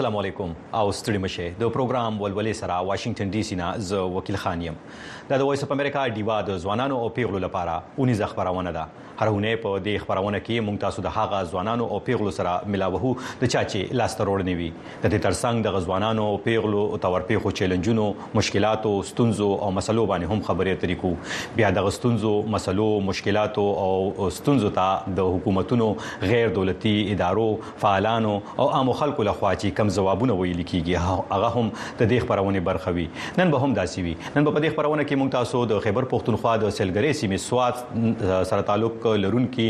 السلام 0.00 0.16
علیکم 0.16 0.52
او 0.78 0.92
ستړي 0.98 1.18
مشه 1.22 1.46
د 1.62 1.70
پروګرام 1.72 2.20
ولولې 2.20 2.52
سره 2.60 2.76
واشنگټن 2.90 3.32
ډي 3.32 3.42
سي 3.48 3.56
نه 3.60 3.66
ز 3.88 3.98
وکیل 4.12 4.38
خانیم 4.44 4.78
د 5.38 5.42
وایس 5.46 5.62
اپ 5.64 5.72
امریکا 5.72 6.06
دیوا 6.14 6.36
د 6.46 6.56
ځوانانو 6.62 6.96
او 7.02 7.08
پیغلو 7.16 7.40
لپاره 7.42 7.74
اونې 7.98 8.14
ځ 8.20 8.30
خبرونه 8.30 8.70
ده 8.76 9.10
هرونه 9.20 9.50
په 9.64 9.80
دې 9.86 10.04
خبرونه 10.04 10.38
کې 10.46 10.64
مونږ 10.68 10.80
تاسو 10.84 11.02
د 11.06 11.12
هغه 11.16 11.38
ځوانانو 11.50 11.84
او 11.96 11.98
پیغلو 12.06 12.30
سره 12.38 12.54
ملاوهو 12.74 13.10
د 13.42 13.50
چاچي 13.54 13.82
لاسترور 14.00 14.42
نیوي 14.48 14.68
د 14.78 15.12
دې 15.12 15.18
ترڅنګ 15.26 15.66
د 15.66 15.74
غزوانانو 15.76 16.24
او 16.30 16.38
پیغلو 16.46 16.80
او 16.86 16.98
تورپیخو 17.04 17.52
چیلنجونو 17.60 18.06
مشکلاتو 18.38 18.94
ستونزو 19.10 19.50
او 19.66 19.68
مسلو 19.78 20.06
باندې 20.12 20.32
هم 20.32 20.46
خبرې 20.48 20.82
طریقو 20.86 21.12
بیا 21.60 21.70
د 21.78 21.86
غستونزو 21.88 22.32
مسلو 22.56 22.88
مشکلاتو 23.10 23.66
او 23.84 24.30
ستونزو 24.38 24.72
ته 24.80 25.14
د 25.20 25.30
حکومتونو 25.36 25.88
غیر 26.32 26.56
دولتي 26.58 26.96
ادارو 27.16 27.46
فعالانو 27.84 28.34
او 28.58 28.68
عام 28.80 28.92
خلکو 29.02 29.28
لخوا 29.30 29.54
چې 29.54 29.78
کم 29.82 29.94
جوابونه 30.00 30.38
ویل 30.42 30.64
کیږي 30.64 30.96
هغه 31.36 31.52
هم 31.60 31.66
د 31.76 32.12
دې 32.14 32.26
خبرونه 32.26 32.66
برخوي 32.72 33.08
نن 33.42 33.56
به 33.56 33.68
هم 33.68 33.80
داسي 33.82 34.08
وي. 34.08 34.16
نن 34.24 34.50
په 34.52 34.60
دې 34.60 34.76
خبرونه 34.76 35.08
کې 35.08 35.19
مونږ 35.20 35.32
تاسو 35.36 35.62
د 35.72 35.82
خیبر 35.86 36.08
پښتونخوا 36.12 36.54
د 36.64 36.74
سلګری 36.78 37.12
سیمې 37.20 37.38
سواد 37.46 38.46
سره 38.52 38.66
تعلق 38.70 39.08
لرونکي 39.24 39.66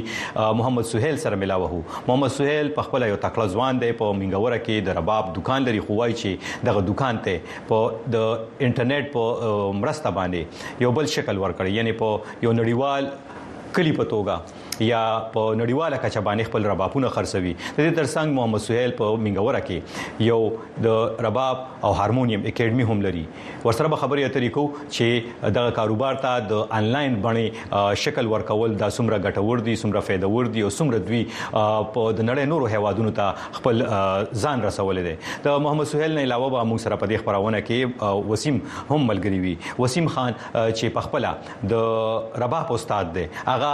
محمد 0.60 0.88
سہیل 0.92 1.20
سره 1.24 1.40
ملاوه 1.44 1.80
محمد 2.10 2.34
سہیل 2.36 2.72
په 2.78 2.88
خپل 2.88 3.06
یو 3.08 3.18
تکړه 3.24 3.56
ځوان 3.56 3.82
دی 3.84 3.90
په 4.02 4.18
منګوره 4.20 4.60
کې 4.66 4.88
د 4.88 4.98
رباب 5.00 5.34
دکان 5.40 5.68
لري 5.70 5.82
خوای 5.88 6.16
چې 6.22 6.64
دغه 6.70 6.86
دکان 6.92 7.20
ته 7.28 7.58
په 7.72 8.14
د 8.16 8.30
انټرنیټ 8.68 9.12
په 9.18 9.76
مرسته 9.82 10.14
باندې 10.20 10.86
یو 10.86 10.94
بل 11.00 11.12
شکل 11.16 11.44
ورکړي 11.44 11.78
یعنی 11.80 11.98
په 12.04 12.48
یو 12.48 12.56
نړیوال 12.62 13.12
کلی 13.78 13.92
په 14.00 14.10
توګه 14.14 14.59
یا 14.88 15.02
په 15.34 15.54
نړیواله 15.60 15.96
کچه 16.04 16.20
باندې 16.28 16.50
خپل 16.50 16.66
ربابونه 16.72 17.08
خرڅوي. 17.16 17.54
د 17.76 17.78
دې 17.78 17.96
ترڅنګ 17.98 18.28
محمد 18.38 18.64
سہیل 18.66 18.94
په 19.00 19.20
منګوره 19.26 19.60
کې 19.68 20.26
یو 20.28 20.40
د 20.86 21.22
رباب 21.26 21.64
او 21.88 21.92
هارمونیم 22.00 22.46
اکیډمي 22.50 22.88
هم 22.90 23.06
لري. 23.08 23.24
ورسره 23.64 23.88
به 23.88 23.96
خبرې 23.96 24.22
اترې 24.30 24.50
کو 24.56 24.64
چې 24.90 25.52
دغه 25.58 25.70
کاروبار 25.80 26.20
ته 26.26 26.46
د 26.52 26.74
انلاین 26.80 27.20
باندې 27.26 27.96
شکل 28.04 28.32
ورکول 28.34 28.76
د 28.84 28.94
سمره 28.98 29.18
ګټور 29.26 29.66
دي 29.68 29.76
سمره 29.84 30.04
فائدہ 30.10 30.32
ور 30.36 30.52
دي 30.56 30.66
او 30.68 30.72
سمره 30.78 31.02
دوی 31.10 31.22
په 31.52 32.12
د 32.18 32.28
نړۍ 32.30 32.46
نورو 32.54 32.70
هوادونو 32.74 33.14
ته 33.20 33.58
خپل 33.58 33.84
ځان 34.44 34.66
رسول 34.68 35.02
دي 35.08 35.14
د 35.48 35.60
محمد 35.66 35.92
سہیل 35.92 36.16
نه 36.18 36.26
علاوه 36.28 36.50
به 36.56 36.64
موږ 36.70 36.86
سره 36.86 37.00
په 37.04 37.12
دې 37.12 37.18
خبرونه 37.24 37.60
کې 37.68 38.26
وسیم 38.34 38.60
هم 38.90 39.00
ملګری 39.10 39.40
وي. 39.46 39.54
وسیم 39.78 40.10
خان 40.16 40.32
چې 40.32 40.94
په 40.98 41.06
خپل 41.08 41.28
د 41.74 41.74
رباب 42.44 42.72
استاد 42.78 43.14
دی 43.18 43.26
هغه 43.36 43.72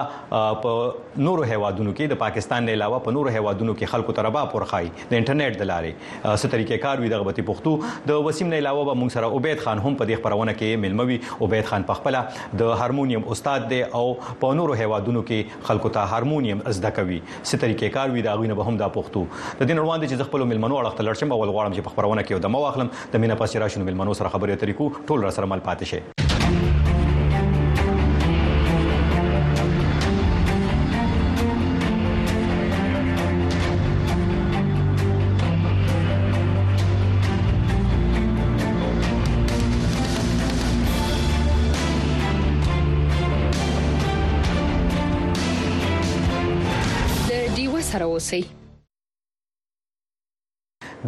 په 0.67 0.96
نورو 1.29 1.45
هوادونو 1.51 1.93
کې 1.93 2.13
د 2.13 2.21
پاکستان 2.23 2.67
نه 2.69 2.77
علاوه 2.79 3.01
په 3.07 3.17
نورو 3.17 3.35
هوادونو 3.37 3.75
کې 3.75 3.93
خلکو 3.95 4.15
ته 4.19 4.27
رباب 4.29 4.55
ورخای 4.57 4.91
د 4.91 5.13
انټرنیټ 5.21 5.63
د 5.63 5.69
لارې. 5.71 5.93
څه 6.25 6.47
طریقې 6.55 6.83
کار 6.87 7.05
وي 7.05 7.11
د 7.15 7.23
غبطي 7.23 7.45
پښتو. 7.51 8.11
د 8.13 8.27
وسیم 8.29 8.53
نه 8.55 8.63
علاوه 8.65 8.85
به 8.91 9.01
موږ 9.01 9.17
سره 9.17 9.31
عبید 9.39 9.65
خان 9.67 9.83
هم 9.87 9.95
په 10.03 10.11
دې 10.11 10.23
خبرونه 10.23 10.57
کې 10.59 10.83
ملموي 10.85 11.19
عبید 11.49 11.71
خان 11.73 11.89
په 11.93 12.01
خپل 12.01 12.21
د 12.63 12.75
هارمونیم 12.83 13.29
استاد 13.37 13.69
دی 13.75 13.81
او 14.01 14.05
په 14.45 14.61
نورو 14.61 14.79
هوادونو 14.83 15.25
کې 15.31 15.69
خلکو 15.71 15.95
ته 15.99 16.15
هارمونیم 16.15 16.63
زده 16.81 16.95
کوي. 17.01 17.21
څه 17.45 17.57
طریقې 17.65 17.95
کار 17.99 18.17
وي 18.17 18.27
دا 18.29 18.37
غوینه 18.43 18.61
به 18.61 18.71
هم 18.71 18.83
د 18.85 18.95
پښتو. 18.99 19.27
د 19.63 19.73
دین 19.73 19.83
روان 19.85 20.05
دي 20.05 20.13
چې 20.13 20.31
خپل 20.31 20.49
ملمنو 20.53 20.83
اړه 20.83 21.03
تلرشم 21.03 21.35
اول 21.39 21.57
غواړم 21.57 21.73
چې 21.77 21.89
په 21.89 21.97
خبرونه 21.97 22.23
کې 22.29 22.47
د 22.47 22.56
مو 22.56 22.62
اخلم 22.71 22.95
د 23.17 23.27
مینا 23.27 23.41
پاسې 23.43 23.67
راشنو 23.67 23.91
ملمنو 23.91 24.21
سره 24.23 24.33
خبرې 24.37 24.65
طریقو 24.65 24.93
ټول 25.11 25.29
را 25.29 25.37
سره 25.41 25.53
مل 25.55 25.69
پاتې 25.71 25.85
شي 25.93 26.25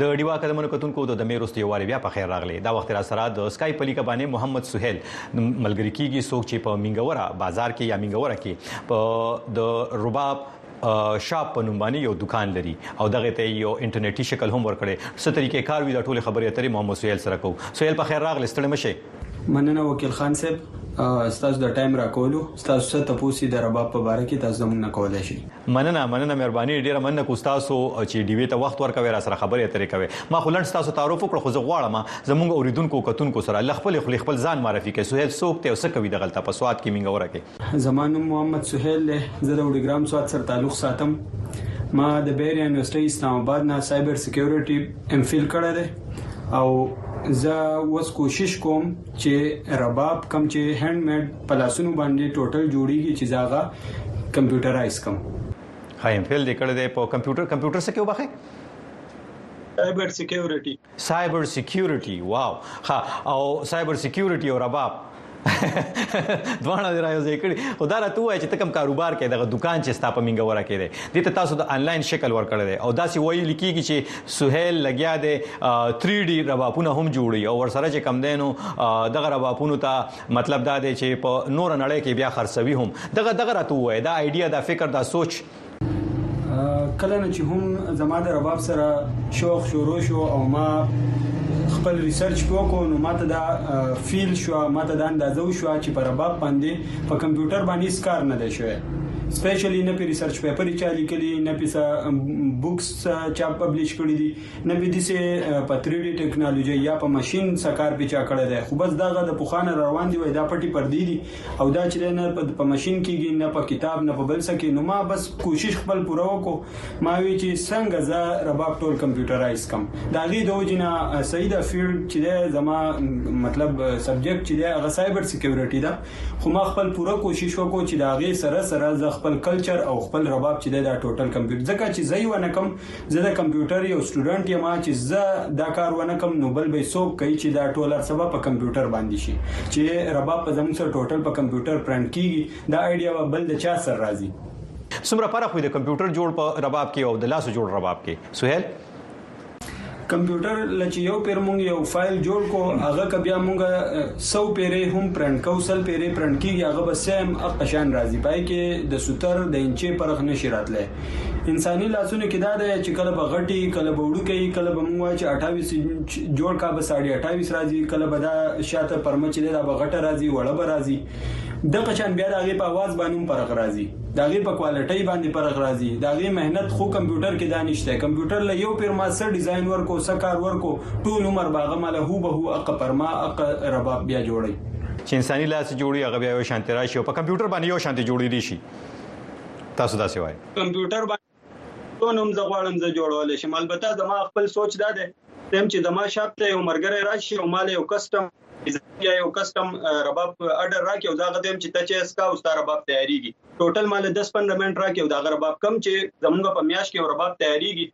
د 0.00 0.10
ډیوا 0.18 0.34
قدمونو 0.42 0.68
کتونکو 0.72 1.04
د 1.10 1.26
میروست 1.28 1.58
یو 1.58 1.68
بیا 1.90 1.98
په 2.02 2.14
خیر 2.16 2.26
راغلی 2.32 2.58
دا 2.66 2.72
وخت 2.78 2.90
را 2.96 3.02
سره 3.08 3.22
د 3.38 3.48
سکای 3.54 3.72
پلیکا 3.80 4.02
باندې 4.08 4.32
محمد 4.34 4.68
سہیل 4.70 4.98
ملګری 5.34 5.92
کیږي 5.98 6.22
څوک 6.28 6.44
چې 6.50 6.64
په 6.66 6.82
منګوره 6.84 7.38
بازار 7.42 7.74
کې 7.78 7.90
یا 7.92 7.98
منګوره 8.04 8.36
کې 8.44 8.86
په 8.92 9.58
د 9.58 10.04
رباب 10.06 10.46
شاپ 11.28 11.54
په 11.54 11.68
نوم 11.68 11.78
باندې 11.84 12.08
یو 12.08 12.14
دکان 12.24 12.56
لري 12.58 12.74
او 12.96 13.08
دغه 13.16 13.36
ته 13.38 13.46
یو 13.52 13.72
انټرنیټي 13.76 14.28
شکل 14.32 14.56
هم 14.56 14.64
ورکړي 14.68 14.96
څه 15.22 15.38
طریقې 15.38 15.70
کار 15.70 15.88
وی 15.88 15.96
د 15.96 16.04
ټوله 16.08 16.26
خبرې 16.28 16.52
اترې 16.52 16.76
محمد 16.76 17.00
سہیل 17.04 17.24
سره 17.28 17.40
کو 17.46 17.54
سہیل 17.80 18.02
په 18.02 18.12
خیر 18.12 18.28
راغلی 18.28 18.52
ستړي 18.52 18.74
مشه 18.76 19.17
مننه 19.56 19.82
وکیل 19.90 20.10
خان 20.16 20.34
صاحب. 20.38 20.56
تاسو 20.96 21.60
د 21.60 21.70
ټایم 21.74 21.94
راکولو. 21.98 22.40
تاسو 22.68 22.86
څه 22.88 23.06
تاسو 23.08 23.46
د 23.50 23.60
رباب 23.64 23.86
په 23.92 24.00
اړه 24.12 24.24
کې 24.30 24.40
تاسو 24.44 24.56
زموږ 24.62 24.78
نه 24.84 24.90
کولای 24.96 25.22
شي 25.28 25.36
مننه 25.76 26.02
مننه 26.14 26.34
مهرباني. 26.40 26.76
ډیره 26.86 27.02
مننه 27.04 27.24
کو 27.28 27.36
تاسو 27.46 27.78
چې 28.10 28.26
ډیوی 28.30 28.48
ته 28.54 28.58
وخت 28.62 28.82
ورکوي 28.84 29.14
را 29.16 29.20
سره 29.26 29.38
خبرې 29.42 29.62
اترې 29.68 29.86
کوي 29.92 30.08
ما 30.34 30.40
خلند 30.46 30.72
تاسو 30.78 30.94
تعارف 30.98 31.24
وکړو 31.24 31.40
خو 31.46 31.52
زه 31.56 31.62
غواړم 31.68 31.96
زموږ 32.32 32.58
اوریدونکو 32.58 33.02
کتونکو 33.08 33.44
سره 33.48 33.64
لخپل 33.68 34.00
خپل 34.00 34.18
خپل 34.24 34.42
ځان 34.44 34.66
معرفي 34.66 34.94
کوي 34.98 35.10
سہیل 35.12 35.30
سوک 35.38 35.62
ته 35.66 35.76
اوسه 35.76 35.92
کوي 35.96 36.12
د 36.14 36.24
غلطه 36.26 36.44
په 36.50 36.58
سواد 36.60 36.82
کې 36.82 36.90
منګوره 36.98 37.28
کې؟ 37.32 37.80
زمانو 37.88 38.24
محمد 38.28 38.70
سہیل 38.72 39.10
له 39.10 39.18
د 39.42 39.60
وډیګرام 39.66 40.02
سواد 40.14 40.26
سره 40.36 40.50
تعلق 40.52 40.78
ساتم. 40.82 41.18
ما 41.98 42.08
د 42.20 42.28
بیر 42.38 42.56
یونیورسيټي 42.56 43.04
اسلام 43.12 43.42
آباد 43.42 43.68
نه 43.72 43.76
سایبر 43.90 44.16
سکیورټي 44.24 44.78
ام 45.18 45.22
فیل 45.32 45.46
کړی 45.52 45.72
دی. 45.78 45.86
او 46.58 46.68
زه 47.26 47.54
اوس 47.54 48.10
کوشش 48.16 48.56
کوم 48.64 48.84
چې 49.22 49.76
رباب 49.80 50.28
کم 50.34 50.44
چې 50.48 50.82
هند 50.82 51.04
میډ 51.08 51.48
پلاسونو 51.48 51.92
باندې 52.00 52.34
ټوټل 52.36 52.64
جوړیږي 52.74 53.12
چې 53.18 53.24
زاغه 53.32 53.62
کمپیوټرایز 54.36 55.00
کم. 55.06 55.16
هایم 56.04 56.24
فیل 56.28 56.46
د 56.48 56.56
کړه 56.60 56.72
د 56.78 56.94
په 56.98 57.06
کمپیوټر. 57.14 57.44
کمپیوټر 57.52 57.80
څخه 57.80 57.94
کیو 57.94 58.06
بخې 58.12 58.26
سایبر 59.78 60.08
سکیورټي 60.18 60.74
سایبر 61.08 61.44
سکیورټي 61.54 62.16
واو 62.30 62.54
ها 62.88 62.98
او 63.32 63.64
سایبر 63.72 64.00
سکیورټي 64.04 64.48
او 64.54 64.58
رباب 64.64 64.92
دوانه 66.64 66.90
دی 66.94 67.00
راځي 67.06 67.36
کړي. 67.42 67.54
خدای 67.78 68.00
راته 68.04 68.20
وای 68.20 68.38
چې 68.40 68.46
تکم 68.54 68.70
کاروبار 68.76 69.16
کې 69.18 69.34
دغه 69.34 69.46
دکان 69.54 69.82
چې 69.82 69.98
ستا 69.98 70.10
په 70.16 70.24
منګوره 70.28 70.62
کې 70.68 70.76
دی. 70.80 71.22
د 71.28 71.36
تاسو 71.40 71.58
د 71.60 71.70
انلاین 71.76 72.02
شکل 72.10 72.32
ورکړل 72.38 72.62
دی. 72.70 72.76
او 72.76 72.92
داسې 72.92 73.16
وایي 73.26 73.44
لیکيږي 73.50 73.82
چې 73.88 73.96
سہیل 74.38 74.82
لګیا 74.86 75.14
دی 75.26 75.34
3D 76.02 76.30
رباپونه 76.50 76.96
هم 76.98 77.06
جوړي 77.18 77.42
او 77.52 77.56
ورسره 77.60 77.92
چې 77.92 78.00
کم 78.08 78.20
دینو 78.26 78.48
دغه 79.18 79.28
رباپونو 79.36 79.76
ته 79.86 79.92
مطلب 80.40 80.66
دا 80.72 80.76
دی 80.86 80.92
چې 80.94 81.22
په 81.26 81.56
نور 81.60 81.76
نړۍ 81.76 82.00
کې 82.04 82.12
بیا 82.22 82.30
خرڅوي 82.40 82.74
هم. 82.82 82.88
دغه 83.20 83.38
دغه 83.42 83.56
راته 83.60 83.80
وای 83.86 84.00
دا 84.10 84.18
ایډیا 84.18 84.52
دا 84.56 84.60
فکر 84.72 84.94
دا 84.98 85.02
سوچ. 85.14 85.40
کله 87.00 87.18
نه 87.18 87.32
چې 87.32 87.42
هم 87.50 87.96
زما 87.98 88.20
د 88.26 88.32
رباب 88.36 88.60
سره 88.60 88.86
شوق 89.40 89.66
شروع 89.72 89.98
شو 90.06 90.22
او 90.36 90.38
ما 90.54 90.64
خپل 91.88 92.00
ریسرچ 92.04 92.40
وکړو 92.48 92.86
نو 92.88 92.96
ماته 93.02 93.26
دا 93.28 93.92
فیل 94.08 94.34
شو 94.40 94.58
ماته 94.72 94.96
دا 95.00 95.06
اندازو 95.12 95.44
شو 95.60 95.68
چې 95.68 95.94
په 95.98 96.02
رباب 96.08 96.34
باندې 96.40 97.06
په 97.10 97.20
کمپیوټر 97.22 97.62
باندې 97.70 97.94
سکار 97.98 98.26
نه 98.32 98.36
دی 98.42 98.48
شوی 98.56 98.74
سپیشلی 99.36 99.82
نه 99.82 99.92
په 99.92 100.04
ریسرچ 100.08 100.40
پیپر 100.40 100.68
چا 100.80 100.90
لیکلي 100.98 101.30
نه 101.46 101.52
په 101.62 102.12
بوکس 102.60 102.86
چا 103.06 103.48
پبلش 103.62 103.90
کړی 103.98 104.14
دي 104.20 104.28
نه 104.70 104.76
په 104.78 104.92
دې 104.94 105.66
په 105.70 105.80
3D 105.86 106.12
ټیکنالوژي 106.20 106.76
یا 106.84 106.94
په 107.02 107.12
ماشين 107.16 107.50
سکار 107.64 107.96
په 107.98 108.08
چا 108.12 108.22
کړی 108.30 108.46
دی 108.52 108.60
خو 108.68 108.78
بس 108.82 108.94
داغه 109.00 109.24
د 109.30 109.36
پوخانه 109.40 109.74
روان 109.80 110.14
دی 110.14 110.20
وای 110.22 110.32
دا 110.36 110.44
پټي 110.52 110.70
پر 110.76 110.88
دی 110.94 111.18
او 111.64 111.66
دا 111.76 111.82
چې 111.90 112.16
نه 112.20 112.46
په 112.60 112.66
ماشين 112.70 113.02
کېږي 113.04 113.32
نه 113.42 113.50
په 113.58 113.68
کتاب 113.72 114.06
نه 114.06 114.16
په 114.20 114.28
بل 114.30 114.40
څه 114.40 114.62
کې 114.62 114.78
نو 114.78 114.86
ما 114.92 114.98
بس 115.12 115.28
کوشش 115.42 115.76
خپل 115.82 116.02
پوره 116.08 116.26
وکړو 116.30 117.04
ما 117.08 117.18
وی 117.18 117.34
چې 117.42 117.66
څنګه 117.68 118.00
زه 118.08 118.48
رباب 118.48 118.80
ټول 118.84 118.96
کمپیوټرایز 119.04 119.68
کم 119.74 119.86
دا 120.16 120.24
غي 120.32 120.42
د 120.50 120.60
وجنه 120.62 121.22
سیدا 121.34 121.60
فیلډ 121.72 122.08
چې 122.12 122.56
زما 122.56 122.78
مطلب 123.44 123.84
سبجیکټ 123.84 124.40
چې 124.48 124.54
دی 124.62 124.66
هغه 124.72 124.96
سایبر 124.98 125.30
سکیورټي 125.34 125.80
ده 125.86 125.92
خو 126.42 126.56
ما 126.56 126.66
خپل 126.72 126.90
پوره 126.98 127.20
کوشش 127.28 127.58
وکړو 127.58 127.88
چې 127.88 128.04
دا 128.06 128.10
غي 128.24 128.34
سره 128.44 128.66
سره 128.72 128.92
زه 129.04 129.14
خپل 129.18 129.38
کلچر 129.48 129.84
او 129.92 129.94
خپل 130.06 130.26
رباب 130.32 130.56
چې 130.62 130.68
دا 130.88 130.94
ټوټل 131.02 131.28
کمپیوټر 131.36 131.64
ځکه 131.70 131.84
چې 131.94 132.02
زه 132.10 132.16
ونه 132.32 132.48
کم 132.56 132.66
زه 133.14 133.26
د 133.28 133.36
کمپیوټر 133.40 133.90
یو 133.92 134.00
سټوډنټ 134.00 134.50
یم 134.54 134.66
چې 134.84 134.92
زه 135.12 135.22
دا 135.62 135.68
کار 135.78 136.00
ونه 136.00 136.18
کم 136.24 136.36
نو 136.42 136.52
بل 136.58 136.72
به 136.74 136.88
څوک 136.92 137.14
کوي 137.22 137.36
چې 137.36 137.48
دا 137.60 137.64
ټولر 137.78 138.04
سبا 138.10 138.28
په 138.34 138.44
کمپیوټر 138.48 138.92
باندې 138.96 139.16
شي. 139.24 139.34
چې 139.70 140.18
رباب 140.18 140.44
په 140.48 140.58
زموږ 140.58 140.82
سره 140.82 140.92
ټوټل 140.98 141.24
په 141.30 141.38
کمپیوټر 141.40 141.86
پرنٹ 141.88 142.12
کیږي 142.18 142.74
دا 142.76 142.84
ایډیا 142.90 143.30
بل 143.36 143.48
د 143.54 143.64
چا 143.64 143.78
سره 143.88 143.98
راځي. 144.04 144.30
څومره 145.08 145.26
فرق 145.32 145.54
وي 145.54 145.62
د 145.64 145.72
کمپیوټر 145.78 146.12
جوړ 146.18 146.36
په 146.42 146.66
رباب 146.66 146.92
کې 146.92 147.02
او 147.08 147.16
د 147.24 147.34
لاسو 147.34 147.56
جوړ 147.56 147.74
رباب 147.78 148.04
کې؟ 148.04 148.14
سہیل 148.42 148.62
کمپیوټر 150.10 150.60
لچ 150.80 150.96
یو 150.98 151.16
پیر 151.24 151.38
مونږ 151.46 151.60
یو 151.60 151.80
فایل 151.92 152.14
جوړ 152.26 152.44
کو 152.50 152.60
هغه 152.82 153.04
ک 153.14 153.24
بیا 153.24 153.38
مونږ 153.46 153.58
100 154.26 154.44
پیرې 154.58 154.92
هم 154.92 155.10
پرنٹ 155.16 155.42
کو 155.46 155.54
سل 155.66 155.82
پیرې 155.88 156.14
پرنٹ 156.18 156.40
کیږي 156.42 156.62
هغه 156.68 156.82
به 156.86 156.94
سیم 157.00 157.34
اقشان 157.48 157.92
راځي. 157.96 158.18
پای 158.26 158.44
کې 158.50 158.62
د 158.92 159.02
سوتر 159.06 159.40
د 159.42 159.56
انچې 159.64 159.98
پرخ 160.02 160.22
نشي 160.28 160.52
راتله 160.54 160.82
انساني 161.54 161.88
لاسونه 161.96 162.26
کې 162.30 162.38
دا 162.44 162.52
د 162.60 162.62
چې 162.84 162.90
کله 163.00 163.12
به 163.18 163.24
غټي 163.34 163.60
کله 163.76 163.92
به 163.98 164.02
وړو 164.06 164.22
کوي 164.30 164.48
کله 164.56 164.70
به 164.78 164.82
مونږ 164.88 165.00
چې 165.18 165.24
28 165.34 166.38
جوړ 166.40 166.52
کا 166.64 166.70
به 166.78 166.82
28 166.88 167.52
راځي 167.58 167.80
کله 167.92 168.06
به 168.14 168.18
دا 168.24 168.34
شاته 168.70 169.02
پرمچ 169.08 169.34
دی 169.38 169.52
دا 169.58 169.62
به 169.68 169.74
غټه 169.82 169.98
راځي 170.06 170.28
وړه 170.36 170.52
به 170.58 170.64
راځي 170.72 170.98
د 171.71 171.83
قشان 171.87 172.15
بیا 172.19 172.25
دغه 172.31 172.55
په 172.61 172.65
आवाज 172.71 172.95
باندې 173.01 173.27
فرق 173.31 173.51
راځي 173.59 173.85
دغه 174.19 174.39
په 174.47 174.53
کوالټي 174.59 175.05
باندې 175.09 175.29
فرق 175.37 175.59
راځي 175.63 175.91
دغه 176.05 176.31
مهنت 176.37 176.75
خو 176.77 176.87
کمپیوټر 176.95 177.37
کې 177.39 177.47
دانشته 177.55 178.01
کمپیوټر 178.03 178.47
له 178.49 178.57
یو 178.63 178.73
پیر 178.81 178.95
ما 178.99 179.07
سر 179.19 179.31
ډیزاین 179.37 179.71
ورکو 179.71 179.99
سکار 180.09 180.43
ورکو 180.45 180.73
ټول 181.07 181.29
عمر 181.31 181.51
باغه 181.57 181.79
مال 181.85 181.99
هو 182.01 182.19
به 182.27 182.33
هو 182.39 182.53
اق 182.59 182.71
پرما 182.83 183.11
اق 183.21 183.41
رباب 183.75 184.05
بیا 184.11 184.23
جوړي 184.27 184.53
چې 185.05 185.13
انساني 185.21 185.49
لاس 185.53 185.73
جوړي 185.73 186.09
هغه 186.09 186.23
بیا 186.25 186.35
یو 186.35 186.49
شانتي 186.51 186.77
راشي 186.79 186.99
په 187.11 187.17
کمپیوټر 187.21 187.53
باندې 187.55 187.67
یو 187.75 187.79
شانتي 187.87 188.07
جوړي 188.11 188.27
دي 188.35 188.41
شي 188.49 188.57
تاسو 189.81 190.03
دا 190.03 190.07
سی 190.15 190.23
وای 190.25 190.37
کمپیوټر 190.61 191.11
باندې 191.11 191.99
ټول 192.03 192.23
هم 192.23 192.37
زغړم 192.37 192.79
ز 192.85 192.95
جوړول 192.99 193.35
شي 193.43 193.51
البته 193.63 193.97
زما 194.03 194.21
خپل 194.29 194.53
سوچ 194.59 194.79
دا 194.83 194.93
ده 194.99 195.11
تم 195.51 195.67
چې 195.71 195.77
زما 195.89 196.05
شاپ 196.17 196.39
ته 196.41 196.53
یو 196.53 196.61
مرګره 196.69 197.11
راشي 197.11 197.43
او 197.43 197.51
مال 197.55 197.73
یو 197.73 197.83
کسٹم 197.93 198.31
یا 198.66 199.12
یو 199.16 199.30
کسٹم 199.34 199.74
رباب 200.06 200.30
اډر 200.44 200.82
راکې 200.86 201.08
او 201.10 201.14
دا 201.20 201.28
غدم 201.34 201.58
چې 201.62 201.74
ته 201.74 201.86
چې 201.88 202.06
اسکا 202.06 202.24
او 202.30 202.38
ستاره 202.40 202.60
رباب 202.60 202.80
تیاریږي 202.90 203.32
ټوټل 203.60 203.90
مال 203.92 204.08
10 204.08 204.32
15 204.36 204.62
منټ 204.62 204.84
راکې 204.84 205.00
او 205.04 205.10
دا 205.12 205.20
رباب 205.34 205.58
کم 205.64 205.76
چې 205.86 206.10
زمونږ 206.26 206.56
په 206.58 206.68
میاش 206.70 206.90
کې 206.92 207.12
رباب 207.14 207.36
تیاریږي 207.42 207.86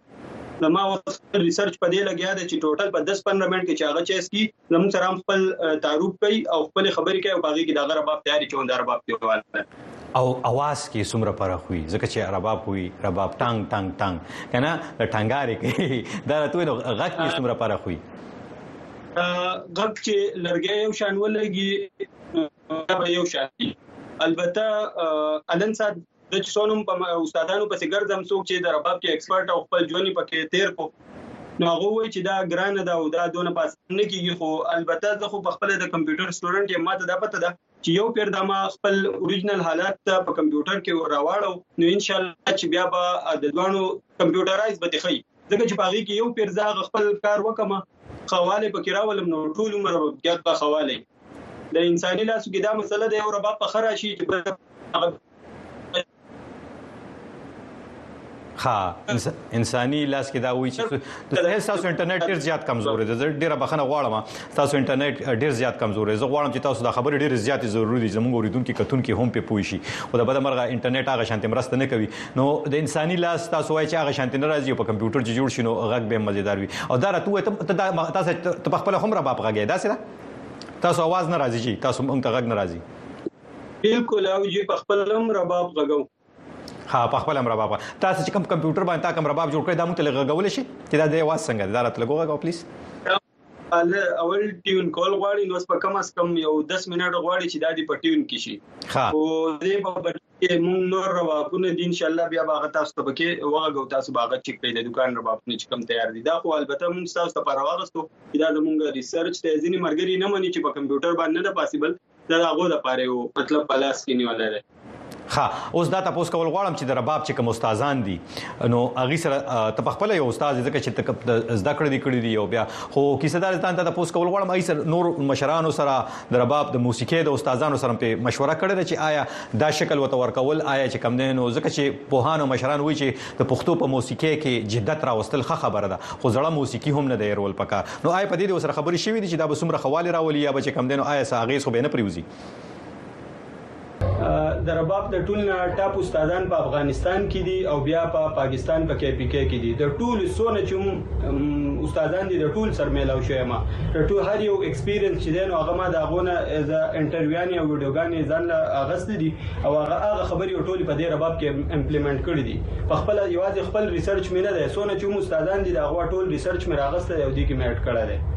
زما 0.65 0.83
اوس 0.91 1.17
ریسرچ 1.35 1.79
په 1.83 1.89
دې 1.93 2.01
لګیا 2.09 2.33
دی 2.39 2.45
چې 2.51 2.57
ټوټل 2.65 2.93
په 2.97 3.07
10 3.11 3.25
15 3.29 3.53
منټ 3.55 3.65
کې 3.69 3.75
چې 3.79 3.85
هغه 3.91 4.03
چیز 4.11 4.31
کی 4.35 4.45
زموږ 4.75 4.91
سره 4.97 5.09
خپل 5.23 5.81
تعارف 5.87 6.15
کوي 6.27 6.41
او 6.57 6.61
خپل 6.69 6.91
خبرې 6.97 7.27
کوي 7.27 7.35
او 7.37 7.43
باغی 7.49 7.67
کې 7.67 7.75
دا 7.81 8.01
رباب 8.01 8.25
تیاری 8.29 8.51
کوي 8.55 8.71
دا 8.73 8.81
رباب 8.85 9.05
دیوال 9.13 9.45
او 10.19 10.27
اواز 10.49 10.83
کې 10.93 11.11
څومره 11.13 11.33
فرق 11.39 11.71
وي 11.71 11.83
ځکه 11.93 12.07
چې 12.13 12.35
رباب 12.39 12.69
وي 12.73 12.85
رباب 13.07 13.33
ټنګ 13.39 13.59
ټنګ 13.73 13.87
ټنګ 14.01 14.17
کنه 14.53 14.73
ټنګاري 15.15 15.57
کې 15.63 16.29
دا 16.33 16.43
ته 16.57 16.69
نو 16.69 16.77
غږ 16.81 17.13
کې 17.19 17.37
څومره 17.39 17.55
فرق 17.63 17.89
وي 17.93 17.99
غږ 19.17 19.93
چې 20.05 20.17
لرګي 20.45 20.77
یو 20.85 20.93
شان 21.01 21.19
ولګي 21.23 21.71
دا 22.91 22.97
یو 23.17 23.25
شان. 23.33 23.49
البته 24.27 24.65
الن 25.55 25.75
صاحب 25.81 26.01
د 26.33 26.47
څونم 26.53 26.81
په 26.89 27.11
استادانو 27.25 27.69
پسې 27.73 27.87
ګرځم 27.95 28.23
څوک 28.31 28.43
چې 28.49 28.65
د 28.65 28.77
رباب 28.77 28.97
کې 29.03 29.11
ایکسپرت 29.11 29.53
او 29.55 29.59
خپل 29.67 29.87
ژوندۍ 29.91 30.13
پکې 30.19 30.39
تیر 30.55 30.73
کو 30.79 30.87
نو 31.63 31.67
هغه 31.73 31.89
وایي 31.97 32.11
چې 32.15 32.21
دا 32.29 32.37
ګران 32.53 32.79
ده 32.89 32.95
او 33.01 33.05
دا 33.17 33.27
دونه 33.35 33.51
پاس 33.59 33.77
نه 33.99 34.05
کیږي. 34.13 34.33
خو 34.39 34.49
البته 34.77 35.13
زه 35.21 35.31
خو 35.35 35.43
خپل 35.57 35.75
د 35.83 35.93
کمپیوټر 35.95 36.29
سټوډنټ 36.39 36.77
یم 36.77 36.85
ماته 36.89 37.11
دا 37.11 37.19
پته 37.25 37.43
ده 37.45 37.51
چې 37.85 37.91
یو 37.99 38.07
پیر 38.17 38.33
د 38.37 38.49
ما 38.49 38.59
خپل 38.75 38.99
اوریجنل 39.11 39.63
حالات 39.69 40.01
په 40.09 40.37
کمپیوټر 40.39 40.77
کې 40.85 40.93
راوړو 41.15 41.53
نو 41.83 41.93
ان 41.95 42.03
شاء 42.09 42.19
الله 42.21 42.57
چې 42.59 42.67
بیا 42.75 42.85
به 42.97 43.39
د 43.45 43.55
دوانو 43.59 43.85
کمپیوټرایز 44.23 44.83
به 44.85 44.93
تخی 44.97 45.19
ځکه 45.51 45.65
چې 45.69 45.75
باغی 45.81 46.03
کې 46.07 46.21
یو 46.21 46.29
پیر 46.39 46.53
ځاغ 46.59 46.81
خپل 46.89 47.11
کار 47.27 47.45
وکم 47.47 47.75
خواله 48.31 48.69
پکې 48.75 48.91
راولم 48.99 49.29
نو 49.35 49.43
ټول 49.59 49.77
عمر 49.81 49.99
بیا 50.23 50.37
په 50.49 50.57
خواله 50.63 50.97
د 51.77 51.87
انساني 51.91 52.25
لاسو 52.31 52.53
کې 52.53 52.61
دا 52.67 52.73
مسله 52.81 53.11
ده 53.15 53.25
او 53.27 53.35
رباب 53.37 53.61
په 53.63 53.73
خراشي 53.75 54.11
چې 54.19 54.25
ها 58.60 58.96
انساني 59.54 60.06
لاس 60.06 60.32
کې 60.32 60.40
دا 60.46 60.52
وایي 60.56 60.72
چې 60.72 61.44
د 61.44 61.46
هیڅ 61.52 61.66
تاسو 61.72 61.88
انټرنیټ 61.88 62.28
ډیر 62.32 62.40
زیات 62.46 62.66
کمزور 62.70 63.04
دی 63.10 63.16
زه 63.22 63.30
ډیره 63.44 63.58
بخنه 63.62 63.86
غواړم 63.92 64.56
تاسو 64.58 64.78
انټرنیټ 64.80 65.38
ډیر 65.44 65.54
زیات 65.60 65.80
کمزور 65.84 66.12
دی 66.12 66.16
زه 66.24 66.30
غواړم 66.34 66.52
چې 66.56 66.66
تاسو 66.68 66.88
دا 66.88 66.92
خبره 66.98 67.22
ډیر 67.24 67.36
زیات 67.46 67.66
ضروری 67.76 68.02
دي 68.06 68.12
زموږ 68.18 68.40
اوریدونکو 68.40 68.76
کتون 68.82 69.06
کې 69.06 69.22
هم 69.22 69.36
په 69.38 69.48
پوي 69.52 69.68
شي 69.70 69.80
او 70.10 70.22
د 70.24 70.30
بده 70.32 70.44
مرغه 70.48 70.68
انټرنیټ 70.76 71.16
هغه 71.16 71.30
شانتي 71.32 71.54
مرسته 71.56 71.82
نه 71.84 71.90
کوي 71.96 72.12
نو 72.42 72.50
د 72.76 72.78
انساني 72.84 73.20
لاس 73.24 73.48
تاسو 73.56 73.80
وایي 73.80 73.90
چې 73.90 74.04
هغه 74.04 74.20
شانتي 74.20 74.44
نه 74.44 74.52
راځي 74.54 74.80
په 74.84 74.92
کمپیوټر 74.92 75.28
چې 75.28 75.32
جوړ 75.40 75.58
شي 75.58 75.68
نو 75.70 75.80
غږ 75.96 76.14
به 76.14 76.26
مزیدار 76.28 76.64
وي 76.66 76.72
او 76.90 77.02
دا 77.08 77.16
راته 77.18 78.14
تاسو 78.20 78.38
ته 78.70 78.86
خپل 78.86 79.02
هم 79.04 79.20
را 79.20 79.26
باپ 79.32 79.44
غږی 79.50 79.74
دا 79.74 79.82
څه 79.88 80.86
تاسو 80.88 81.10
आवाज 81.10 81.36
نه 81.36 81.44
راځي 81.46 81.82
تاسو 81.90 82.10
موږ 82.12 82.30
ته 82.30 82.38
غږ 82.38 82.54
نه 82.54 82.64
راځي 82.64 82.80
بالکل 83.84 84.32
او 84.38 84.40
جی 84.54 84.70
په 84.70 84.86
خپل 84.86 85.10
هم 85.18 85.36
رباب 85.42 85.76
غږو 85.82 86.06
ها 86.93 87.07
په 87.15 87.19
خپل 87.25 87.43
امر 87.43 87.57
بابا. 87.63 87.77
تاسو 88.05 88.25
چې 88.25 88.31
کوم 88.37 88.45
کمپیوټر 88.53 88.85
باندې 88.89 89.03
تا 89.03 89.13
کوم 89.19 89.27
رباب 89.33 89.53
جوړ 89.53 89.63
کړی 89.67 89.77
دا 89.81 89.87
مونږ 89.87 89.97
ته 89.97 90.03
لګول 90.09 90.49
شي؟ 90.57 90.63
چې 90.91 90.97
دا 91.03 91.07
د 91.15 91.29
واس 91.31 91.47
څنګه؟ 91.51 91.79
دا 91.79 91.83
راته 91.89 92.05
لګوغه 92.05 92.43
پلیز 92.45 92.65
اول 93.75 94.43
ټیون 94.65 94.91
کول 94.97 95.13
غواړي 95.21 95.45
نو 95.53 95.61
په 95.71 95.79
کم 95.85 95.97
اس 96.01 96.11
کم 96.19 96.37
یو 96.41 96.53
10 96.73 96.91
منټ 96.93 97.15
غواړي 97.25 97.47
چې 97.53 97.59
دا 97.65 97.71
دی 97.79 97.87
په 97.91 98.03
ټیون 98.03 98.21
کې 98.31 98.39
شي. 98.45 98.55
او 99.07 99.23
دې 99.65 99.77
په 99.87 100.15
کې 100.41 100.59
مونږ 100.67 100.83
نور 100.93 101.09
رواپونه 101.17 101.73
دي 101.79 101.89
ان 101.89 101.97
شاء 101.99 102.09
الله 102.11 102.33
بیا 102.35 102.45
باغ 102.51 102.69
تاسو 102.77 102.97
ته 102.99 103.15
کې 103.19 103.53
واغو 103.57 103.85
تاسو 103.95 104.17
باغ 104.19 104.35
چک 104.37 104.57
کړئ 104.61 104.73
د 104.79 104.89
دکان 104.89 105.19
رواپونه 105.21 105.59
چې 105.61 105.67
کم 105.75 105.85
تیار 105.91 106.15
دي. 106.17 106.25
دا 106.31 106.39
خو 106.45 106.55
البته 106.59 106.93
مونږ 106.95 107.07
تاسو 107.21 107.37
ته 107.39 107.47
پر 107.51 107.63
واغستو 107.69 108.07
دا 108.43 108.49
زمونږ 108.57 108.97
ریسرچ 108.99 109.45
ته 109.47 109.63
ځینی 109.65 109.79
مرګري 109.87 110.17
نه 110.25 110.33
مني 110.35 110.51
چې 110.55 110.61
په 110.67 110.71
کمپیوټر 110.79 111.21
باندې 111.21 111.41
نه 111.47 111.53
پاسبل 111.61 111.93
دا 112.33 112.43
هغه 112.47 112.73
د 112.75 112.83
پاره 112.89 113.07
یو 113.09 113.21
مطلب 113.41 113.71
پلاس 113.73 114.05
کې 114.05 114.15
نیول 114.23 114.43
لري 114.45 114.61
ها 115.37 115.51
اوس 115.73 115.91
دا 115.91 116.01
تاسو 116.01 116.33
کول 116.33 116.49
غواړم 116.49 116.75
چې 116.79 116.85
د 116.91 116.99
رباب 117.01 117.25
چې 117.25 117.33
کوم 117.37 117.49
استادان 117.49 118.03
دي 118.09 118.19
نو 118.75 118.81
اغه 119.05 119.17
سره 119.25 119.71
ته 119.79 119.95
خپل 119.97 120.15
یو 120.17 120.29
استاد 120.29 120.61
ځکه 120.65 120.79
چې 120.85 120.91
زده 121.63 121.75
کړې 121.75 121.89
دي 121.95 122.01
کړې 122.01 122.21
دي 122.27 122.37
او 122.37 122.47
بیا. 122.55 122.65
خو 122.97 123.05
کیسه 123.25 123.39
دا 123.45 123.53
ته 123.63 123.85
تاسو 123.91 124.13
کول 124.19 124.29
غواړم 124.29 124.51
اې 124.51 124.61
سره 124.71 124.85
نور 124.95 125.11
مشرانو 125.33 125.71
سره 125.79 125.97
د 126.33 126.43
رباب 126.45 126.73
د 126.77 126.85
موسیقي 126.87 127.23
د 127.29 127.39
استادانو 127.39 127.81
سره 127.85 127.99
په 128.03 128.23
مشوره 128.29 128.59
کړې 128.63 128.89
چې 128.91 128.99
آیا 129.09 129.25
دا 129.65 129.71
شکل 129.81 130.05
وته 130.05 130.23
ورکول 130.25 130.65
آیا 130.75 130.89
چې 130.89 131.07
کم 131.07 131.21
نه 131.23 131.39
نو 131.41 131.49
ځکه 131.53 131.75
چې 131.77 132.11
پوهانو 132.15 132.51
مشران 132.55 132.87
وایي 132.87 132.99
چې 133.01 133.41
د 133.43 133.51
پښتو 133.55 133.83
په 133.85 133.95
موسیقي 133.97 134.35
کې 134.43 134.75
جدت 134.77 135.09
راوستل 135.11 135.47
ښه 135.49 135.63
خبره 135.65 135.93
ده 135.95 135.99
خو 136.05 136.29
ځړه 136.35 136.51
موسیقي 136.59 136.97
هم 136.99 137.15
نه 137.15 137.23
دی 137.25 137.33
رول 137.41 137.59
پکار. 137.63 137.97
نو 138.05 138.15
آیا 138.19 138.27
په 138.35 138.37
دې 138.37 138.67
سره 138.67 138.79
خبرې 138.79 138.99
شوې 139.07 139.21
دي 139.25 139.29
چې 139.33 139.39
دا 139.43 139.47
به 139.47 139.61
څومره 139.63 139.83
خواله 139.87 140.15
راولي 140.19 140.45
یا 140.45 140.53
به 140.59 140.63
چې 140.67 140.79
کم 140.79 140.93
نه 140.93 141.11
آیا 141.17 141.25
ساغې 141.25 141.67
خو 141.67 141.77
به 141.79 141.89
نه 141.89 141.97
پریوزي 141.97 142.25
د 144.01 144.77
رباب 144.79 145.11
د 145.13 145.25
ټول 145.27 145.41
نه 145.47 145.57
ټاپ 145.79 145.99
استادان 146.03 146.47
په 146.53 146.57
افغانستان 146.65 147.27
کې 147.33 147.41
دي 147.49 147.67
او 147.73 147.77
بیا 147.89 148.03
په 148.15 148.23
پا 148.27 148.35
پاکستان 148.39 148.87
په 148.91 148.95
کې 149.01 149.11
پی 149.19 149.27
کې 149.33 149.43
کې 149.51 149.59
دي. 149.65 149.73
د 149.83 149.85
ټول 149.99 150.19
سونه 150.39 150.61
چې 150.69 151.85
استادان 151.89 152.31
دي 152.33 152.41
د 152.43 152.53
ټول 152.57 152.73
سر 152.79 152.93
میلاو 152.97 153.23
شوی 153.29 153.43
ما. 153.53 153.61
د 153.95 154.07
ټول 154.09 154.21
هر 154.29 154.45
یو 154.47 154.57
ایکسپیرینس 154.69 155.17
چې 155.25 155.31
دین 155.39 155.55
هغه 155.57 155.77
ما 155.81 155.89
د 155.97 156.07
غونه 156.13 156.37
از 156.59 156.71
انټرویوانی 156.75 157.59
او 157.63 157.67
ویډیوګانی 157.71 158.23
ځان 158.31 158.51
اغست 158.83 159.17
دي 159.25 159.33
او 159.65 159.73
هغه 159.81 159.97
هغه 160.05 160.29
خبرې 160.31 160.67
ټول 160.69 160.85
په 160.91 160.95
دې 160.99 161.07
رباب 161.17 161.41
کې 161.41 161.79
امپلیمنٹ 161.81 162.25
کړی 162.27 162.43
دي. 162.49 162.57
په 162.93 163.03
خپل 163.03 163.25
یوازې 163.37 163.61
خپل 163.73 163.91
ریسرچ 163.97 164.25
مې 164.33 164.41
نه 164.47 164.53
ده 164.61 164.69
سونه 164.79 164.95
چې 165.01 165.19
استادان 165.25 165.69
دي 165.69 165.81
دا 165.81 165.91
غوا 165.91 166.07
ټول 166.15 166.25
ریسرچ 166.37 166.63
مې 166.69 166.77
راغسته 166.85 167.25
او 167.25 167.31
دي 167.31 167.47
کې 167.47 167.55
مې 167.59 167.67
اډ 167.71 167.79
دی 168.13 168.34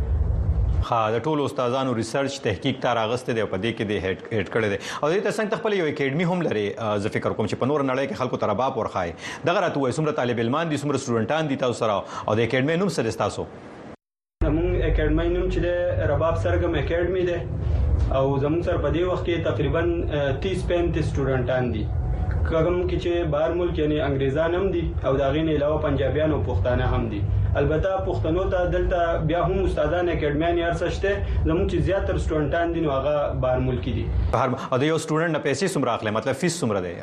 ها 0.89 0.97
د 1.13 1.23
ټولو 1.27 1.45
استادانو 1.49 1.93
ریسرچ 1.95 2.35
تحقیق 2.43 2.77
تار 2.83 2.97
اغسته 3.03 3.33
دی 3.37 3.45
په 3.53 3.57
دې 3.63 3.71
کې 3.77 3.83
د 3.89 3.93
هډ 4.03 4.51
کړی 4.53 4.67
دی. 4.73 4.77
او 5.01 5.07
دې 5.11 5.19
ترڅنګ 5.25 5.59
خپل 5.61 5.73
یو 5.77 5.87
اکیډمي 5.87 6.25
هم 6.33 6.45
لري. 6.47 6.65
زه 7.05 7.09
فکر 7.15 7.31
کوم 7.39 7.49
چې 7.51 7.61
په 7.63 7.69
نور 7.71 7.83
نړۍ 7.89 8.05
کې 8.09 8.19
خلکو 8.21 8.41
تر 8.43 8.53
باب 8.61 8.77
ورخای 8.81 9.11
دغه 9.49 9.63
راته 9.65 9.81
وای 9.81 9.95
څومره 9.97 10.19
طالب 10.21 10.39
علمان 10.45 10.71
دي 10.71 10.77
څومره 10.83 10.97
سټوډنټان 11.03 11.43
دي 11.51 11.57
تاسو 11.63 11.79
سره. 11.81 11.95
او 12.27 12.35
د 12.39 12.47
اکیډمي 12.47 12.75
نوم 12.83 12.93
سره 12.99 13.17
تاسو 13.23 13.47
زموږ 14.45 14.69
اکیډمي 14.89 15.27
نوم 15.35 15.47
چې 15.53 15.59
رباب 16.13 16.35
سرګم 16.43 16.73
اکیډمي 16.81 17.23
ده 17.29 17.39
او 18.17 18.25
زموږ 18.43 18.61
سره 18.67 18.77
په 18.85 18.89
دې 18.95 19.03
وخت 19.11 19.25
کې 19.27 19.35
تقریبا 19.49 19.81
30 20.43 20.67
35 20.71 21.07
سټوډنټان 21.09 21.63
دي 21.77 21.83
کوم 22.51 22.77
کې 22.89 22.97
چې 23.03 23.31
بهر 23.33 23.57
ملک 23.61 23.79
یعنی 23.83 23.97
انګریزان 24.09 24.55
هم 24.59 24.71
دي 24.75 24.83
او 25.09 25.13
دا 25.21 25.31
غین 25.37 25.49
علاوه 25.55 25.81
پنجابیان 25.87 26.35
او 26.37 26.41
پښتانه 26.49 26.85
هم 26.93 27.09
دي 27.13 27.21
البته 27.61 27.89
پښتنو 28.07 28.43
ته 28.53 28.69
دلته 28.75 29.17
بیا 29.31 29.41
هم 29.49 29.65
استادان 29.65 30.09
اکیډمیان 30.15 30.61
یارسشته 30.63 31.11
زموږ 31.45 31.71
چې 31.71 31.77
زیاتره 31.89 32.17
سټوډنټان 32.17 32.73
دي 32.77 32.81
نو 32.87 32.91
هغه 32.97 33.15
بهر 33.45 33.59
ملک 33.69 33.89
دي. 33.99 34.05
بهر 34.33 34.49
او 34.71 34.77
د 34.77 34.83
یو 34.91 34.97
سټوډنټ 34.97 35.31
نه 35.37 35.39
پیسې 35.47 35.67
څومره 35.75 35.89
اخلي 35.95 36.11
مطلب 36.19 36.41
فیس 36.45 36.59
څومره 36.61 36.79
دی؟ 36.87 36.95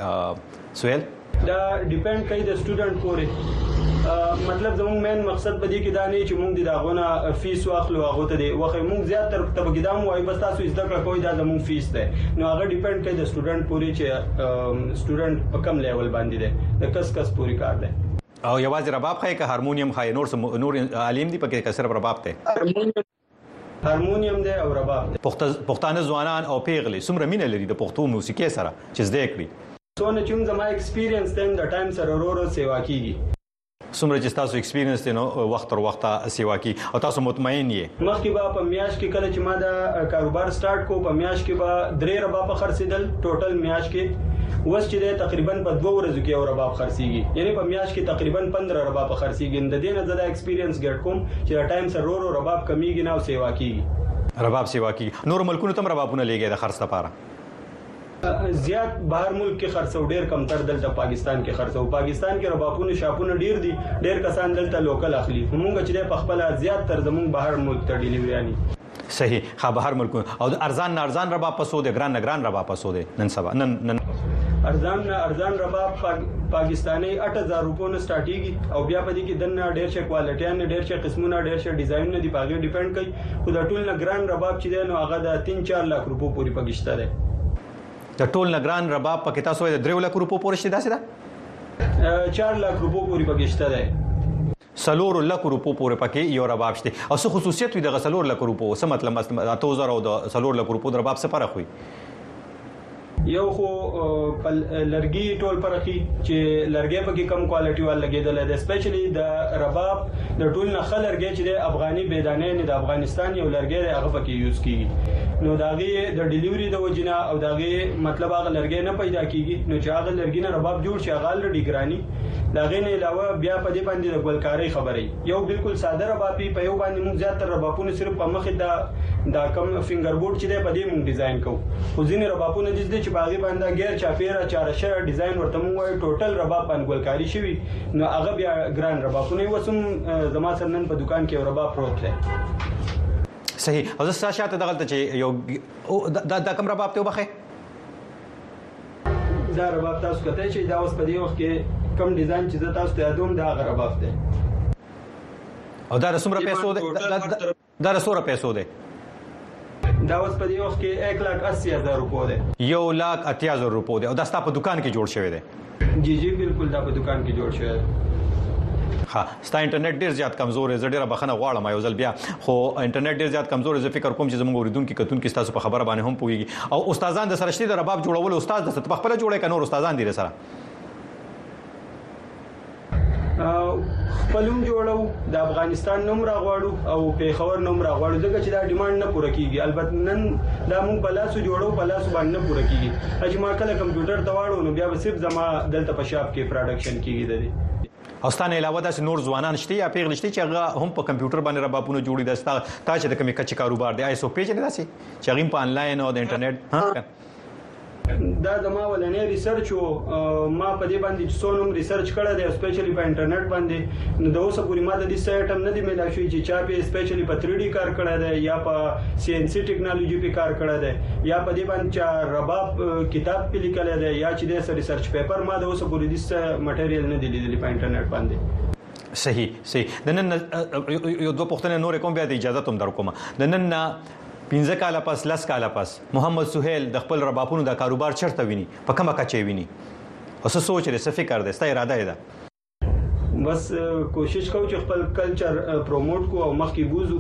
سویل؟ 0.82 1.06
دا 1.46 1.60
depend 1.88 2.28
کوي 2.28 2.42
د 2.42 2.56
student 2.60 2.96
پورې 3.02 3.73
مطلب 4.42 4.76
زموږ 4.76 4.98
main 5.02 5.20
مقصد 5.26 5.58
په 5.60 5.66
دې 5.72 5.78
کې 5.84 5.90
دا 5.96 6.04
نه 6.12 6.20
چې 6.28 6.34
موږ 6.38 6.52
د 6.58 6.60
داغونه 6.68 7.32
fees 7.42 7.66
واخلو 7.70 8.00
هغه 8.04 8.24
ته 8.30 8.36
دی 8.40 8.48
وخت 8.62 8.76
موږ 8.86 9.02
زیاتره 9.10 9.44
ته 9.58 9.64
بګیدام 9.66 10.00
وای 10.06 10.22
بس 10.28 10.38
تاسو 10.44 10.66
زده 10.68 10.84
کړه 10.88 11.00
کوی 11.08 11.20
دا 11.26 11.32
زموږ 11.40 11.60
fees 11.68 11.86
ده 11.96 12.04
نو 12.38 12.44
هغه 12.52 12.64
depend 12.72 12.98
کوي 13.04 13.14
د 13.18 13.22
student 13.30 13.62
پورې 13.70 13.90
چې 13.98 14.06
student 15.02 15.36
په 15.56 15.58
کم 15.66 15.76
لیول 15.84 16.08
باندې 16.16 16.36
ده 16.44 16.50
د 16.80 16.84
کس 16.96 17.12
کس 17.18 17.28
پوری 17.36 17.56
کار 17.60 17.76
ده 17.84 17.90
او 18.48 18.54
یوازې 18.60 18.88
رباب 18.96 19.20
خای 19.24 19.34
که 19.42 19.50
هارمونیم 19.52 19.92
خای 19.98 20.08
نور 20.18 20.26
نور 20.64 20.80
عالم 21.04 21.28
دی 21.34 21.38
پکې 21.44 21.58
کسر 21.68 21.84
رباب 21.98 22.16
ته؟ 22.24 22.32
هارمونیم 23.84 24.42
دی 24.48 24.56
او 24.64 24.68
رباب 24.80 25.14
دی. 25.14 25.22
پښتانه 25.68 26.00
ځوانان 26.10 26.42
او 26.54 26.58
پیغلي 26.70 27.00
څومره 27.00 27.24
مینه 27.34 27.46
لري 27.54 27.70
د 27.74 27.80
پښتو 27.84 28.10
موسیقي 28.16 28.50
سره 28.58 28.74
چې 28.94 29.02
زده 29.12 29.24
کړي. 29.36 29.46
څونه 30.00 30.20
چې 30.26 30.32
زما 30.52 30.64
experience 30.74 31.34
تم 31.40 31.56
د 31.62 31.72
time 31.72 31.96
سره 32.02 32.10
ورو 32.20 32.28
ورو 32.34 32.44
سیوا 32.58 32.78
کیږي 32.90 33.14
څومره 33.94 34.18
چې 34.22 34.36
تاسو 34.36 34.56
experience 34.60 35.04
دی 35.06 35.12
نو 35.16 35.24
وخت 35.54 35.68
تر 35.72 35.82
وخته 35.86 36.30
سیوا 36.36 36.56
کی 36.66 36.72
او 36.92 37.00
تاسو 37.06 37.24
مطمئن 37.26 37.70
یې؟ 37.70 38.06
مخکې 38.08 38.30
به 38.36 38.54
په 38.58 38.68
میاش 38.70 38.94
کې 39.00 39.08
کله 39.16 39.28
چې 39.34 39.40
ما 39.48 39.54
دا 39.64 40.04
کاروبار 40.14 40.50
سٹارټ 40.58 40.86
کو 40.92 41.00
په 41.08 41.18
میاش 41.18 41.42
کې 41.42 41.54
به 41.60 41.98
درې 42.04 42.16
ربا 42.26 42.40
په 42.52 42.54
خرڅیدل 42.62 43.02
total 43.22 43.60
میاش 43.66 43.90
کې. 43.96 44.04
وس 44.72 44.84
چې 44.90 45.18
تقریبا 45.24 45.54
په 45.66 45.72
دوه 45.80 45.92
ورځو 45.96 46.20
کې 46.24 46.30
یو 46.36 46.44
رباب 46.50 46.72
خرڅيږي 46.78 47.22
یعنی 47.40 47.52
په 47.58 47.64
میاش 47.70 47.90
کې 47.94 48.02
تقریبا 48.12 48.40
15 48.56 48.86
رباب 48.88 49.12
خرڅيږي 49.20 49.60
د 49.74 49.84
دې 49.84 49.90
نه 49.96 50.02
زړه 50.08 50.22
experience 50.30 50.80
get 50.84 50.96
کوم 51.04 51.18
چې 51.46 51.68
time 51.74 51.92
سره 51.96 52.06
ورو 52.14 52.32
رباب 52.38 52.64
کمیږي 52.70 53.02
نه 53.08 53.12
او 53.16 53.20
سیوا 53.28 53.50
کیږي. 53.58 53.82
رباب 54.46 54.68
سیوا 54.68 54.90
کی 54.98 55.10
نور 55.32 55.40
ملکونو 55.50 55.72
تم 55.78 55.86
ربابونه 55.94 56.24
لګي 56.24 56.48
د 56.52 56.60
خرڅ 56.62 56.82
لپاره 56.82 57.33
زیات 58.66 58.92
بهر 59.12 59.32
ملک 59.38 59.56
کې 59.60 59.68
خرڅو 59.74 60.00
ډیر 60.12 60.24
کم 60.28 60.44
تر 60.52 60.62
دلته 60.68 60.90
پاکستان 60.98 61.42
کې 61.44 61.52
خرڅو 61.58 61.84
پاکستان 61.96 62.38
کې 62.40 62.52
ربابونه 62.54 62.94
شاپونه 63.00 63.34
ډیر 63.42 63.58
دي 63.64 63.72
ډیر 64.06 64.22
کسان 64.28 64.54
دلته 64.58 64.80
لوکل 64.86 65.14
اخلي. 65.18 65.42
موږ 65.52 65.74
چې 65.88 66.08
په 66.12 66.16
خپل 66.22 66.38
زیات 66.62 66.86
تر 66.92 67.02
زموږ 67.08 67.26
بهر 67.36 67.60
ملک 67.66 67.82
ته 67.90 67.98
ډیلیوري 68.04 68.34
اني 68.40 68.54
صحیح. 69.16 69.40
خبر 69.64 69.96
ملکونه 70.02 70.24
او 70.40 70.48
ارزان 70.68 70.98
ارزان 70.98 71.32
رباب 71.36 71.58
پسو 71.58 71.82
دي 71.88 71.90
ګران 71.98 72.20
ګران 72.26 72.46
رباب 72.46 72.66
پسو 72.72 72.92
دي 72.98 73.02
نن 73.18 73.28
سبا 73.34 73.52
نن 73.62 73.76
نن. 73.90 74.00
ارزان 74.70 75.10
ارزان 75.16 75.58
رباب 75.64 75.90
پاکستانی 76.56 77.10
8000 77.26 77.62
روپو 77.68 77.88
نه 77.88 77.98
سٹارټيږي 78.06 78.52
او 78.74 78.80
بیا 78.90 79.00
په 79.06 79.12
دې 79.16 79.22
کې 79.28 79.34
دنه 79.42 79.64
ډېر 79.76 79.88
شه 79.94 80.02
کوالټي 80.08 80.48
نه 80.60 80.66
ډېر 80.72 80.82
شه 80.88 80.96
قسمونه 81.04 81.42
ډېر 81.48 81.58
شه 81.66 81.70
ډیزاین 81.82 82.10
نه 82.14 82.20
دی 82.24 82.30
پاګه 82.36 82.56
ډیپند 82.64 82.90
کوي. 82.96 83.10
خو 83.44 83.50
د 83.58 83.68
ټول 83.68 83.80
نه 83.90 83.94
ګران 84.02 84.26
رباب 84.32 84.54
چې 84.62 84.68
دی 84.72 84.80
نو 84.90 84.94
هغه 85.04 85.18
د 85.26 85.28
3-4 85.50 85.92
لک 85.92 86.02
روپو 86.14 86.32
پورې 86.36 86.50
پګشته 86.58 86.92
دی 87.02 87.08
د 88.18 88.32
ټول 88.34 88.50
نه 88.54 88.58
ګران 88.64 88.88
رباب 88.94 89.22
پکې 89.26 89.44
تاسو 89.50 89.68
د 89.70 89.84
3 89.86 90.02
لک 90.06 90.16
روپو 90.22 90.36
پورې 90.42 90.56
شته 90.62 90.70
داسې 90.74 90.88
ده 90.94 90.98
4 92.40 92.60
لک 92.64 92.82
روپو 92.86 93.00
پورې 93.06 93.24
پګشته 93.30 93.66
دی 93.74 93.84
سلور 94.82 95.16
لک 95.22 95.46
روپو 95.54 95.72
پورې 95.80 95.96
پکې 96.02 96.36
یو 96.38 96.46
رباب 96.52 96.80
شته 96.80 96.92
او 97.10 97.16
څه 97.16 97.34
خصوصیت 97.36 97.76
وي 97.76 97.82
د 97.86 97.98
سلور 98.06 98.30
لک 98.32 98.42
روپو 98.50 98.70
څه 98.74 98.92
مطلب 98.94 99.20
8000 99.24 99.94
او 99.94 100.00
د 100.08 100.32
سلور 100.36 100.60
لک 100.60 100.74
روپو 100.76 100.92
د 100.96 101.02
رباب 101.02 101.20
څه 101.22 101.34
فرق 101.36 101.56
وي 101.60 101.66
یو 103.32 103.44
خو 103.56 103.68
لرګي 104.44 105.26
ټول 105.42 105.60
پرخي 105.66 105.94
چې 106.26 106.38
لرګي 106.72 107.00
پکې 107.06 107.24
کم 107.28 107.46
کوالټي 107.52 107.84
ول 107.86 108.02
لګیدل 108.04 108.40
دي 108.50 108.58
سپیشلی 108.64 109.04
د 109.14 109.20
رباب 109.62 110.02
د 110.40 110.42
ټول 110.54 110.68
نه 110.72 110.82
خلرګي 110.90 111.30
چې 111.36 111.42
د 111.46 111.62
افغاني 111.68 112.04
بيدانه 112.10 112.50
نه 112.58 112.66
د 112.72 112.74
افغانستان 112.78 113.38
یو 113.40 113.46
لرګي 113.54 113.80
هغه 113.98 114.10
پکې 114.16 114.32
یوز 114.42 114.60
کیږي 114.66 114.86
نو 115.42 115.56
داغه 115.56 116.02
د 116.16 116.20
ډیلیوري 116.32 116.66
د 116.72 116.82
وجنه 116.82 117.14
او 117.30 117.38
داغه 117.44 117.70
مطلب 118.06 118.32
هغه 118.34 118.50
لرګي 118.56 118.80
نه 118.88 118.92
پیدا 119.00 119.22
کیږي 119.32 119.56
نو 119.68 119.78
چې 119.82 119.88
هغه 119.96 120.10
لرګي 120.18 120.40
نه 120.44 120.50
رباب 120.56 120.84
جوړ 120.84 120.96
شي 121.04 121.10
هغه 121.10 121.32
لري 121.42 121.62
ګرانی. 121.68 121.98
داغه 122.58 122.80
نه 122.84 122.90
علاوه 122.98 123.24
بیا 123.44 123.56
په 123.64 123.70
دې 123.74 123.82
باندې 123.88 124.08
د 124.14 124.16
ګلکاري 124.26 124.68
خبرې. 124.76 125.06
یو 125.30 125.40
بالکل 125.50 125.76
ساده 125.84 126.10
ربابي 126.12 126.48
په 126.58 126.66
یو 126.68 126.76
باندې 126.82 127.00
موږ 127.06 127.16
زیات 127.22 127.38
تر 127.44 127.48
ربابونه 127.54 127.92
صرف 128.00 128.18
په 128.22 128.26
مخ 128.34 128.48
د 128.62 128.64
دا 129.36 129.44
کم 129.54 129.68
فینګر 129.88 130.14
بورډ 130.20 130.36
چې 130.40 130.46
په 130.66 130.72
دې 130.76 130.82
موږ 130.90 131.00
ډیزاین 131.10 131.40
کوو. 131.44 131.58
خو 131.94 132.04
ځینې 132.10 132.24
ربابونه 132.34 132.70
دې 132.70 132.98
چې 133.04 133.10
باغی 133.18 133.38
باندې 133.44 133.76
غیر 133.78 133.98
چاپیره 134.02 134.46
چارشه 134.52 135.06
ډیزاین 135.08 135.34
ورته 135.38 135.58
موږ 135.64 135.74
وایو 135.78 136.00
ټوټل 136.02 136.32
رباب 136.42 136.68
باندې 136.68 136.88
ګلکاري 136.90 137.26
شوی 137.34 137.54
نو 137.98 138.04
هغه 138.16 138.36
بیا 138.42 138.52
ګران 138.76 139.02
ربابونه 139.06 139.48
وسم 139.56 139.76
زما 140.36 140.54
سره 140.58 140.68
نن 140.76 140.86
په 140.92 141.02
دکان 141.02 141.26
کې 141.26 141.36
رباب 141.50 141.74
پروت 141.74 141.96
دی 142.02 143.03
صحیح 143.56 143.86
او 144.00 144.06
زه 144.10 144.30
شاته 144.30 144.56
دغه 144.56 144.86
چې 144.86 145.14
یو 145.14 145.30
دا 146.10 146.38
دا 146.38 146.52
کوم 146.54 146.68
رباب 146.68 146.94
ته 146.94 147.00
وبخه 147.00 147.26
دا 149.56 149.70
رباب 149.70 150.00
تاسو 150.02 150.20
کته 150.24 150.50
چې 150.50 150.68
دا 150.68 150.76
اوس 150.76 150.94
په 150.94 151.04
دې 151.06 151.16
وخت 151.24 151.36
کې 151.38 151.50
کم 151.98 152.14
ډیزاین 152.20 152.48
چې 152.50 152.74
تاسو 152.78 152.94
ته 152.94 153.02
یادوم 153.02 153.36
دا 153.40 153.50
غرباف 153.58 154.00
دی 154.00 154.10
او 155.90 155.98
دا 155.98 156.10
رسوم 156.16 156.34
پیسو 156.46 156.72
ده 156.72 156.80
دا 157.82 157.92
رسوم 157.92 158.20
پیسو 158.30 158.52
ده 158.52 158.64
دا 160.08 160.16
اوس 160.16 160.34
په 160.38 160.46
دې 160.48 160.60
وخت 160.60 160.80
کې 160.80 160.90
1 161.10 161.22
لک 161.26 161.42
80 161.50 161.74
هزار 161.76 161.96
روپو 162.04 162.26
ده 162.26 162.36
یو 162.70 162.82
لک 162.92 163.18
80 163.34 163.48
هزار 163.54 163.70
روپو 163.76 163.98
ده 163.98 164.08
او 164.08 164.14
دا 164.14 164.24
ستاسو 164.24 164.44
په 164.44 164.56
دکان 164.58 164.82
کې 164.82 164.90
جوړ 164.94 165.06
شوی 165.06 165.30
دی 165.30 165.40
جی 166.06 166.16
جی 166.24 166.30
بالکل 166.42 166.68
دا 166.72 166.80
په 166.88 166.90
دکان 166.98 167.24
کې 167.26 167.32
جوړ 167.38 167.50
شوی 167.58 167.68
دی 167.68 168.13
ها 169.14 169.22
ستا 169.42 169.58
انټرنیټ 169.58 169.94
ډیر 170.04 170.10
زیات 170.20 170.36
کمزور 170.42 170.74
دی 170.74 170.78
ډیره 170.88 171.06
بخنه 171.14 171.38
غواړم 171.42 171.70
یو 171.76 171.80
ځل 171.86 171.94
بیا. 172.02 172.10
خو 172.40 172.54
انټرنیټ 172.84 173.16
ډیر 173.22 173.28
زیات 173.36 173.50
کمزور 173.54 173.80
دی 173.84 173.94
فکر 173.98 174.10
کوم 174.18 174.28
چې 174.28 174.36
زموږ 174.42 174.54
اوریدونکو 174.56 174.98
کتون 175.04 175.18
کې 175.20 175.40
تاسو 175.40 175.56
په 175.60 175.68
خبره 175.68 175.84
باندې 175.84 176.02
هم 176.08 176.16
پويږي 176.20 176.46
او 176.72 176.90
استادان 176.96 177.32
د 177.32 177.40
سرشتي 177.44 177.72
د 177.72 177.80
رباب 177.84 178.04
جوړول 178.08 178.32
استاد 178.42 178.60
د 178.68 178.70
خپل 179.00 179.16
جوړه 179.16 179.46
کنور 179.46 179.62
استادان 179.68 180.02
دي 180.02 180.12
سره؟ 180.20 180.62
خپلوم 183.34 184.58
جوړو 184.66 184.98
د 185.32 185.34
افغانستان 185.46 186.04
نوم 186.08 186.20
راغواړو 186.28 186.70
او 186.92 187.00
پیښور 187.18 187.56
نوم 187.66 187.82
راغواړو 187.86 188.22
ځکه 188.24 188.38
چې 188.44 188.50
دا 188.54 188.60
ډیماند 188.70 188.96
نه 189.02 189.08
پوره 189.16 189.30
کیږي. 189.36 189.58
البته 189.66 189.92
نن 190.08 190.20
دا 190.70 190.78
موږ 190.86 190.98
په 191.06 191.10
لاسو 191.18 191.44
جوړو 191.48 191.68
په 191.80 191.84
لاسو 191.90 192.08
باندې 192.16 192.32
نه 192.36 192.40
پوره 192.48 192.62
کیږي. 192.70 192.90
چې 193.30 193.38
ما 193.44 193.50
کله 193.60 193.72
کمپیوټر 193.82 194.18
ته 194.28 194.32
واړو 194.36 194.64
نو 194.68 194.72
بیا 194.78 194.86
به 194.94 195.02
صرف 195.04 195.16
زما 195.26 195.46
دلته 195.76 195.92
په 196.00 196.10
شاپ 196.10 196.28
کې 196.34 196.42
پروډکشن 196.50 196.96
کیږي 197.04 197.24
د 197.30 197.32
دې 197.42 197.73
او 198.24 198.30
ستانه 198.36 198.56
علاوه 198.60 198.80
د 198.86 199.00
نور 199.08 199.18
ځوانان 199.30 199.56
شته 199.62 199.74
یا 199.80 199.88
پیغل 199.96 200.14
شته 200.20 200.28
چې 200.34 200.40
هغه 200.44 200.84
هم 200.84 200.90
په 200.98 201.02
کمپیوټر 201.08 201.40
باندې 201.46 201.60
ربابونه 201.66 202.00
جوړي 202.06 202.24
دستا 202.30 202.52
تا 202.86 202.94
چې 202.98 203.06
د 203.12 203.14
کومې 203.20 203.32
کچ 203.40 203.54
کاروبار 203.60 203.98
دی. 203.98 204.04
آی 204.08 204.16
سو 204.22 204.28
پیج 204.38 204.48
نه 204.54 204.62
داسي 204.66 204.84
چې 204.86 205.28
هغه 205.34 205.50
په 205.56 205.66
انلاین 205.68 206.04
او 206.06 206.10
د 206.16 206.18
انټرنیټ 206.24 206.56
ها 206.74 207.04
دا 208.04 208.54
د 208.64 208.66
ما 208.72 208.80
ولنې 208.86 209.22
ریسرچ 209.28 209.70
او 209.72 209.84
ما 210.60 210.70
په 210.80 210.86
دې 210.88 210.98
باندې 211.04 211.24
څونم 211.40 211.70
ریسرچ 211.76 212.10
کړی 212.16 212.32
دی 212.38 212.48
سپیشلی 212.56 212.90
په 212.98 213.04
انټرنیټ 213.08 213.44
باندې 213.52 213.78
نو 214.24 214.32
د 214.34 214.42
اوسه 214.46 214.64
پوری 214.70 214.82
ما 214.88 214.96
د 215.02 215.04
دې 215.12 215.18
سایټم 215.26 215.62
نه 215.66 215.70
دی 215.76 215.84
ملا 215.86 216.08
شوی 216.16 216.24
چې 216.32 216.40
چا 216.48 216.58
په 216.70 216.88
سپیشلی 216.88 217.24
په 217.30 217.36
3D 217.44 217.68
کار 217.76 217.92
کړی 218.00 218.16
دی 218.22 218.32
یا 218.46 218.56
په 218.66 218.74
سی 219.26 219.36
ان 219.36 219.48
سی 219.54 219.62
ټیکنالوژي 219.70 220.18
په 220.24 220.30
کار 220.38 220.52
کړی 220.62 220.76
دی 220.82 221.30
یا 221.30 221.38
په 221.46 221.54
دې 221.56 221.64
باندې 221.70 221.88
چې 221.94 222.02
رباب 222.34 222.66
کتاب 223.14 223.46
په 223.54 223.62
لیکل 223.62 223.90
دی 224.02 224.10
یا 224.18 224.32
چې 224.38 224.44
د 224.50 224.76
research 224.80 225.08
paper 225.14 225.46
ما 225.52 225.56
د 225.62 225.64
اوسه 225.70 225.88
پوری 225.94 226.10
دې 226.10 226.60
material 226.68 227.08
نه 227.12 227.22
دی 227.22 227.30
لیدلی 227.36 227.62
په 227.62 227.70
internet 227.72 228.06
باندې. 228.16 228.36
صحیح 229.22 229.48
صحیح. 229.72 229.96
د 230.06 230.18
نن 230.18 230.28
یو 230.32 231.32
دوه 231.32 231.48
پښتنه 231.52 231.80
نور 231.86 231.98
کوم؟ 232.04 232.20
بیا 232.20 232.28
د 232.34 232.38
اجازه 232.42 232.64
تم 232.68 232.82
در 232.84 232.94
کوم 233.00 233.10
د 233.40 233.52
نن 233.54 233.74
پنځه 234.54 234.74
کاله 234.80 234.98
پس 235.06 235.22
لس 235.26 235.44
کاله 235.50 235.68
پس 235.76 235.92
محمد 236.16 236.50
سہیل 236.50 236.84
د 236.96 237.02
خپل 237.04 237.22
رباپونو 237.28 237.62
د 237.68 237.78
کاروبار 237.78 238.18
چرته 238.20 238.44
ویني؟ 238.50 238.66
په 238.90 238.98
کومه 239.00 239.14
کچې 239.20 239.48
ویني؟ 239.48 239.64
اوس 240.48 240.58
سوچ 240.66 240.88
لري 240.88 240.98
څه 240.98 241.10
فکر 241.20 241.46
ده 241.46 241.54
ستاسو 241.58 241.76
اراده 241.76 242.04
ده 242.10 242.43
بس 243.46 243.70
کوشش 244.16 244.50
کوو 244.50 244.66
چې 244.70 244.76
خپل 244.84 245.00
culture 245.20 245.60
promote 245.86 246.30
کو 246.30 246.42
او 246.44 246.52
مخکې 246.62 246.84
بوزو. 246.94 247.18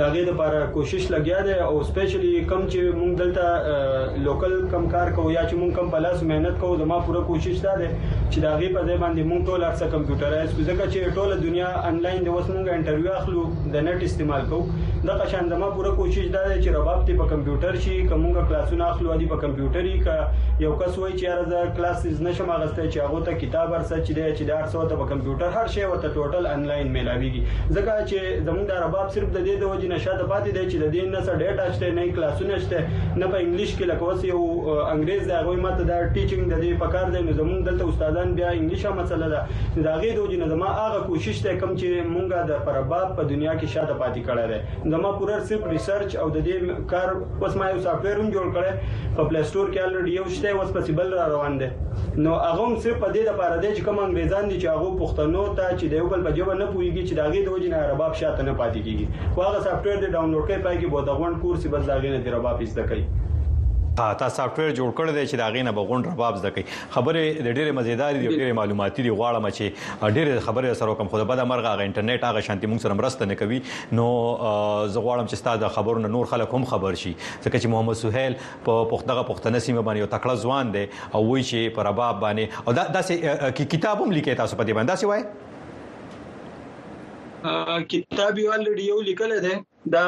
دا 0.00 0.06
غي 0.14 0.24
د 0.24 0.36
لپاره 0.36 0.66
کوشش 0.72 1.10
لګیا 1.10 1.40
دی 1.46 1.54
او 1.66 1.82
سپیشلی 1.90 2.32
کم 2.48 2.66
چې 2.72 2.80
مونږ 2.98 3.12
دلته 3.20 4.24
لوکل 4.26 4.56
کم 4.70 4.88
کار 4.94 5.10
کوو 5.18 5.30
یا 5.30 5.44
چې 5.48 5.54
مونږ 5.60 5.72
کم 5.78 5.90
پلاس 5.94 6.22
مهنت 6.30 6.60
کوو 6.64 6.80
زما 6.82 6.98
پوره 7.06 7.22
کوشش 7.30 7.62
ده 7.66 7.90
چې 8.30 8.38
دا 8.46 8.52
غي 8.62 8.68
په 8.74 8.86
ځای 8.86 8.96
باندې 9.04 9.22
مونږ 9.30 9.46
ټول 9.50 9.64
ارڅ 9.70 9.80
کمپیوټرایز 9.94 10.50
کو 10.56 10.62
ځکه 10.70 10.84
چې 10.92 11.14
ټوله 11.16 11.36
دنیا 11.46 11.70
انلاین 11.92 12.20
د 12.28 12.36
وس 12.36 12.50
مونږ 12.50 12.68
انټرویو 12.76 13.16
اخلو 13.20 13.42
د 13.76 13.88
نت 13.88 14.06
استعمال 14.10 14.46
کوو. 14.50 14.84
دا 15.06 15.14
قشان 15.18 15.48
زما 15.54 15.66
پوره 15.78 15.90
کوشش 15.96 16.30
ده 16.34 16.44
چې 16.62 16.68
رباب 16.76 17.02
ته 17.06 17.18
په 17.18 17.26
کمپیوټر 17.32 17.82
شي 17.86 17.96
کومه 18.12 18.44
کلاسونه 18.48 18.86
اخلو 18.92 19.18
دي 19.22 19.26
په 19.32 19.42
کمپیوټري 19.44 19.94
ک 20.06 20.62
یو 20.64 20.72
کس 20.80 20.98
وای 20.98 21.12
چې 21.18 21.26
راځه 21.36 21.76
کلاسز 21.76 22.22
نشم 22.28 22.50
اغسته 22.54 22.90
چې 22.92 22.98
هغه 23.04 23.20
ته 23.28 23.32
کتاب 23.42 23.74
ارڅ 23.78 23.90
چې 24.06 24.12
دی 24.16 24.26
چې 24.36 24.42
دا 24.50 24.56
ارڅ 24.62 24.72
ته 24.92 24.96
په 25.02 25.06
کمپیوټر 25.12 25.50
هر 25.66 25.72
شی 25.74 25.84
ورته 25.90 26.08
ټوټل 26.14 26.46
انلاین 26.54 26.90
میلاویږي 26.96 27.42
ځکه 27.76 27.92
چې 28.08 28.18
زموږ 28.46 28.64
د 28.70 28.72
رباب 28.82 29.08
صرف 29.14 29.30
د 29.36 29.38
دې 29.46 29.54
د 29.62 29.64
وجې 29.70 29.88
نشاته 29.94 30.24
پاتې 30.32 30.50
دی 30.56 30.64
چې 30.70 30.76
د 30.82 30.86
دې 30.94 31.02
نه 31.14 31.20
څه 31.26 31.32
ډیټا 31.40 31.66
شته 31.74 31.86
نه 31.96 32.02
کلاسونه 32.18 32.58
شته 32.64 32.78
نه 33.20 33.26
په 33.32 33.36
انګلیش 33.42 33.72
کې 33.78 33.84
لکه 33.90 34.04
وس 34.08 34.24
یو 34.30 34.42
انګريز 34.92 35.22
دا 35.30 35.40
غوي 35.46 35.60
ماته 35.64 35.88
دا 35.90 35.96
ټیچینګ 36.14 36.44
د 36.52 36.54
دې 36.62 36.70
پکار 36.82 37.06
دی 37.14 37.22
نو 37.26 37.32
زموږ 37.40 37.58
دلته 37.68 37.88
استادان 37.88 38.34
بیا 38.38 38.52
انګلیشه 38.58 38.90
مسله 39.00 39.26
ده. 39.32 39.40
دا 39.88 39.94
غي 40.00 40.10
د 40.14 40.18
وجې 40.24 40.38
نه 40.42 40.48
زما 40.52 40.68
هغه 40.76 41.00
کوشش 41.08 41.42
ته 41.46 41.56
کم 41.64 41.74
چې 41.80 41.88
مونږه 42.12 42.38
د 42.50 42.52
رباب 42.78 43.08
په 43.16 43.22
دنیا 43.32 43.56
کې 43.60 43.66
شاته 43.74 43.94
پاتې 44.02 44.20
کړی 44.28 44.46
دی. 44.50 44.90
زما 44.94 45.12
پوره 45.18 45.40
صرف 45.50 45.66
ریسرچ 45.74 46.16
او 46.22 46.28
د 46.36 46.46
دې 46.46 46.56
کار 46.94 47.08
اوس 47.42 47.56
ما 47.62 47.72
یو 47.72 47.82
سافټویر 47.86 48.16
هم 48.22 48.30
جوړ 48.36 48.46
کړی 48.56 48.72
په 49.16 49.28
پلی 49.28 49.42
سٹور 49.50 49.66
کې 49.72 49.80
الریډي 49.86 50.12
یو 50.18 50.26
شته 50.36 50.48
اوس 50.60 50.72
پسیبل 50.78 51.12
را 51.18 51.26
روان 51.34 51.60
دي 51.64 51.68
نو 52.24 52.32
هغه 52.46 52.62
هم 52.66 52.80
صرف 52.84 52.98
په 53.04 53.08
دې 53.14 53.22
لپاره 53.30 53.56
دی 53.62 53.70
چې 53.76 53.82
کوم 53.86 53.98
انګريزان 54.06 54.44
دي 54.50 54.56
چې 54.60 54.66
هغه 54.74 54.88
پښتنو 55.02 55.42
ته 55.60 55.76
چې 55.78 55.86
د 55.92 56.00
یو 56.00 56.08
بل 56.14 56.24
په 56.26 56.32
جواب 56.38 56.58
نه 56.62 56.66
پويږي 56.72 57.02
چې 57.08 57.14
داغه 57.20 57.40
د 57.44 57.48
وجې 57.54 57.68
نه 57.74 57.78
رباب 57.92 58.18
شاته 58.22 58.48
نه 58.48 58.54
پاتې 58.60 58.80
کیږي 58.86 59.06
خو 59.34 59.46
هغه 59.46 59.60
سافټویر 59.66 60.02
دی 60.02 60.08
ډاونلوډ 60.14 60.44
کوي 60.48 60.58
پای 60.66 60.76
کې 60.80 60.86
بو 60.92 61.06
د 61.08 61.22
غون 61.22 61.38
کورس 61.44 61.70
بس 61.76 61.86
داغه 61.92 62.12
نه 62.16 62.20
دی 62.26 62.36
رباب 62.36 62.66
زده 62.72 62.84
کوي 62.92 63.04
ها 63.98 64.14
تا 64.20 64.28
سافټویر 64.28 64.72
جوړ 64.78 64.90
کړی 64.96 65.12
دی 65.16 65.22
چې 65.26 65.36
دا 65.40 65.48
غینه 65.52 65.72
بغون 65.76 66.02
رباب 66.06 66.38
زده 66.40 66.50
کوي 66.56 66.64
خبره 66.96 67.20
د 67.20 67.48
ډېره 67.56 67.76
مزیدار 67.78 68.12
دي 68.16 68.26
ډېره 68.28 68.56
معلوماتي 68.58 69.02
دي 69.06 69.12
غواړم 69.20 69.46
چې 69.58 69.64
ډېره 70.16 70.44
خبره 70.48 70.74
سره 70.80 70.96
کوم 70.98 71.08
خو 71.14 71.20
د 71.22 71.24
بده 71.30 71.44
مرغه 71.52 71.72
غ 71.80 71.86
انټرنیټ 71.88 72.20
هغه 72.30 72.40
شانتي 72.48 72.70
موږ 72.72 72.80
سره 72.86 72.98
مرسته 73.00 73.22
نه 73.30 73.36
کوي 73.42 73.60
نو 74.00 74.06
زه 74.96 75.00
غواړم 75.06 75.26
چې 75.30 75.36
ستاسو 75.42 75.62
د 75.64 75.72
خبرونو 75.78 76.12
نور 76.16 76.30
خلک 76.34 76.58
هم 76.58 76.64
خبر 76.74 76.92
شي. 77.04 77.12
ځکه 77.44 77.56
چې 77.62 77.66
محمد 77.76 77.96
سہیل 78.02 78.38
په 78.68 78.84
پختغه 78.92 79.22
پښتنه 79.32 79.58
سیمه 79.68 79.82
باندې 79.88 80.00
یو 80.04 80.12
تکړه 80.16 80.34
ځوان 80.44 80.64
دی 80.76 80.84
او 81.14 81.22
وایي 81.30 81.44
چې 81.50 81.74
په 81.80 81.88
رباب 81.90 82.14
باندې 82.26 82.44
او 82.66 82.70
دا 82.80 82.84
داسې 83.00 83.12
کتاب 83.74 83.96
هم 84.06 84.10
لیکي 84.18 84.32
تاسو 84.44 84.54
په 84.62 84.64
دې 84.64 84.72
باندې 84.76 84.90
داسې 84.92 85.04
وایي 85.10 85.24
کتاب 87.96 88.32
یو 88.44 88.52
الریډي 88.52 88.84
یو 88.92 89.00
لیکل 89.10 89.30
دی 89.48 89.54
دا 89.98 90.06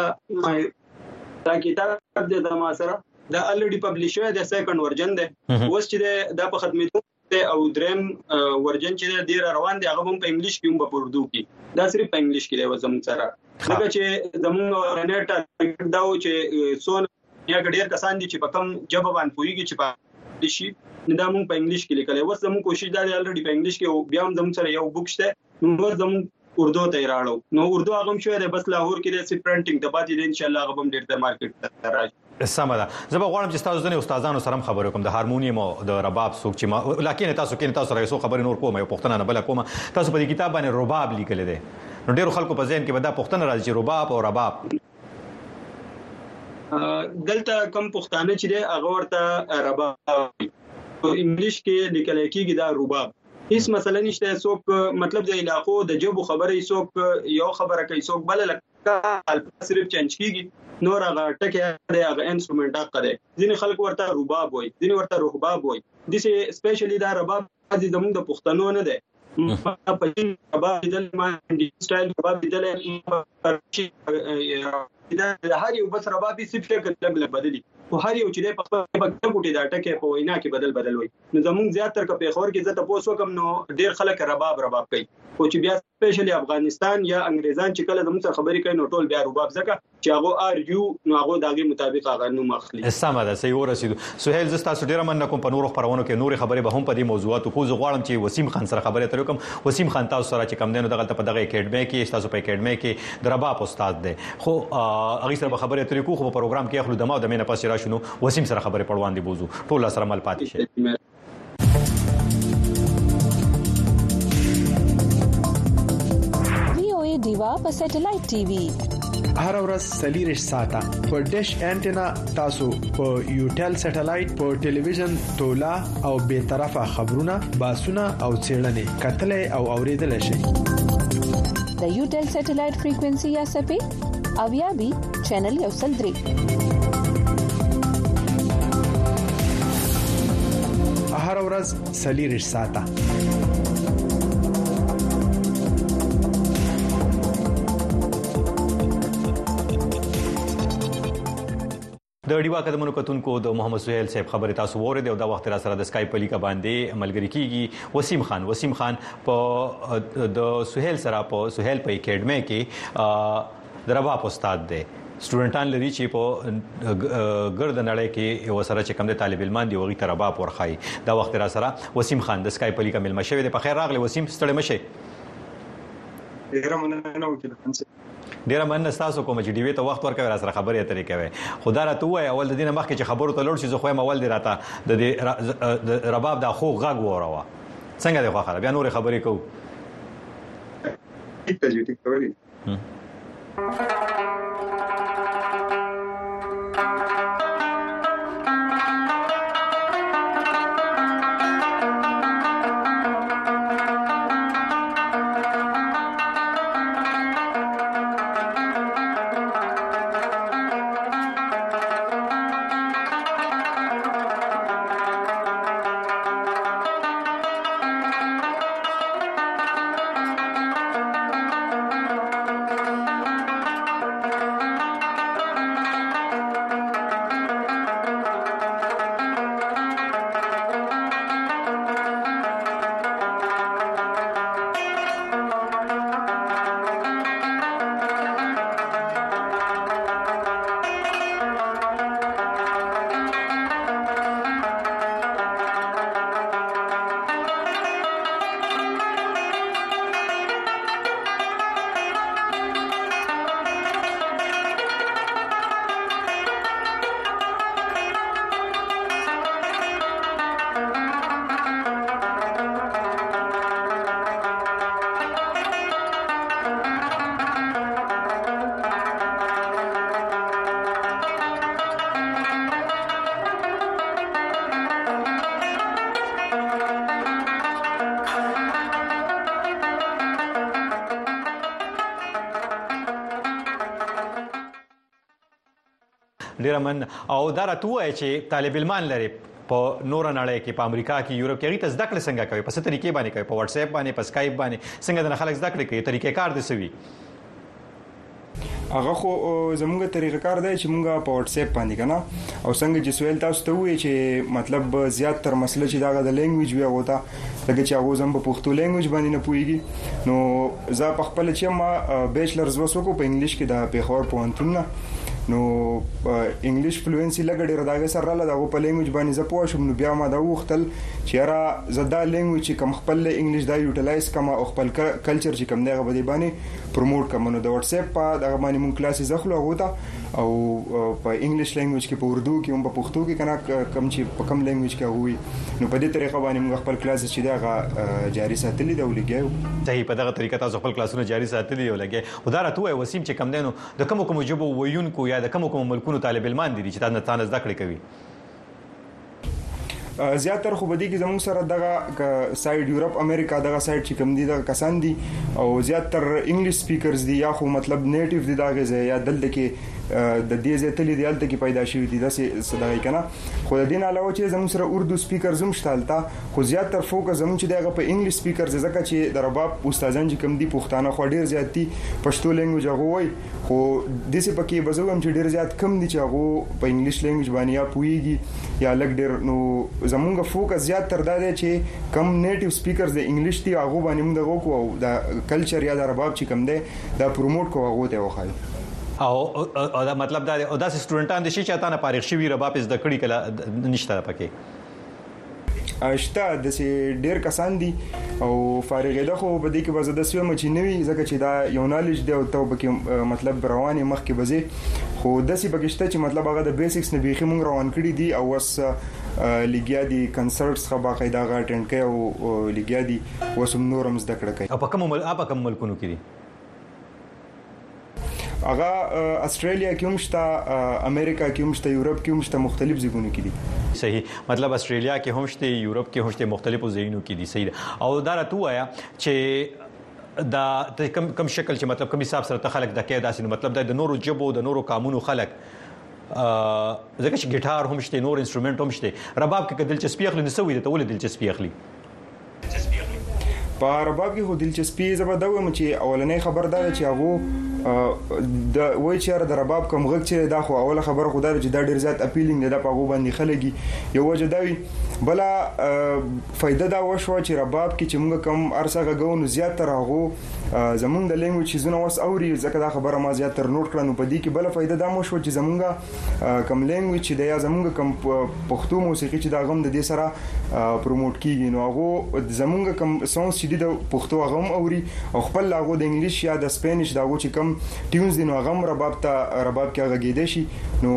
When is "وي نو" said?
80.96-81.38, 335.24-335.90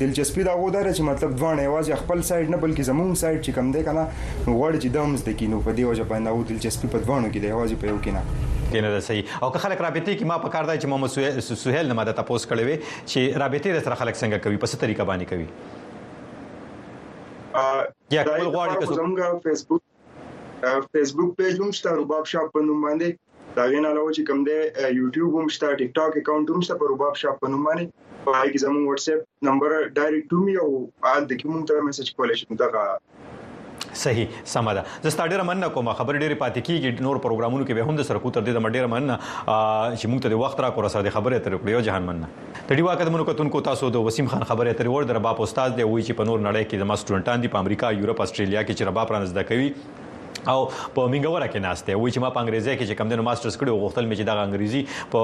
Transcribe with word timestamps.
دلچسپي 0.00 0.42
دا 0.48 0.54
غوډه 0.62 0.94
چې 0.96 1.02
مطلب 1.10 1.36
ځوان 1.42 1.64
یوازې 1.66 2.02
خپل 2.04 2.18
سایډ 2.30 2.46
نه 2.54 2.58
بلکې 2.64 2.82
زموږ 2.90 3.10
سایډ 3.22 3.40
چې 3.44 3.50
کم 3.60 3.66
دی 3.76 3.82
کنه 3.90 4.02
نو 4.46 4.56
غوړ 4.58 4.72
چې 4.82 4.88
دمز 4.96 5.28
د 5.28 5.38
کینو 5.42 5.62
په 5.68 5.78
دی 5.78 5.84
وجه 5.90 6.10
باندې 6.10 6.28
او 6.28 6.42
دلچسپي 6.50 6.88
په 6.96 6.98
ځوانو 7.06 7.28
کې 7.32 7.38
دی 7.42 7.48
یوازې 7.54 7.76
په 7.84 7.86
یو 7.94 7.98
کې 8.04 8.12
نه 8.16 8.61
کنه 8.74 8.90
دا 8.94 9.00
صحیح. 9.08 9.24
او 9.42 9.48
که 9.50 9.58
خلک 9.64 9.78
رابطې 9.86 10.12
کې 10.18 10.24
ما 10.32 10.36
په 10.44 10.48
کار 10.56 10.64
دی 10.70 10.76
چې 10.80 10.86
محمد 10.92 11.10
سہیل 11.62 11.86
نه 11.92 11.96
ماده 12.00 12.12
تاسو 12.20 12.48
کړی 12.50 12.64
وي 12.68 12.76
چې 13.10 13.20
رابطې 13.44 13.70
سره 13.88 13.96
خلک 14.02 14.14
څنګه 14.22 14.38
کوي 14.46 14.58
په 14.64 14.68
څه 14.72 14.76
طریقه 14.84 15.04
باندې 15.10 15.26
کوي؟ 15.32 15.48
یا 18.16 18.22
خپل 18.28 18.48
غواړي 18.54 18.74
که 18.80 18.86
څنګه 18.86 19.26
فیسبوک 19.48 19.82
فیسبوک 20.96 21.30
پیج 21.42 21.54
هم 21.64 21.70
شته 21.80 21.90
رباب 22.00 22.24
شاپ 22.32 22.48
په 22.56 22.60
نوم 22.70 22.80
باندې. 22.88 23.08
دا 23.56 23.64
غین 23.72 23.84
علاوه 23.86 24.12
چې 24.16 24.22
کوم 24.28 24.40
دی 24.48 24.58
یوټیوب 25.00 25.32
هم 25.40 25.46
شته 25.56 25.68
ټیک 25.80 25.90
ټاک 25.98 26.12
اکاونټ 26.20 26.46
هم 26.56 26.62
شته 26.68 26.74
په 26.82 26.86
رباب 26.94 27.14
شاپ 27.24 27.36
په 27.44 27.48
نوم 27.54 27.62
باندې. 27.68 27.86
هغه 28.26 28.48
کې 28.52 28.58
زموږ 28.64 28.84
واتس 28.88 29.08
اپ 29.12 29.20
نمبر 29.48 29.70
ډایرکټ 29.98 30.24
ټو 30.32 30.38
می 30.46 30.54
او 30.64 30.68
ال 31.12 31.22
د 31.30 31.32
کوم 31.42 31.64
ته 31.70 31.86
میسج 31.86 32.08
کولای 32.18 32.36
شي 32.40 32.46
دا 32.62 32.68
صحیح 34.04 34.28
سمه 34.54 34.74
ده 34.78 34.84
زه 35.02 35.10
ستاسو 35.10 35.30
ډیره 35.32 35.46
مننه 35.50 35.68
کوم 35.76 35.92
خبر 36.00 36.18
ډیره 36.18 36.38
پاتې 36.42 36.60
کیږي 36.68 37.06
نور 37.08 37.20
پروګرامونو 37.26 37.66
کې 37.66 37.80
به 37.80 37.90
هم 37.90 38.00
د 38.00 38.08
سرکو 38.10 38.34
تر 38.38 38.46
دې 38.46 38.52
د 38.58 38.76
ډیره 38.76 38.92
مننه 38.94 39.18
چې 39.96 40.06
موږ 40.12 40.26
ته 40.26 40.34
د 40.34 40.42
وخت 40.44 40.64
را 40.66 40.70
کور 40.78 40.88
سره 40.96 41.14
خبره 41.18 41.42
تر 41.48 41.58
کړو 41.64 41.86
جهان 41.88 42.08
مننه 42.10 42.52
د 42.68 42.80
ډیوا 42.80 42.94
قدمونو 43.02 43.24
کتونکو 43.32 43.64
تاسو 43.70 43.90
د 43.96 44.06
وسیم 44.10 44.30
خان 44.34 44.46
خبره 44.52 44.76
تر 44.82 44.92
ور 44.94 45.10
در 45.12 45.18
باپ 45.28 45.42
استاد 45.48 45.76
دی 45.80 45.88
وی 45.88 46.02
چې 46.02 46.20
په 46.20 46.30
نور 46.30 46.44
نړۍ 46.46 46.64
کې 46.70 46.84
د 46.84 46.90
ما 46.92 47.00
سټوډنټان 47.02 47.44
دي 47.46 47.52
په 47.56 47.66
امریکا 47.66 47.92
یورپ 47.98 48.22
استرالیا 48.26 48.62
کې 48.62 48.78
چې 48.78 48.90
رباب 48.92 49.12
پرانځ 49.12 49.28
د 49.38 49.50
کوي 49.52 49.68
او 50.48 50.66
په 50.94 51.06
منګوره 51.12 51.46
کې 51.52 51.56
ناشته 51.66 51.96
وای 51.96 52.12
چې 52.12 52.18
ما 52.24 52.30
په 52.30 52.40
انګریزي 52.44 52.76
کې 52.76 52.84
چې 52.88 52.94
کم 52.98 53.08
دنو 53.14 53.22
ماسترز 53.28 53.56
کړو 53.56 53.80
غوښتل 53.82 54.04
مې 54.08 54.16
چې 54.18 54.24
د 54.28 54.30
انګریزي 54.46 54.82
په 55.12 55.20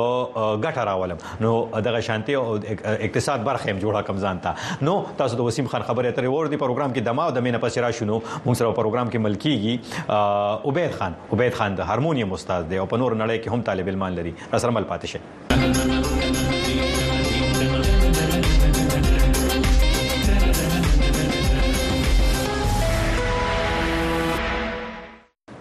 ګټه 0.65 0.83
راولم. 0.91 1.19
نو 1.41 1.53
دغه 1.89 2.01
شانتي 2.09 2.35
او 2.35 2.45
اقتصاد 2.85 3.45
برخه 3.51 3.71
هم 3.71 3.79
جوړه 3.79 4.03
کم 4.11 4.19
ځانتا 4.27 4.55
نو 4.91 4.97
تاسو 5.23 5.41
د 5.43 5.51
وسیم 5.51 5.67
خان 5.75 5.83
خبره 5.91 6.11
ترې 6.11 6.29
ور 6.37 6.53
دي 6.55 6.61
پروګرام 6.65 6.95
کې 6.95 7.11
دما 7.11 7.29
او 7.31 7.37
د 7.39 7.47
مینه 7.49 7.63
پس 7.67 7.79
را 7.87 7.91
شنو 8.01 8.21
موږ 8.47 8.55
سره 8.63 8.75
پروګرام 8.81 9.09
کې 9.13 9.19
ملکیږي 9.27 9.75
عبید 10.73 10.99
خان 11.01 11.19
عبید 11.39 11.61
خان 11.61 11.81
د 11.83 11.93
هارمونیم 11.93 12.39
استاد 12.41 12.71
دی 12.75 12.79
او 12.85 12.87
په 12.95 13.05
نور 13.05 13.19
نړۍ 13.23 13.39
کې 13.45 13.53
هم 13.59 13.63
طالب 13.73 13.95
علمان 13.95 14.21
لري. 14.23 14.35
سره 14.59 14.71
مل 14.71 14.85
پاتې 14.85 15.07
شي 15.07 15.98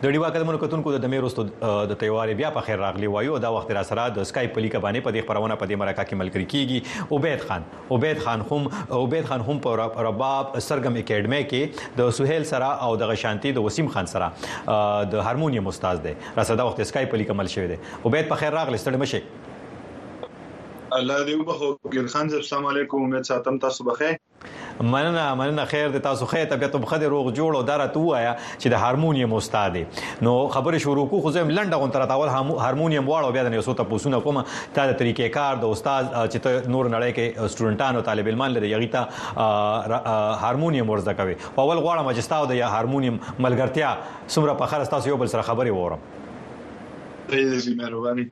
د 0.07 0.11
ډیوا 0.15 0.27
قدمونو 0.33 0.59
کتونکو 0.59 0.91
د 0.91 1.01
دمیروستو 1.03 1.43
د 1.91 1.97
تیوار 2.01 2.29
بیا 2.41 2.49
په 2.57 2.65
خیر 2.65 2.77
راغلی 2.81 3.07
وایو 3.13 3.39
دا 3.45 3.49
وخت 3.55 3.71
را 3.77 3.81
سره 3.87 4.03
د 4.17 4.27
سکایپ 4.29 4.53
په 4.57 4.63
لیکه 4.65 4.79
باندې 4.85 5.07
په 5.07 5.11
دې 5.15 5.25
خبرونه 5.31 5.57
په 5.63 5.67
دې 5.71 5.79
مرکه 5.81 6.05
کې 6.09 6.15
ملګری 6.21 6.45
کیږي. 6.53 6.79
عبید 7.17 7.41
خان 7.49 7.65
عبید 7.95 8.21
خان 8.27 8.43
هم 8.51 8.61
عبید 8.99 9.27
خان 9.31 9.43
هم 9.47 9.57
په 9.65 9.87
رباب 10.07 10.53
سرګم 10.67 10.99
اکیډمي 11.01 11.41
کې 11.49 11.97
د 11.97 12.15
سہیل 12.19 12.47
سره 12.51 12.69
او 12.87 12.91
د 13.01 13.11
غشانتي 13.11 13.51
د 13.57 13.67
وسیم 13.67 13.91
خان 13.97 14.09
سره 14.13 14.29
د 15.15 15.27
هارمونیم 15.27 15.67
استاد 15.73 16.01
دی. 16.07 16.15
را 16.37 16.47
سره 16.51 16.57
دا 16.63 16.69
وخت 16.69 16.79
سکایپ 16.93 17.13
په 17.15 17.23
لیکه 17.23 17.37
مل 17.41 17.51
شوی 17.57 17.67
دی. 17.73 17.81
عبید 18.05 18.31
په 18.31 18.43
خیر 18.43 18.57
راغلی 18.59 18.81
ستړي 18.85 18.97
مشه 19.03 19.21
الله 21.01 21.19
دې 21.27 21.35
وبخو 21.41 21.69
ګل 21.97 22.07
خان 22.15 22.25
صاحب 22.35 22.47
السلام 22.47 22.65
علیکم. 22.73 23.09
امید 23.09 23.31
ساتم 23.33 23.61
تاسو 23.67 23.89
بخیر 23.91 24.17
مننه 24.81 25.35
مننه 25.35 25.65
خیر 25.65 25.89
د 25.95 26.03
تاسو 26.07 26.25
خیر 26.25 26.45
طبيعت 26.45 26.71
په 26.77 26.85
خدای 26.93 27.07
روغ 27.15 27.31
جوړ 27.33 27.55
او 27.55 27.63
دارته 27.69 27.99
وایا 27.99 28.33
چې 28.41 28.67
د 28.73 28.83
هارمونیم 28.85 29.33
استاد 29.39 29.77
نو 30.21 30.33
خبرې 30.49 30.77
شروع 30.87 31.05
کو 31.13 31.21
خو 31.21 31.31
زم 31.37 31.49
لنډه 31.49 31.75
غون 31.83 31.91
تر 31.97 32.05
تاول 32.13 32.29
هارمونیم 32.35 33.09
واړو 33.09 33.31
بیا 33.37 33.43
د 33.49 33.53
یو 33.59 33.61
څه 33.61 33.73
تاسو 33.83 34.21
کوم 34.27 34.41
تا 34.73 34.85
د 34.91 34.97
طریقې 34.99 35.27
کار 35.37 35.53
د 35.63 35.65
استاد 35.77 36.03
چې 36.13 36.69
نور 36.75 36.85
نړۍ 36.89 37.11
کې 37.17 37.25
سټوډنټانو 37.51 38.05
طالب 38.11 38.25
علمان 38.33 38.51
لري 38.57 38.69
یغی 38.71 38.87
ته 38.87 39.01
هارمونیم 40.45 40.89
ورزده 40.89 41.13
کوي. 41.21 41.35
په 41.55 41.61
اول 41.61 41.77
غواړم 41.77 42.05
چې 42.13 42.29
تاسو 42.35 42.45
د 42.53 42.53
هارمونیم 42.75 43.15
ملګرتیا 43.39 43.89
سمره 44.35 44.53
په 44.63 44.65
خره 44.73 44.85
تاسو 44.95 45.09
یو 45.13 45.17
بل 45.23 45.29
سره 45.35 45.41
خبرې 45.41 45.71
وورم. 45.79 46.01
دې 47.29 47.71
مهرباني 47.81 48.25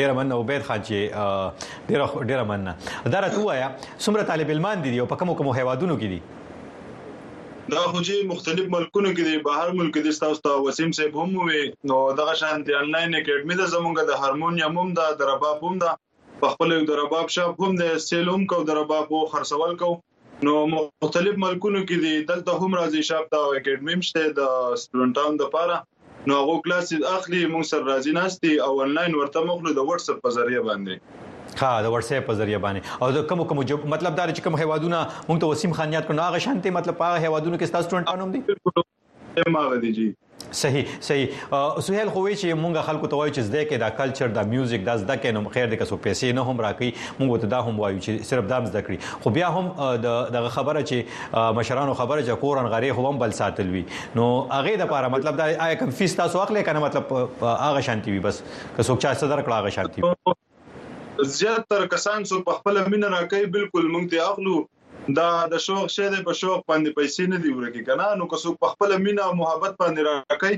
ډیر 0.00 0.18
مننه 0.18 0.42
عبید 0.42 0.66
خان 0.68 0.84
چې 0.90 0.98
ډیر 1.92 2.28
ډیر 2.32 2.44
مننه 2.50 2.76
دا 3.14 3.24
راته 3.28 3.46
وایا 3.46 3.70
څومره 3.78 4.28
طالب 4.34 4.52
علمان 4.56 4.84
دي 4.84 4.98
او 4.98 5.08
په 5.14 5.22
کوم 5.22 5.34
کوم 5.40 5.56
هیوادونو 5.60 5.98
کې 6.02 6.08
دي. 6.14 6.20
دا 7.72 7.80
خو 7.90 7.98
چې 8.06 8.28
مختلف 8.28 8.70
ملکونو 8.74 9.10
کې 9.16 9.24
دي 9.30 9.42
بهر 9.48 9.74
ملک 9.80 9.98
دي 10.04 10.12
تاسو 10.22 10.40
ته 10.46 10.62
وسیم 10.68 10.94
صاحب 10.98 11.18
هم 11.22 11.48
وي. 11.48 11.64
نو 11.90 11.98
دغه 12.20 12.36
شان 12.44 12.64
دي 12.68 12.78
انلاین 12.78 13.18
اکیډمي 13.18 13.58
د 13.60 13.68
زمونږ 13.74 14.08
د 14.12 14.22
هارمونیم 14.22 14.78
هم 14.82 14.94
د 15.00 15.28
رباب 15.32 15.66
هم 15.68 15.82
د 15.82 15.98
په 16.40 16.52
خپل 16.54 16.74
د 16.88 16.98
رباب 17.02 17.34
شاپ 17.36 17.62
هم 17.66 17.76
د 17.82 18.00
سیلوم 18.06 18.46
کو 18.52 18.58
د 18.70 18.78
رباب 18.80 19.14
او 19.18 19.22
خرڅول 19.34 19.76
کو 19.84 19.90
نو 20.48 20.52
مختلف 20.74 21.38
ملکونو 21.44 21.80
کې 21.88 21.96
دي 22.04 22.14
دلته 22.28 22.52
هم 22.64 22.80
راځي 22.80 23.02
شاپ 23.08 23.30
دا 23.34 23.40
اکیډمي 23.46 23.96
مشته 24.02 24.20
د 24.38 24.52
سټوډنټانو 24.82 25.36
لپاره 25.44 25.76
نو 26.28 26.34
هغه 26.36 26.60
کلاس 26.64 26.92
اخلي 26.92 27.38
موږ 27.52 27.64
سره 27.68 27.84
راځي 27.90 28.12
ناستي 28.16 28.52
او 28.64 28.72
انلاین 28.86 29.14
ورته 29.18 29.44
مخلو 29.50 29.70
د 29.76 29.86
واتس 29.90 30.10
اپ 30.14 30.18
په 30.24 30.32
ذریعہ 30.38 30.64
باندې 30.66 31.60
ها 31.60 31.70
د 31.86 31.94
واتس 31.94 32.10
اپ 32.16 32.26
په 32.30 32.40
ذریعہ 32.40 32.60
باندې 32.64 33.04
او 33.04 33.14
د 33.18 33.28
کوم 33.30 33.44
کوم 33.52 33.62
مطلب 33.94 34.18
دا 34.18 34.26
چې 34.32 34.46
کوم 34.48 34.58
هیوادونه 34.62 34.98
موږ 35.28 35.38
ته 35.44 35.52
وسیم 35.52 35.76
خان 35.78 35.96
یاد 35.96 36.08
کړو 36.10 36.26
هغه 36.26 36.42
شانتي 36.46 36.74
مطلب 36.78 37.00
هغه 37.06 37.22
هیوادونو 37.26 37.60
کې 37.62 37.72
تاسو 37.76 37.88
سټوډنټانو 37.88 38.22
هم 38.24 38.30
دي 38.36 39.54
ماغه 39.56 39.80
دي 39.86 39.92
جی 40.00 40.08
صحیح 40.52 40.84
صحیح. 41.08 41.26
سہیل 41.86 42.08
خو 42.08 42.22
وی 42.22 42.34
چې 42.34 42.60
مونږ 42.62 42.86
خلکو 42.90 43.06
ته 43.06 43.16
وایو 43.20 43.34
چې 43.34 43.40
زده 43.50 43.64
کې 43.64 43.84
دا 43.84 43.90
کلچر 44.00 44.34
دا 44.38 44.42
میوزیک 44.52 44.86
دا 44.90 44.96
زده 45.04 45.16
کې 45.16 45.38
نو 45.38 45.54
خیر 45.56 45.72
د 45.74 45.82
کسو 45.82 45.98
پیسې 46.06 46.38
نه 46.40 46.46
هم 46.50 46.66
راکې 46.66 47.18
مونږ 47.20 47.46
ته 47.46 47.52
دا 47.54 47.62
هم 47.68 47.84
وایو 47.84 48.00
چې 48.00 48.30
صرف 48.32 48.50
دا 48.54 48.60
زده 48.66 48.84
کړی 48.88 49.24
خو 49.26 49.34
بیا 49.38 49.52
هم 49.58 49.90
د 50.38 50.48
خبره 50.58 50.84
چې 50.84 51.38
مشرانو 51.60 51.98
خبره 52.02 52.20
چې 52.22 52.40
کورن 52.46 52.70
غری 52.76 52.92
خو 53.00 53.08
هم 53.10 53.24
بل 53.24 53.36
ساتل 53.42 53.74
وی 53.76 53.84
نو 54.20 54.30
هغه 54.56 54.76
د 54.84 54.90
لپاره 54.90 55.14
مطلب 55.18 55.36
دا 55.42 55.48
آیا 55.68 55.74
کوم 55.84 55.90
فیس 56.02 56.16
تاسو 56.22 56.44
اخلي 56.46 56.62
کنه 56.70 56.80
مطلب 56.86 57.14
هغه 57.42 57.80
شانتي 57.90 58.10
وي 58.10 58.18
بس. 58.28 58.42
که 58.76 58.82
څوک 58.82 58.98
چا 58.98 59.14
صدر 59.14 59.42
کړه 59.42 59.52
هغه 59.52 59.70
شانتي 59.70 60.02
زیات 61.38 61.66
تر 61.72 61.86
کسان 61.94 62.24
څو 62.24 62.42
په 62.48 62.60
خپل 62.60 62.78
مين 62.92 63.02
راکې 63.14 63.50
بالکل 63.56 63.88
مونږ 63.94 64.10
ته 64.14 64.28
اخلو 64.32 64.56
دا 65.08 65.28
د 65.52 65.62
شوق 65.66 65.86
شه 65.92 66.10
د 66.14 66.26
په 66.26 66.36
شوق 66.40 66.60
باندې 66.70 66.96
پیسې 66.98 67.24
نه 67.34 67.38
دی 67.44 67.52
ورکی 67.60 67.84
کنه 67.84 68.08
نو 68.20 68.26
که 68.32 68.42
څوک 68.42 68.58
په 68.64 68.72
خپل 68.72 68.96
مینا 69.06 69.28
محبت 69.38 69.78
باندې 69.82 70.00
راکې 70.08 70.54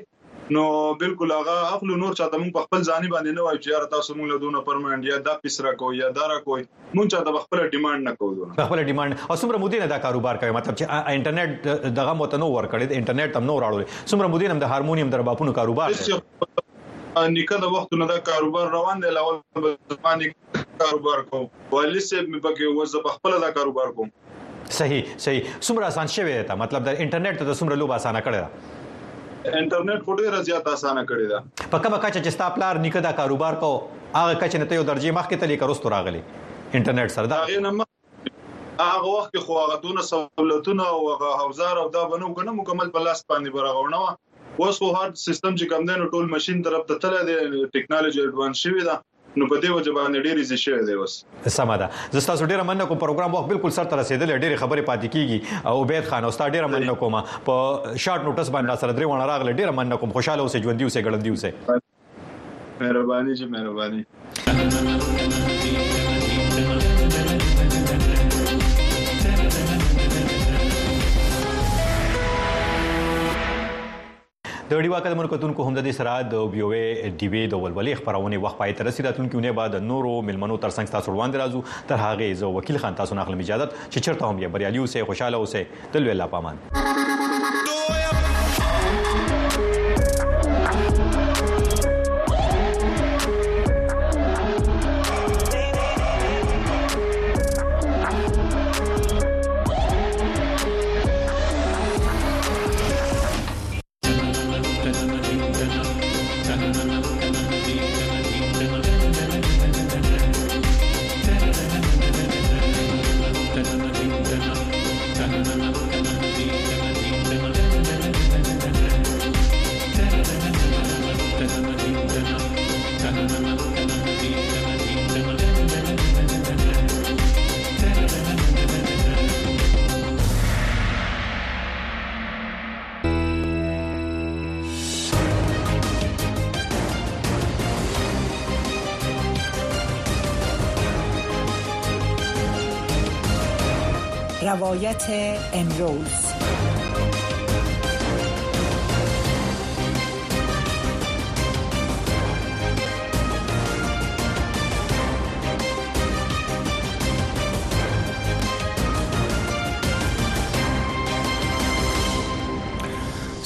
نو 0.57 0.62
بالکل 1.00 1.33
هغه 1.35 1.66
خپل 1.74 1.92
نور 2.02 2.16
چاته 2.20 2.40
مونږ 2.40 2.55
په 2.57 2.62
خپل 2.64 2.81
ځاني 2.88 3.11
باندې 3.12 3.37
نه 3.37 3.44
وای 3.44 3.59
چې 3.59 3.74
یار 3.74 3.85
تاسو 3.92 4.16
مونږ 4.16 4.33
له 4.33 4.38
دونه 4.44 4.62
پرمنټ 4.68 5.11
یا 5.11 5.18
دا 5.28 5.35
پیسرا 5.44 5.72
کو 5.83 5.92
یا 5.98 6.09
دارا 6.16 6.38
کوی 6.46 6.64
مونږ 6.96 7.07
چاته 7.14 7.44
خپل 7.44 7.62
ډیماند 7.76 8.09
نه 8.09 8.14
کوو 8.22 8.35
دونه. 8.38 8.66
خپل 8.70 8.83
ډیماند 8.90 9.18
او 9.28 9.37
څومره 9.37 9.59
مودې 9.62 9.78
نه 9.85 9.92
دا 9.94 9.98
کاروبار 10.07 10.40
کوي؟ 10.42 10.57
مطلب 10.59 10.78
چې 10.81 10.85
انټرنیټ 11.14 11.94
دغه 12.00 12.16
متنو 12.22 12.50
ور 12.55 12.68
کړی 12.72 12.98
انټرنیټ 12.98 13.38
تم 13.38 13.48
نو 13.52 13.57
راړول 13.66 13.87
څومره 14.11 14.26
مودې 14.35 14.46
هم 14.55 14.64
د 14.64 14.74
هارمونیم 14.74 15.14
در 15.16 15.24
باپونو 15.31 15.57
کاروبار 15.61 15.88
نیکه 17.37 17.57
د 17.62 17.72
وختونو 17.76 18.05
دا 18.11 18.18
کاروبار 18.26 18.68
روان 18.74 19.00
دی 19.07 19.14
لاول 19.14 19.40
باندې 19.62 20.26
کاروبار 20.83 21.24
کوم. 21.31 21.42
والي 21.72 22.00
سه 22.05 22.22
مې 22.31 22.38
پکې 22.44 22.66
وځه 22.76 22.98
په 23.07 23.11
خپل 23.16 23.40
دا 23.46 23.50
کاروبار 23.57 23.90
کوم 23.98 24.12
صحیح 24.78 25.02
صحیح 25.26 25.42
څومره 25.61 25.85
آسان 25.90 26.12
شوی 26.16 26.37
دی 26.38 26.56
مطلب 26.64 26.88
د 26.88 27.02
انټرنیټ 27.04 27.37
ته 27.42 27.58
څومره 27.61 27.80
لوب 27.82 27.94
آسانه 27.98 28.24
کړی 28.26 28.38
دا 28.44 28.48
انټرنیټ 29.61 30.04
خو 30.08 30.16
ډیره 30.20 30.42
زیات 30.48 30.68
آسانه 30.74 31.06
کړی 31.12 31.26
دا 31.32 31.38
کومه 31.78 31.98
کچه 32.04 32.20
چې 32.24 32.37
ستاپلار 32.38 32.82
نیکه 32.87 33.04
دا 33.08 33.12
کاروبار 33.22 33.58
کو 33.64 33.72
هغه 34.16 34.35
کچه 34.42 34.58
نه 34.64 34.70
ته 34.72 34.80
یو 34.80 34.85
درجه 34.90 35.16
مخکې 35.18 35.37
تلې 35.44 35.56
کروستو 35.64 35.94
راغلی 35.96 36.22
انټرنیټ 36.78 37.08
سره 37.16 37.32
دا 37.35 37.40
هغه 37.44 37.64
نه 37.68 37.88
هغه 38.82 39.14
وخت 39.14 39.40
خو 39.46 39.56
هغه 39.62 39.80
دونه 39.87 40.02
سہولتونه 40.11 40.90
او 40.92 41.00
هغه 41.12 41.32
حوزار 41.40 41.80
او 41.85 41.88
دا 41.96 42.04
بنو 42.12 42.35
کنه 42.40 42.54
مکمل 42.61 42.92
په 42.98 43.06
لاس 43.08 43.24
باندې 43.32 43.50
برغونه 43.56 44.00
اوس 44.62 44.78
خو 44.82 44.88
هر 44.98 45.08
سیستم 45.24 45.56
چې 45.56 45.66
کم 45.72 45.90
دین 45.90 46.04
ټول 46.14 46.30
ماشين 46.37 46.62
طرف 46.68 46.87
ته 46.92 47.02
تل 47.04 47.18
دی 47.28 47.37
ټیکنالوژي 47.76 48.24
اډوانس 48.24 48.64
شوی 48.66 48.87
دا 48.88 48.96
نو 49.37 49.47
په 49.47 49.57
دې 49.61 49.71
وجه 49.77 49.92
باندې 49.99 50.18
ډېری 50.27 50.42
زی 50.49 50.57
شوی 50.57 50.83
دی 50.87 50.95
اوس. 51.03 51.25
سم 51.57 51.77
ده. 51.77 51.87
زستا 52.12 52.35
ډېر 52.37 52.62
مننه 52.71 52.85
کوم 52.87 52.99
پروګرام 52.99 53.35
وخت 53.35 53.49
بالکل 53.49 53.71
سر 53.71 53.85
تر 53.85 53.99
رسیدل 53.99 54.29
ډېر 54.38 54.57
خبرې 54.57 54.83
پاتې 54.90 55.09
کیږي 55.14 55.38
او 55.66 55.75
عبید 55.85 56.05
خان 56.11 56.25
او 56.25 56.31
ستا 56.31 56.49
ډېر 56.49 56.64
مننه 56.75 56.95
کوم 57.05 57.14
په 57.47 57.55
شارټ 57.97 58.23
نوټس 58.25 58.49
باندې 58.51 58.77
سره 58.85 58.92
درې 58.92 59.07
ونه 59.12 59.27
راغله 59.33 59.53
ډېر 59.53 59.71
مننه 59.81 59.97
کوم. 59.97 60.11
خوشاله 60.12 60.42
اوسې 60.42 60.59
ژوند 60.64 60.79
دی 60.79 60.85
اوسې 60.85 61.01
ګړندې 61.07 61.29
اوسې 61.31 61.51
مهرباني 62.81 63.35
جی 63.35 63.47
مهرباني 63.47 64.01
د 74.72 74.78
ډیوا 74.85 74.98
کډمن 75.04 75.26
کوتونکو 75.30 75.64
هم 75.68 75.74
د 75.76 75.82
دې 75.87 75.96
سره 75.96 76.12
د 76.35 76.44
بیوې 76.52 77.11
ډي 77.22 77.26
وی 77.32 77.40
د 77.54 77.58
ولولې 77.64 77.98
خبرونه 77.98 78.38
وخت 78.44 78.56
پای 78.61 78.76
تر 78.78 78.87
رسیداتونکو 78.88 79.42
نه 79.46 79.56
بعد 79.58 79.74
نورو 79.88 80.12
ملمنو 80.28 80.56
ترڅنګ 80.62 80.94
تاسو 80.94 81.16
وړاندې 81.16 81.37
راځو. 81.42 81.61
تر 81.90 82.00
هغه 82.04 82.38
زه 82.42 82.52
وکیل 82.54 82.78
خان 82.85 82.96
تاسو 83.00 83.18
نه 83.18 83.26
خپل 83.30 83.42
اجازه 83.46 83.66
چې 83.74 83.98
چرته 84.06 84.30
هم 84.30 84.38
یې 84.44 84.54
بریالي 84.54 84.80
اوسه 84.85 85.11
خوشاله 85.11 85.42
اوسه 85.42 85.92
تل 85.96 86.08
ویلا 86.12 86.30
پامان 86.37 87.62
روایت 144.53 145.11
امروز. 145.53 146.33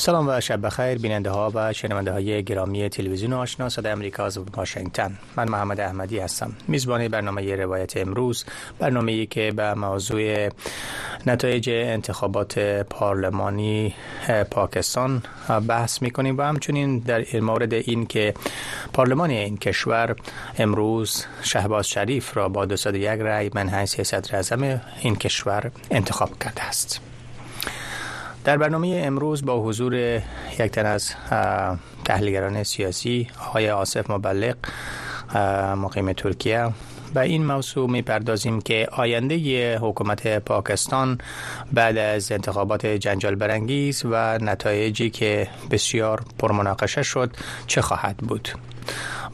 سلام 0.06 0.28
و 0.28 0.40
شب 0.40 0.66
بخیر 0.66 0.98
بیننده 0.98 1.30
ها 1.30 1.52
و 1.54 1.72
شنونده 1.72 2.12
های 2.12 2.42
گرامی 2.42 2.88
تلویزیون 2.88 3.32
آشنا 3.32 3.68
صدای 3.68 3.92
امریکا 3.92 4.24
از 4.24 4.38
واشنگتن. 4.38 5.18
من 5.36 5.48
محمد 5.48 5.80
احمدی 5.80 6.18
هستم. 6.18 6.52
میزبان 6.68 7.08
برنامه 7.08 7.56
روایت 7.56 7.96
امروز 7.96 8.44
برنامه 8.78 9.12
ای 9.12 9.26
که 9.26 9.52
به 9.56 9.74
موضوع 9.74 10.48
نتایج 11.26 11.70
انتخابات 11.70 12.58
پارلمانی 12.90 13.94
پاکستان 14.50 15.22
بحث 15.68 16.02
می‌کنیم 16.02 16.38
و 16.38 16.42
همچنین 16.42 16.98
در 16.98 17.40
مورد 17.40 17.74
این 17.74 18.06
که 18.06 18.34
پارلمان 18.92 19.30
این 19.30 19.56
کشور 19.56 20.16
امروز 20.58 21.24
شهباز 21.42 21.88
شریف 21.88 22.36
را 22.36 22.48
با 22.48 22.64
201 22.64 23.20
رای 23.20 23.50
من 23.54 23.68
حیث 23.68 24.00
صدر 24.00 24.80
این 25.00 25.16
کشور 25.16 25.70
انتخاب 25.90 26.30
کرده 26.38 26.62
است. 26.62 27.05
در 28.46 28.56
برنامه 28.56 29.02
امروز 29.04 29.44
با 29.44 29.60
حضور 29.60 29.94
یک 29.94 30.62
تن 30.62 30.86
از 30.86 31.14
تحلیلگران 32.04 32.62
سیاسی 32.62 33.28
آقای 33.46 33.70
آصف 33.70 34.10
مبلغ 34.10 34.56
مقیم 35.76 36.12
ترکیه 36.12 36.70
به 37.14 37.20
این 37.20 37.46
موضوع 37.46 37.90
می 37.90 38.02
پردازیم 38.02 38.60
که 38.60 38.88
آینده 38.92 39.78
حکومت 39.78 40.38
پاکستان 40.38 41.18
بعد 41.72 41.98
از 41.98 42.32
انتخابات 42.32 42.86
جنجال 42.86 43.34
برانگیز 43.34 44.02
و 44.04 44.38
نتایجی 44.38 45.10
که 45.10 45.48
بسیار 45.70 46.22
پرمناقشه 46.38 47.02
شد 47.02 47.30
چه 47.66 47.82
خواهد 47.82 48.16
بود؟ 48.16 48.48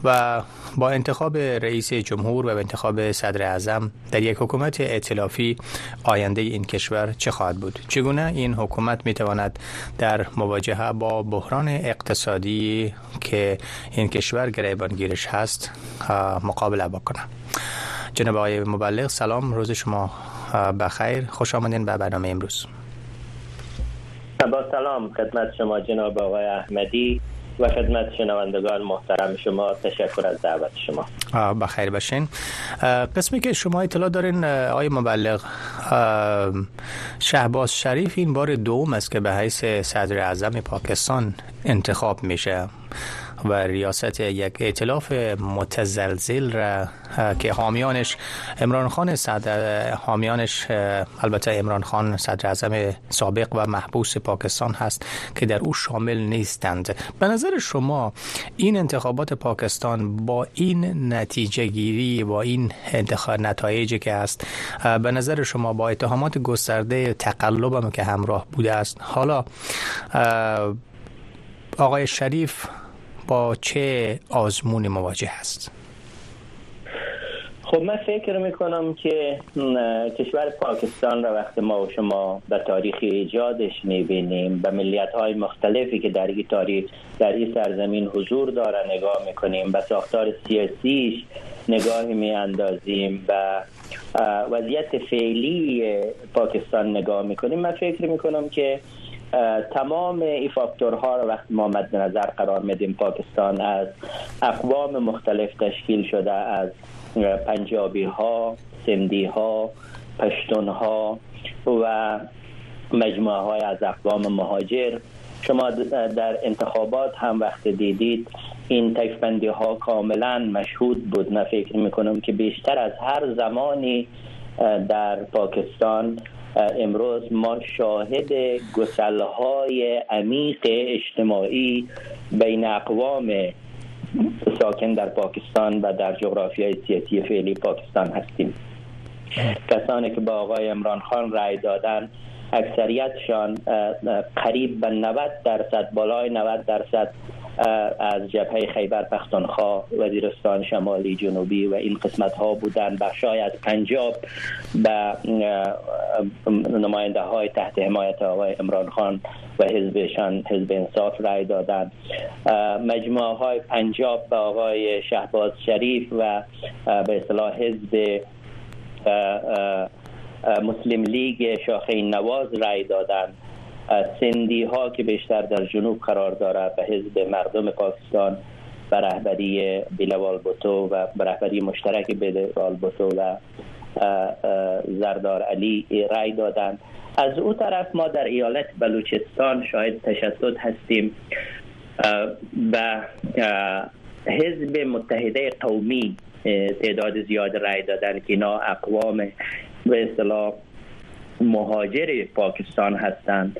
و 0.03 0.41
با 0.77 0.89
انتخاب 0.89 1.37
رئیس 1.37 1.93
جمهور 1.93 2.45
و 2.45 2.57
انتخاب 2.57 3.11
صدر 3.11 3.41
اعظم 3.41 3.91
در 4.11 4.21
یک 4.21 4.37
حکومت 4.39 4.81
ائتلافی 4.81 5.55
آینده 6.03 6.41
این 6.41 6.63
کشور 6.63 7.13
چه 7.17 7.31
خواهد 7.31 7.57
بود؟ 7.57 7.79
چگونه 7.87 8.31
این 8.35 8.53
حکومت 8.53 9.05
می 9.05 9.13
تواند 9.13 9.59
در 9.97 10.25
مواجهه 10.37 10.91
با 10.91 11.23
بحران 11.23 11.67
اقتصادی 11.67 12.93
که 13.21 13.57
این 13.91 14.07
کشور 14.07 14.49
گریبانگیرش 14.49 15.27
هست 15.27 15.71
مقابله 16.43 16.87
بکنه؟ 16.87 17.19
جناب 18.13 18.35
آقای 18.35 18.59
مبلغ 18.59 19.07
سلام 19.07 19.53
روز 19.53 19.71
شما 19.71 20.11
بخیر. 20.79 21.25
خوش 21.25 21.55
آمدین 21.55 21.85
به 21.85 21.97
برنامه 21.97 22.29
امروز. 22.29 22.65
با 24.51 24.71
سلام 24.71 25.13
خدمت 25.13 25.53
شما 25.57 25.79
جناب 25.79 26.19
آقای 26.19 26.45
احمدی. 26.45 27.21
و 27.59 27.69
خدمت 27.69 28.13
شنوندگان 28.17 28.81
محترم 28.81 29.37
شما 29.37 29.73
تشکر 29.73 30.27
از 30.27 30.41
دعوت 30.41 30.71
شما. 30.75 31.05
بخیر 31.53 31.89
باشین. 31.89 32.27
قسمی 33.15 33.39
که 33.39 33.53
شما 33.53 33.81
اطلاع 33.81 34.09
دارین 34.09 34.45
آقای 34.45 34.89
مبلغ 34.89 35.41
شهباز 37.19 37.73
شریف 37.73 38.13
این 38.17 38.33
بار 38.33 38.55
دوم 38.55 38.93
است 38.93 39.11
که 39.11 39.19
به 39.19 39.33
حیث 39.33 39.65
صدر 39.65 40.19
اعظم 40.19 40.61
پاکستان 40.61 41.33
انتخاب 41.65 42.23
میشه. 42.23 42.67
و 43.45 43.53
ریاست 43.53 44.19
یک 44.19 44.55
ائتلاف 44.59 45.11
متزلزل 45.39 46.51
را 46.51 46.87
که 47.39 47.53
حامیانش 47.53 48.17
امران 48.61 48.89
خان 48.89 49.15
صدر 49.15 49.91
حامیانش 49.93 50.71
البته 51.21 51.51
امران 51.51 51.83
خان 51.83 52.17
صدر 52.17 52.47
اعظم 52.47 52.93
سابق 53.09 53.47
و 53.51 53.67
محبوس 53.67 54.17
پاکستان 54.17 54.73
هست 54.73 55.05
که 55.35 55.45
در 55.45 55.59
او 55.59 55.73
شامل 55.73 56.17
نیستند. 56.17 56.95
به 57.19 57.27
نظر 57.27 57.57
شما 57.57 58.13
این 58.57 58.77
انتخابات 58.77 59.33
پاکستان 59.33 60.15
با 60.15 60.47
این 60.53 61.13
نتیجه 61.13 61.65
گیری 61.65 62.23
با 62.23 62.41
این 62.41 62.71
انتخاب 62.91 63.41
نتایجی 63.41 63.99
که 63.99 64.13
است 64.13 64.47
به 64.83 65.11
نظر 65.11 65.43
شما 65.43 65.73
با 65.73 65.89
اتهامات 65.89 66.37
گسترده 66.37 67.13
تقلب 67.13 67.93
که 67.93 68.03
همراه 68.03 68.45
بوده 68.51 68.73
است؟ 68.73 68.97
حالا 69.01 69.45
آقای 71.77 72.07
شریف 72.07 72.65
با 73.27 73.55
چه 73.61 74.19
آزمون 74.29 74.87
مواجه 74.87 75.29
است 75.39 75.71
خب 77.63 77.81
من 77.81 77.97
فکر 77.97 78.37
می‌کنم 78.37 78.93
که 78.93 79.39
کشور 80.19 80.49
پاکستان 80.49 81.23
را 81.23 81.33
وقتی 81.33 81.61
ما 81.61 81.81
و 81.85 81.89
شما 81.89 82.41
به 82.49 82.59
تاریخ 82.67 82.95
ایجادش 83.01 83.71
می‌بینیم 83.83 84.59
به 84.59 84.71
ملیت 84.71 85.09
های 85.09 85.33
مختلفی 85.33 85.99
که 85.99 86.09
در 86.09 86.27
این 86.27 86.45
تاریخ 86.49 86.85
در 87.19 87.33
این 87.33 87.53
سرزمین 87.53 88.07
حضور 88.07 88.49
داره 88.49 88.95
نگاه 88.97 89.17
می‌کنیم 89.27 89.71
به 89.71 89.81
ساختار 89.81 90.33
سیاسیش 90.47 91.23
نگاهی 91.69 92.13
میاندازیم 92.13 93.25
و 93.27 93.61
وضعیت 94.51 94.97
فعلی 95.09 95.83
پاکستان 96.33 96.89
نگاه 96.97 97.25
می‌کنیم. 97.25 97.59
من 97.59 97.71
فکر 97.71 98.05
می‌کنم 98.05 98.49
که 98.49 98.79
تمام 99.73 100.21
این 100.21 100.49
فاکتورها 100.49 101.17
رو 101.17 101.27
وقتی 101.27 101.53
ما 101.53 101.67
مد 101.67 101.95
نظر 101.95 102.21
قرار 102.21 102.59
میدیم 102.59 102.95
پاکستان 102.99 103.61
از 103.61 103.87
اقوام 104.41 104.97
مختلف 104.97 105.49
تشکیل 105.59 106.07
شده 106.07 106.31
از 106.31 106.69
پنجابی 107.47 108.03
ها 108.03 108.55
سندی 108.85 109.25
ها 109.25 109.69
پشتون 110.19 110.67
ها 110.67 111.19
و 111.67 112.19
مجموعه 112.93 113.37
های 113.37 113.61
از 113.61 113.83
اقوام 113.83 114.21
مهاجر. 114.27 114.99
شما 115.41 115.69
در 116.15 116.37
انتخابات 116.43 117.15
هم 117.15 117.39
وقت 117.39 117.67
دیدید 117.67 118.27
این 118.67 118.93
تکفندی 118.93 119.47
ها 119.47 119.75
کاملا 119.75 120.39
مشهود 120.39 121.09
بود. 121.09 121.33
من 121.33 121.43
فکر 121.43 121.77
می‌کنم 121.77 122.21
که 122.21 122.31
بیشتر 122.31 122.79
از 122.79 122.91
هر 123.01 123.33
زمانی 123.33 124.07
در 124.89 125.15
پاکستان 125.15 126.19
امروز 126.55 127.23
ما 127.31 127.59
شاهد 127.77 128.33
گسلهای 128.73 130.03
عمیق 130.09 130.59
اجتماعی 130.63 131.87
بین 132.31 132.65
اقوام 132.65 133.31
ساکن 134.59 134.93
در 134.93 135.09
پاکستان 135.09 135.81
و 135.81 135.93
در 135.93 136.13
جغرافیای 136.13 136.75
سیاسی 136.87 137.21
فعلی 137.21 137.53
پاکستان 137.53 138.07
هستیم. 138.07 138.53
کسانی 139.69 140.09
که 140.09 140.21
با 140.21 140.33
آقای 140.33 140.69
امران 140.69 140.99
خان 140.99 141.31
رای 141.31 141.57
دادن 141.57 142.09
اکثریتشان 142.53 143.57
قریب 144.35 144.81
به 144.81 144.89
90 144.89 145.31
درصد 145.45 145.89
بالای 145.93 146.29
90 146.29 146.65
درصد 146.65 147.13
از 147.99 148.31
جبهه 148.31 148.65
خیبر 148.73 149.03
پختونخوا 149.03 149.83
وزیرستان 149.97 150.63
شمالی 150.63 151.15
جنوبی 151.15 151.67
و 151.67 151.75
این 151.75 151.93
قسمت 151.93 152.33
ها 152.33 152.53
بودن 152.53 152.95
بخشای 152.95 153.39
از 153.39 153.51
پنجاب 153.51 154.15
به 154.75 155.17
نماینده 156.69 157.21
های 157.21 157.49
تحت 157.49 157.79
حمایت 157.79 158.21
آقای 158.21 158.55
امران 158.59 158.89
خان 158.89 159.21
و 159.59 159.65
حزبشان 159.65 160.43
حزب 160.49 160.71
انصاف 160.71 161.21
رای 161.21 161.45
دادن. 161.45 161.91
مجموعه 162.85 163.35
های 163.35 163.59
پنجاب 163.59 164.29
به 164.29 164.35
آقای 164.35 165.03
شهباز 165.03 165.51
شریف 165.65 166.13
و 166.13 166.43
به 166.85 167.17
اصطلاح 167.17 167.53
حزب 167.53 168.21
مسلم 170.63 171.03
لیگ 171.03 171.57
شاخه 171.65 172.01
نواز 172.01 172.53
رای 172.53 172.83
دادند 172.83 173.37
سندی 174.19 174.63
ها 174.63 174.89
که 174.89 175.03
بیشتر 175.03 175.41
در 175.41 175.65
جنوب 175.65 175.99
قرار 175.99 176.31
دارد 176.31 176.75
به 176.75 176.83
حزب 176.83 177.19
مردم 177.19 177.71
پاکستان 177.71 178.37
به 178.89 178.97
رهبری 178.97 179.81
بیلوال 179.97 180.37
بوتو 180.37 180.87
و 180.91 181.07
به 181.15 181.23
رهبری 181.23 181.61
مشترک 181.61 182.11
بیلوال 182.11 182.73
بوتو 182.73 183.09
و 183.09 183.35
زردار 184.87 185.41
علی 185.41 186.07
رای 186.11 186.31
دادند. 186.31 186.79
از 187.17 187.39
او 187.39 187.53
طرف 187.53 187.87
ما 187.95 188.07
در 188.07 188.23
ایالت 188.23 188.65
بلوچستان 188.79 189.65
شاید 189.71 190.01
تشدد 190.01 190.57
هستیم. 190.57 191.15
و 192.73 193.01
حزب 194.25 194.77
متحده 194.77 195.49
قومی 195.59 196.15
تعداد 196.81 197.21
زیاد 197.21 197.55
رای 197.57 197.81
دادن 197.81 198.19
که 198.19 198.25
اینا 198.27 198.59
اقوام 198.59 199.17
به 199.85 200.03
اصطلاح 200.03 200.53
مهاجر 201.43 202.25
پاکستان 202.35 202.95
هستند. 202.95 203.59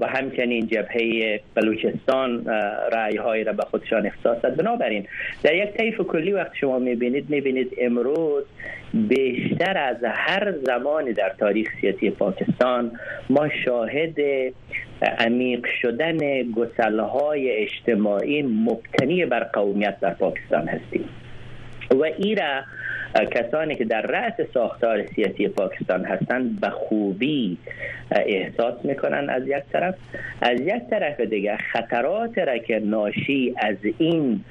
و 0.00 0.06
همچنین 0.06 0.66
جبهه 0.66 1.40
بلوچستان 1.54 2.44
رای 2.92 3.16
های 3.16 3.44
را 3.44 3.52
به 3.52 3.62
خودشان 3.62 4.06
اختصاص 4.06 4.42
داد. 4.42 4.56
بنابراین 4.56 5.06
در 5.42 5.54
یک 5.54 5.70
طیف 5.70 6.00
کلی 6.00 6.32
وقت 6.32 6.54
شما 6.54 6.78
می‌بینید 6.78 7.30
می‌بینید 7.30 7.74
امروز 7.80 8.44
بیشتر 8.94 9.78
از 9.78 9.96
هر 10.04 10.54
زمانی 10.62 11.12
در 11.12 11.32
تاریخ 11.38 11.68
سیاسی 11.80 12.10
پاکستان 12.10 12.92
ما 13.30 13.48
شاهد 13.64 14.16
عمیق 15.18 15.66
شدن 15.82 16.18
های 16.98 17.50
اجتماعی 17.50 18.42
مبتنی 18.42 19.24
بر 19.24 19.44
قومیت 19.44 20.00
در 20.00 20.14
پاکستان 20.14 20.68
هستیم. 20.68 21.08
و 21.90 22.02
ایرا 22.04 22.62
کسانی 23.30 23.74
که 23.74 23.84
در 23.84 24.02
رأس 24.02 24.34
ساختار 24.54 25.06
سیاسی 25.06 25.48
پاکستان 25.48 26.04
هستند 26.04 26.60
به 26.60 26.70
خوبی 26.70 27.58
احساس 28.10 28.84
می‌کنن 28.84 29.30
از 29.30 29.48
یک 29.48 29.62
طرف. 29.72 29.94
از 30.42 30.60
یک 30.60 30.82
طرف 30.90 31.20
دیگه 31.20 31.56
خطرات 31.56 32.38
را 32.38 32.58
که 32.58 32.78
ناشی 32.84 33.54
از 33.56 33.76
این 33.98 34.44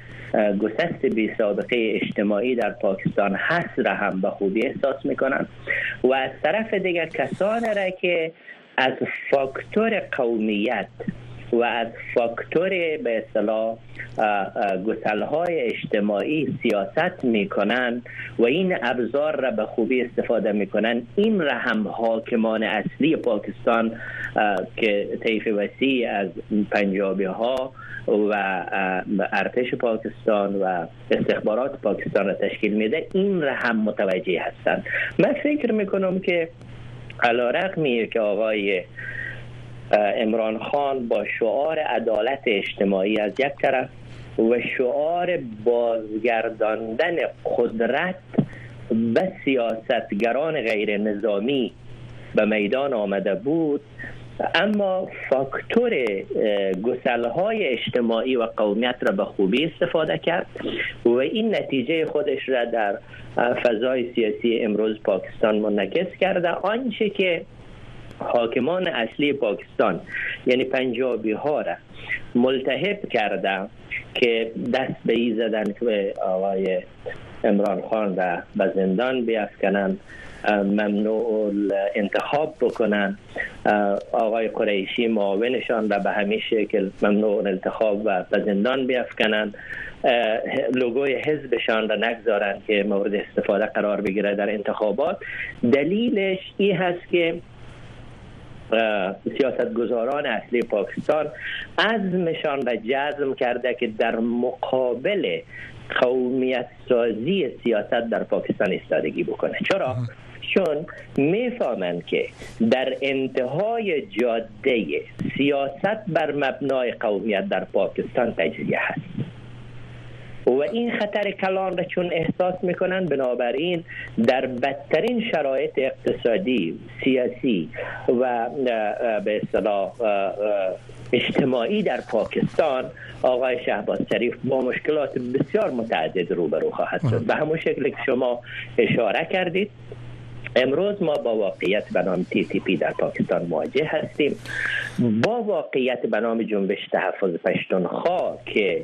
گسست 0.58 1.06
بی 1.06 1.34
سابقه 1.38 2.00
اجتماعی 2.02 2.54
در 2.54 2.70
پاکستان 2.70 3.34
هست 3.34 3.78
را 3.78 3.94
هم 3.94 4.20
به 4.20 4.30
خوبی 4.30 4.66
احساس 4.66 5.06
می‌کنن. 5.06 5.46
و 6.04 6.12
از 6.12 6.30
طرف 6.42 6.74
دیگر 6.74 7.06
کسان 7.06 7.62
را 7.76 7.90
که 7.90 8.32
از 8.76 8.92
فاکتور 9.30 10.00
قومیت 10.00 10.88
و 11.52 11.62
از 11.62 11.86
فاکتور 12.14 12.68
به 13.04 13.24
اصطلاح 13.26 13.76
های 15.28 15.60
اجتماعی 15.60 16.58
سیاست 16.62 17.24
می‌کنن 17.24 18.02
و 18.38 18.44
این 18.44 18.76
ابزار 18.82 19.40
را 19.40 19.50
به 19.50 19.64
خوبی 19.64 20.02
استفاده 20.02 20.52
می‌کنن. 20.52 21.02
این 21.16 21.40
را 21.40 21.54
هم 21.54 21.88
حاکمان 21.88 22.62
اصلی 22.62 23.16
پاکستان 23.16 23.92
که 24.76 25.08
طیف 25.22 25.46
وسیع 25.46 26.10
از 26.10 26.28
پنجابی 26.70 27.24
ها 27.24 27.72
و 28.08 28.34
ارتش 29.32 29.74
پاکستان 29.74 30.54
و 30.56 30.86
استخبارات 31.10 31.80
پاکستان 31.80 32.26
را 32.26 32.34
تشکیل 32.34 32.72
میده 32.72 33.06
این 33.14 33.42
را 33.42 33.54
هم 33.54 33.76
متوجه 33.76 34.40
هستند 34.40 34.84
من 35.18 35.32
فکر 35.42 35.72
می‌کنم 35.72 36.18
که 36.18 36.48
علا 37.22 37.50
رقمیه 37.50 38.06
که 38.06 38.20
آقای 38.20 38.82
امران 39.92 40.58
خان 40.58 41.08
با 41.08 41.24
شعار 41.38 41.78
عدالت 41.78 42.42
اجتماعی 42.46 43.20
از 43.20 43.32
یک 43.40 43.52
طرف 43.62 43.88
و 44.38 44.60
شعار 44.76 45.38
بازگرداندن 45.64 47.16
قدرت 47.56 48.14
به 49.14 49.32
سیاستگران 49.44 50.60
غیر 50.60 50.98
نظامی 50.98 51.72
به 52.34 52.44
میدان 52.44 52.94
آمده 52.94 53.34
بود. 53.34 53.80
اما 54.54 55.08
فاکتور 55.30 56.04
گسلهای 56.82 57.66
اجتماعی 57.66 58.36
و 58.36 58.42
قومیت 58.42 58.96
را 59.00 59.12
به 59.12 59.24
خوبی 59.24 59.64
استفاده 59.64 60.18
کرد 60.18 60.46
و 61.04 61.10
این 61.10 61.56
نتیجه 61.56 62.06
خودش 62.06 62.48
را 62.48 62.64
در 62.64 62.98
فضای 63.36 64.12
سیاسی 64.14 64.58
امروز 64.58 65.02
پاکستان 65.04 65.58
منعکس 65.58 66.16
کرده. 66.20 66.48
آنچه 66.48 67.10
که 67.10 67.42
حاکمان 68.18 68.86
اصلی 68.88 69.32
پاکستان 69.32 70.00
یعنی 70.46 70.64
پنجابی 70.64 71.32
ها 71.32 71.60
را 71.60 71.74
ملتحب 72.34 73.08
کرده 73.08 73.68
که 74.14 74.52
دست 74.74 74.96
به 75.06 75.12
ای 75.12 75.34
زدن 75.34 75.64
که 75.80 76.14
آقای 76.26 76.82
امران 77.44 77.82
خان 77.82 78.16
را 78.16 78.38
به 78.56 78.72
زندان 78.74 79.24
بیافکنند 79.24 80.00
ممنوع 80.50 81.52
انتخاب 81.94 82.54
بکنن 82.60 83.18
آقای 84.12 84.48
قریشی 84.48 85.06
معاونشان 85.06 85.90
را 85.90 85.98
به 85.98 86.10
همین 86.10 86.40
شکل 86.50 86.90
ممنوع 87.02 87.48
انتخاب 87.48 88.02
و 88.04 88.24
به 88.30 88.44
زندان 88.44 88.86
بیافکنن 88.86 89.54
لوگوی 90.74 91.14
حزبشان 91.14 91.88
را 91.88 91.96
نگذارن 91.96 92.58
که 92.66 92.82
مورد 92.88 93.14
استفاده 93.14 93.66
قرار 93.66 94.00
بگیره 94.00 94.34
در 94.34 94.50
انتخابات. 94.50 95.18
دلیلش 95.72 96.38
این 96.56 96.76
هست 96.76 97.08
که 97.10 97.40
سیاستگزاران 99.38 100.26
اصلی 100.26 100.62
پاکستان 100.62 101.26
عزمشان 101.78 102.66
را 102.66 102.76
جزم 102.76 103.34
کرده 103.34 103.74
که 103.74 103.86
در 103.86 104.16
مقابل 104.16 105.40
قومیت 106.00 106.66
سازی 106.88 107.48
سیاست 107.64 107.90
در 108.10 108.24
پاکستان 108.24 108.72
استادگی 108.72 109.22
بکنه. 109.22 109.58
چرا؟ 109.72 109.96
چون 110.54 110.86
می‌فهمند 111.16 112.06
که 112.06 112.28
در 112.70 112.96
انتهای 113.02 114.06
جاده 114.06 115.00
سیاست 115.36 116.04
بر 116.08 116.32
مبنای 116.32 116.92
قومیت 116.92 117.48
در 117.48 117.64
پاکستان 117.64 118.34
تجزیه 118.34 118.78
هست. 118.80 119.00
و 120.48 120.62
این 120.72 120.98
خطر 120.98 121.30
کلان 121.30 121.78
را 121.78 121.84
چون 121.84 122.10
احساس 122.12 122.54
می‌کنن 122.62 123.06
بنابراین 123.06 123.84
در 124.26 124.46
بدترین 124.46 125.24
شرایط 125.30 125.72
اقتصادی 125.76 126.78
سیاسی 127.04 127.68
و 128.20 128.48
به 129.24 129.40
اصطلاح 129.42 129.92
اجتماعی 131.12 131.82
در 131.82 132.00
پاکستان 132.10 132.84
آقای 133.22 133.64
شهباز 133.64 133.98
شریف 134.12 134.34
با 134.44 134.60
مشکلات 134.60 135.18
بسیار 135.18 135.70
متعدد 135.70 136.32
روبرو 136.32 136.70
خواهد 136.70 137.00
شد. 137.10 137.26
به 137.26 137.34
همون 137.34 137.58
شکل 137.58 137.88
که 137.88 137.96
شما 138.06 138.40
اشاره 138.78 139.28
کردید 139.32 139.70
امروز 140.56 141.02
ما 141.02 141.14
با 141.14 141.36
واقعیت 141.36 141.92
به 141.92 142.02
نام 142.02 142.22
تی 142.30 142.44
تی 142.44 142.60
پی 142.60 142.76
در 142.76 142.92
پاکستان 142.92 143.46
مواجه 143.46 143.84
هستیم. 143.84 144.36
با 145.22 145.42
واقعیت 145.42 146.06
به 146.06 146.20
نام 146.20 146.42
جنبش 146.42 146.88
تحفظ 146.92 147.30
پشتونخوا 147.44 148.38
که 148.46 148.82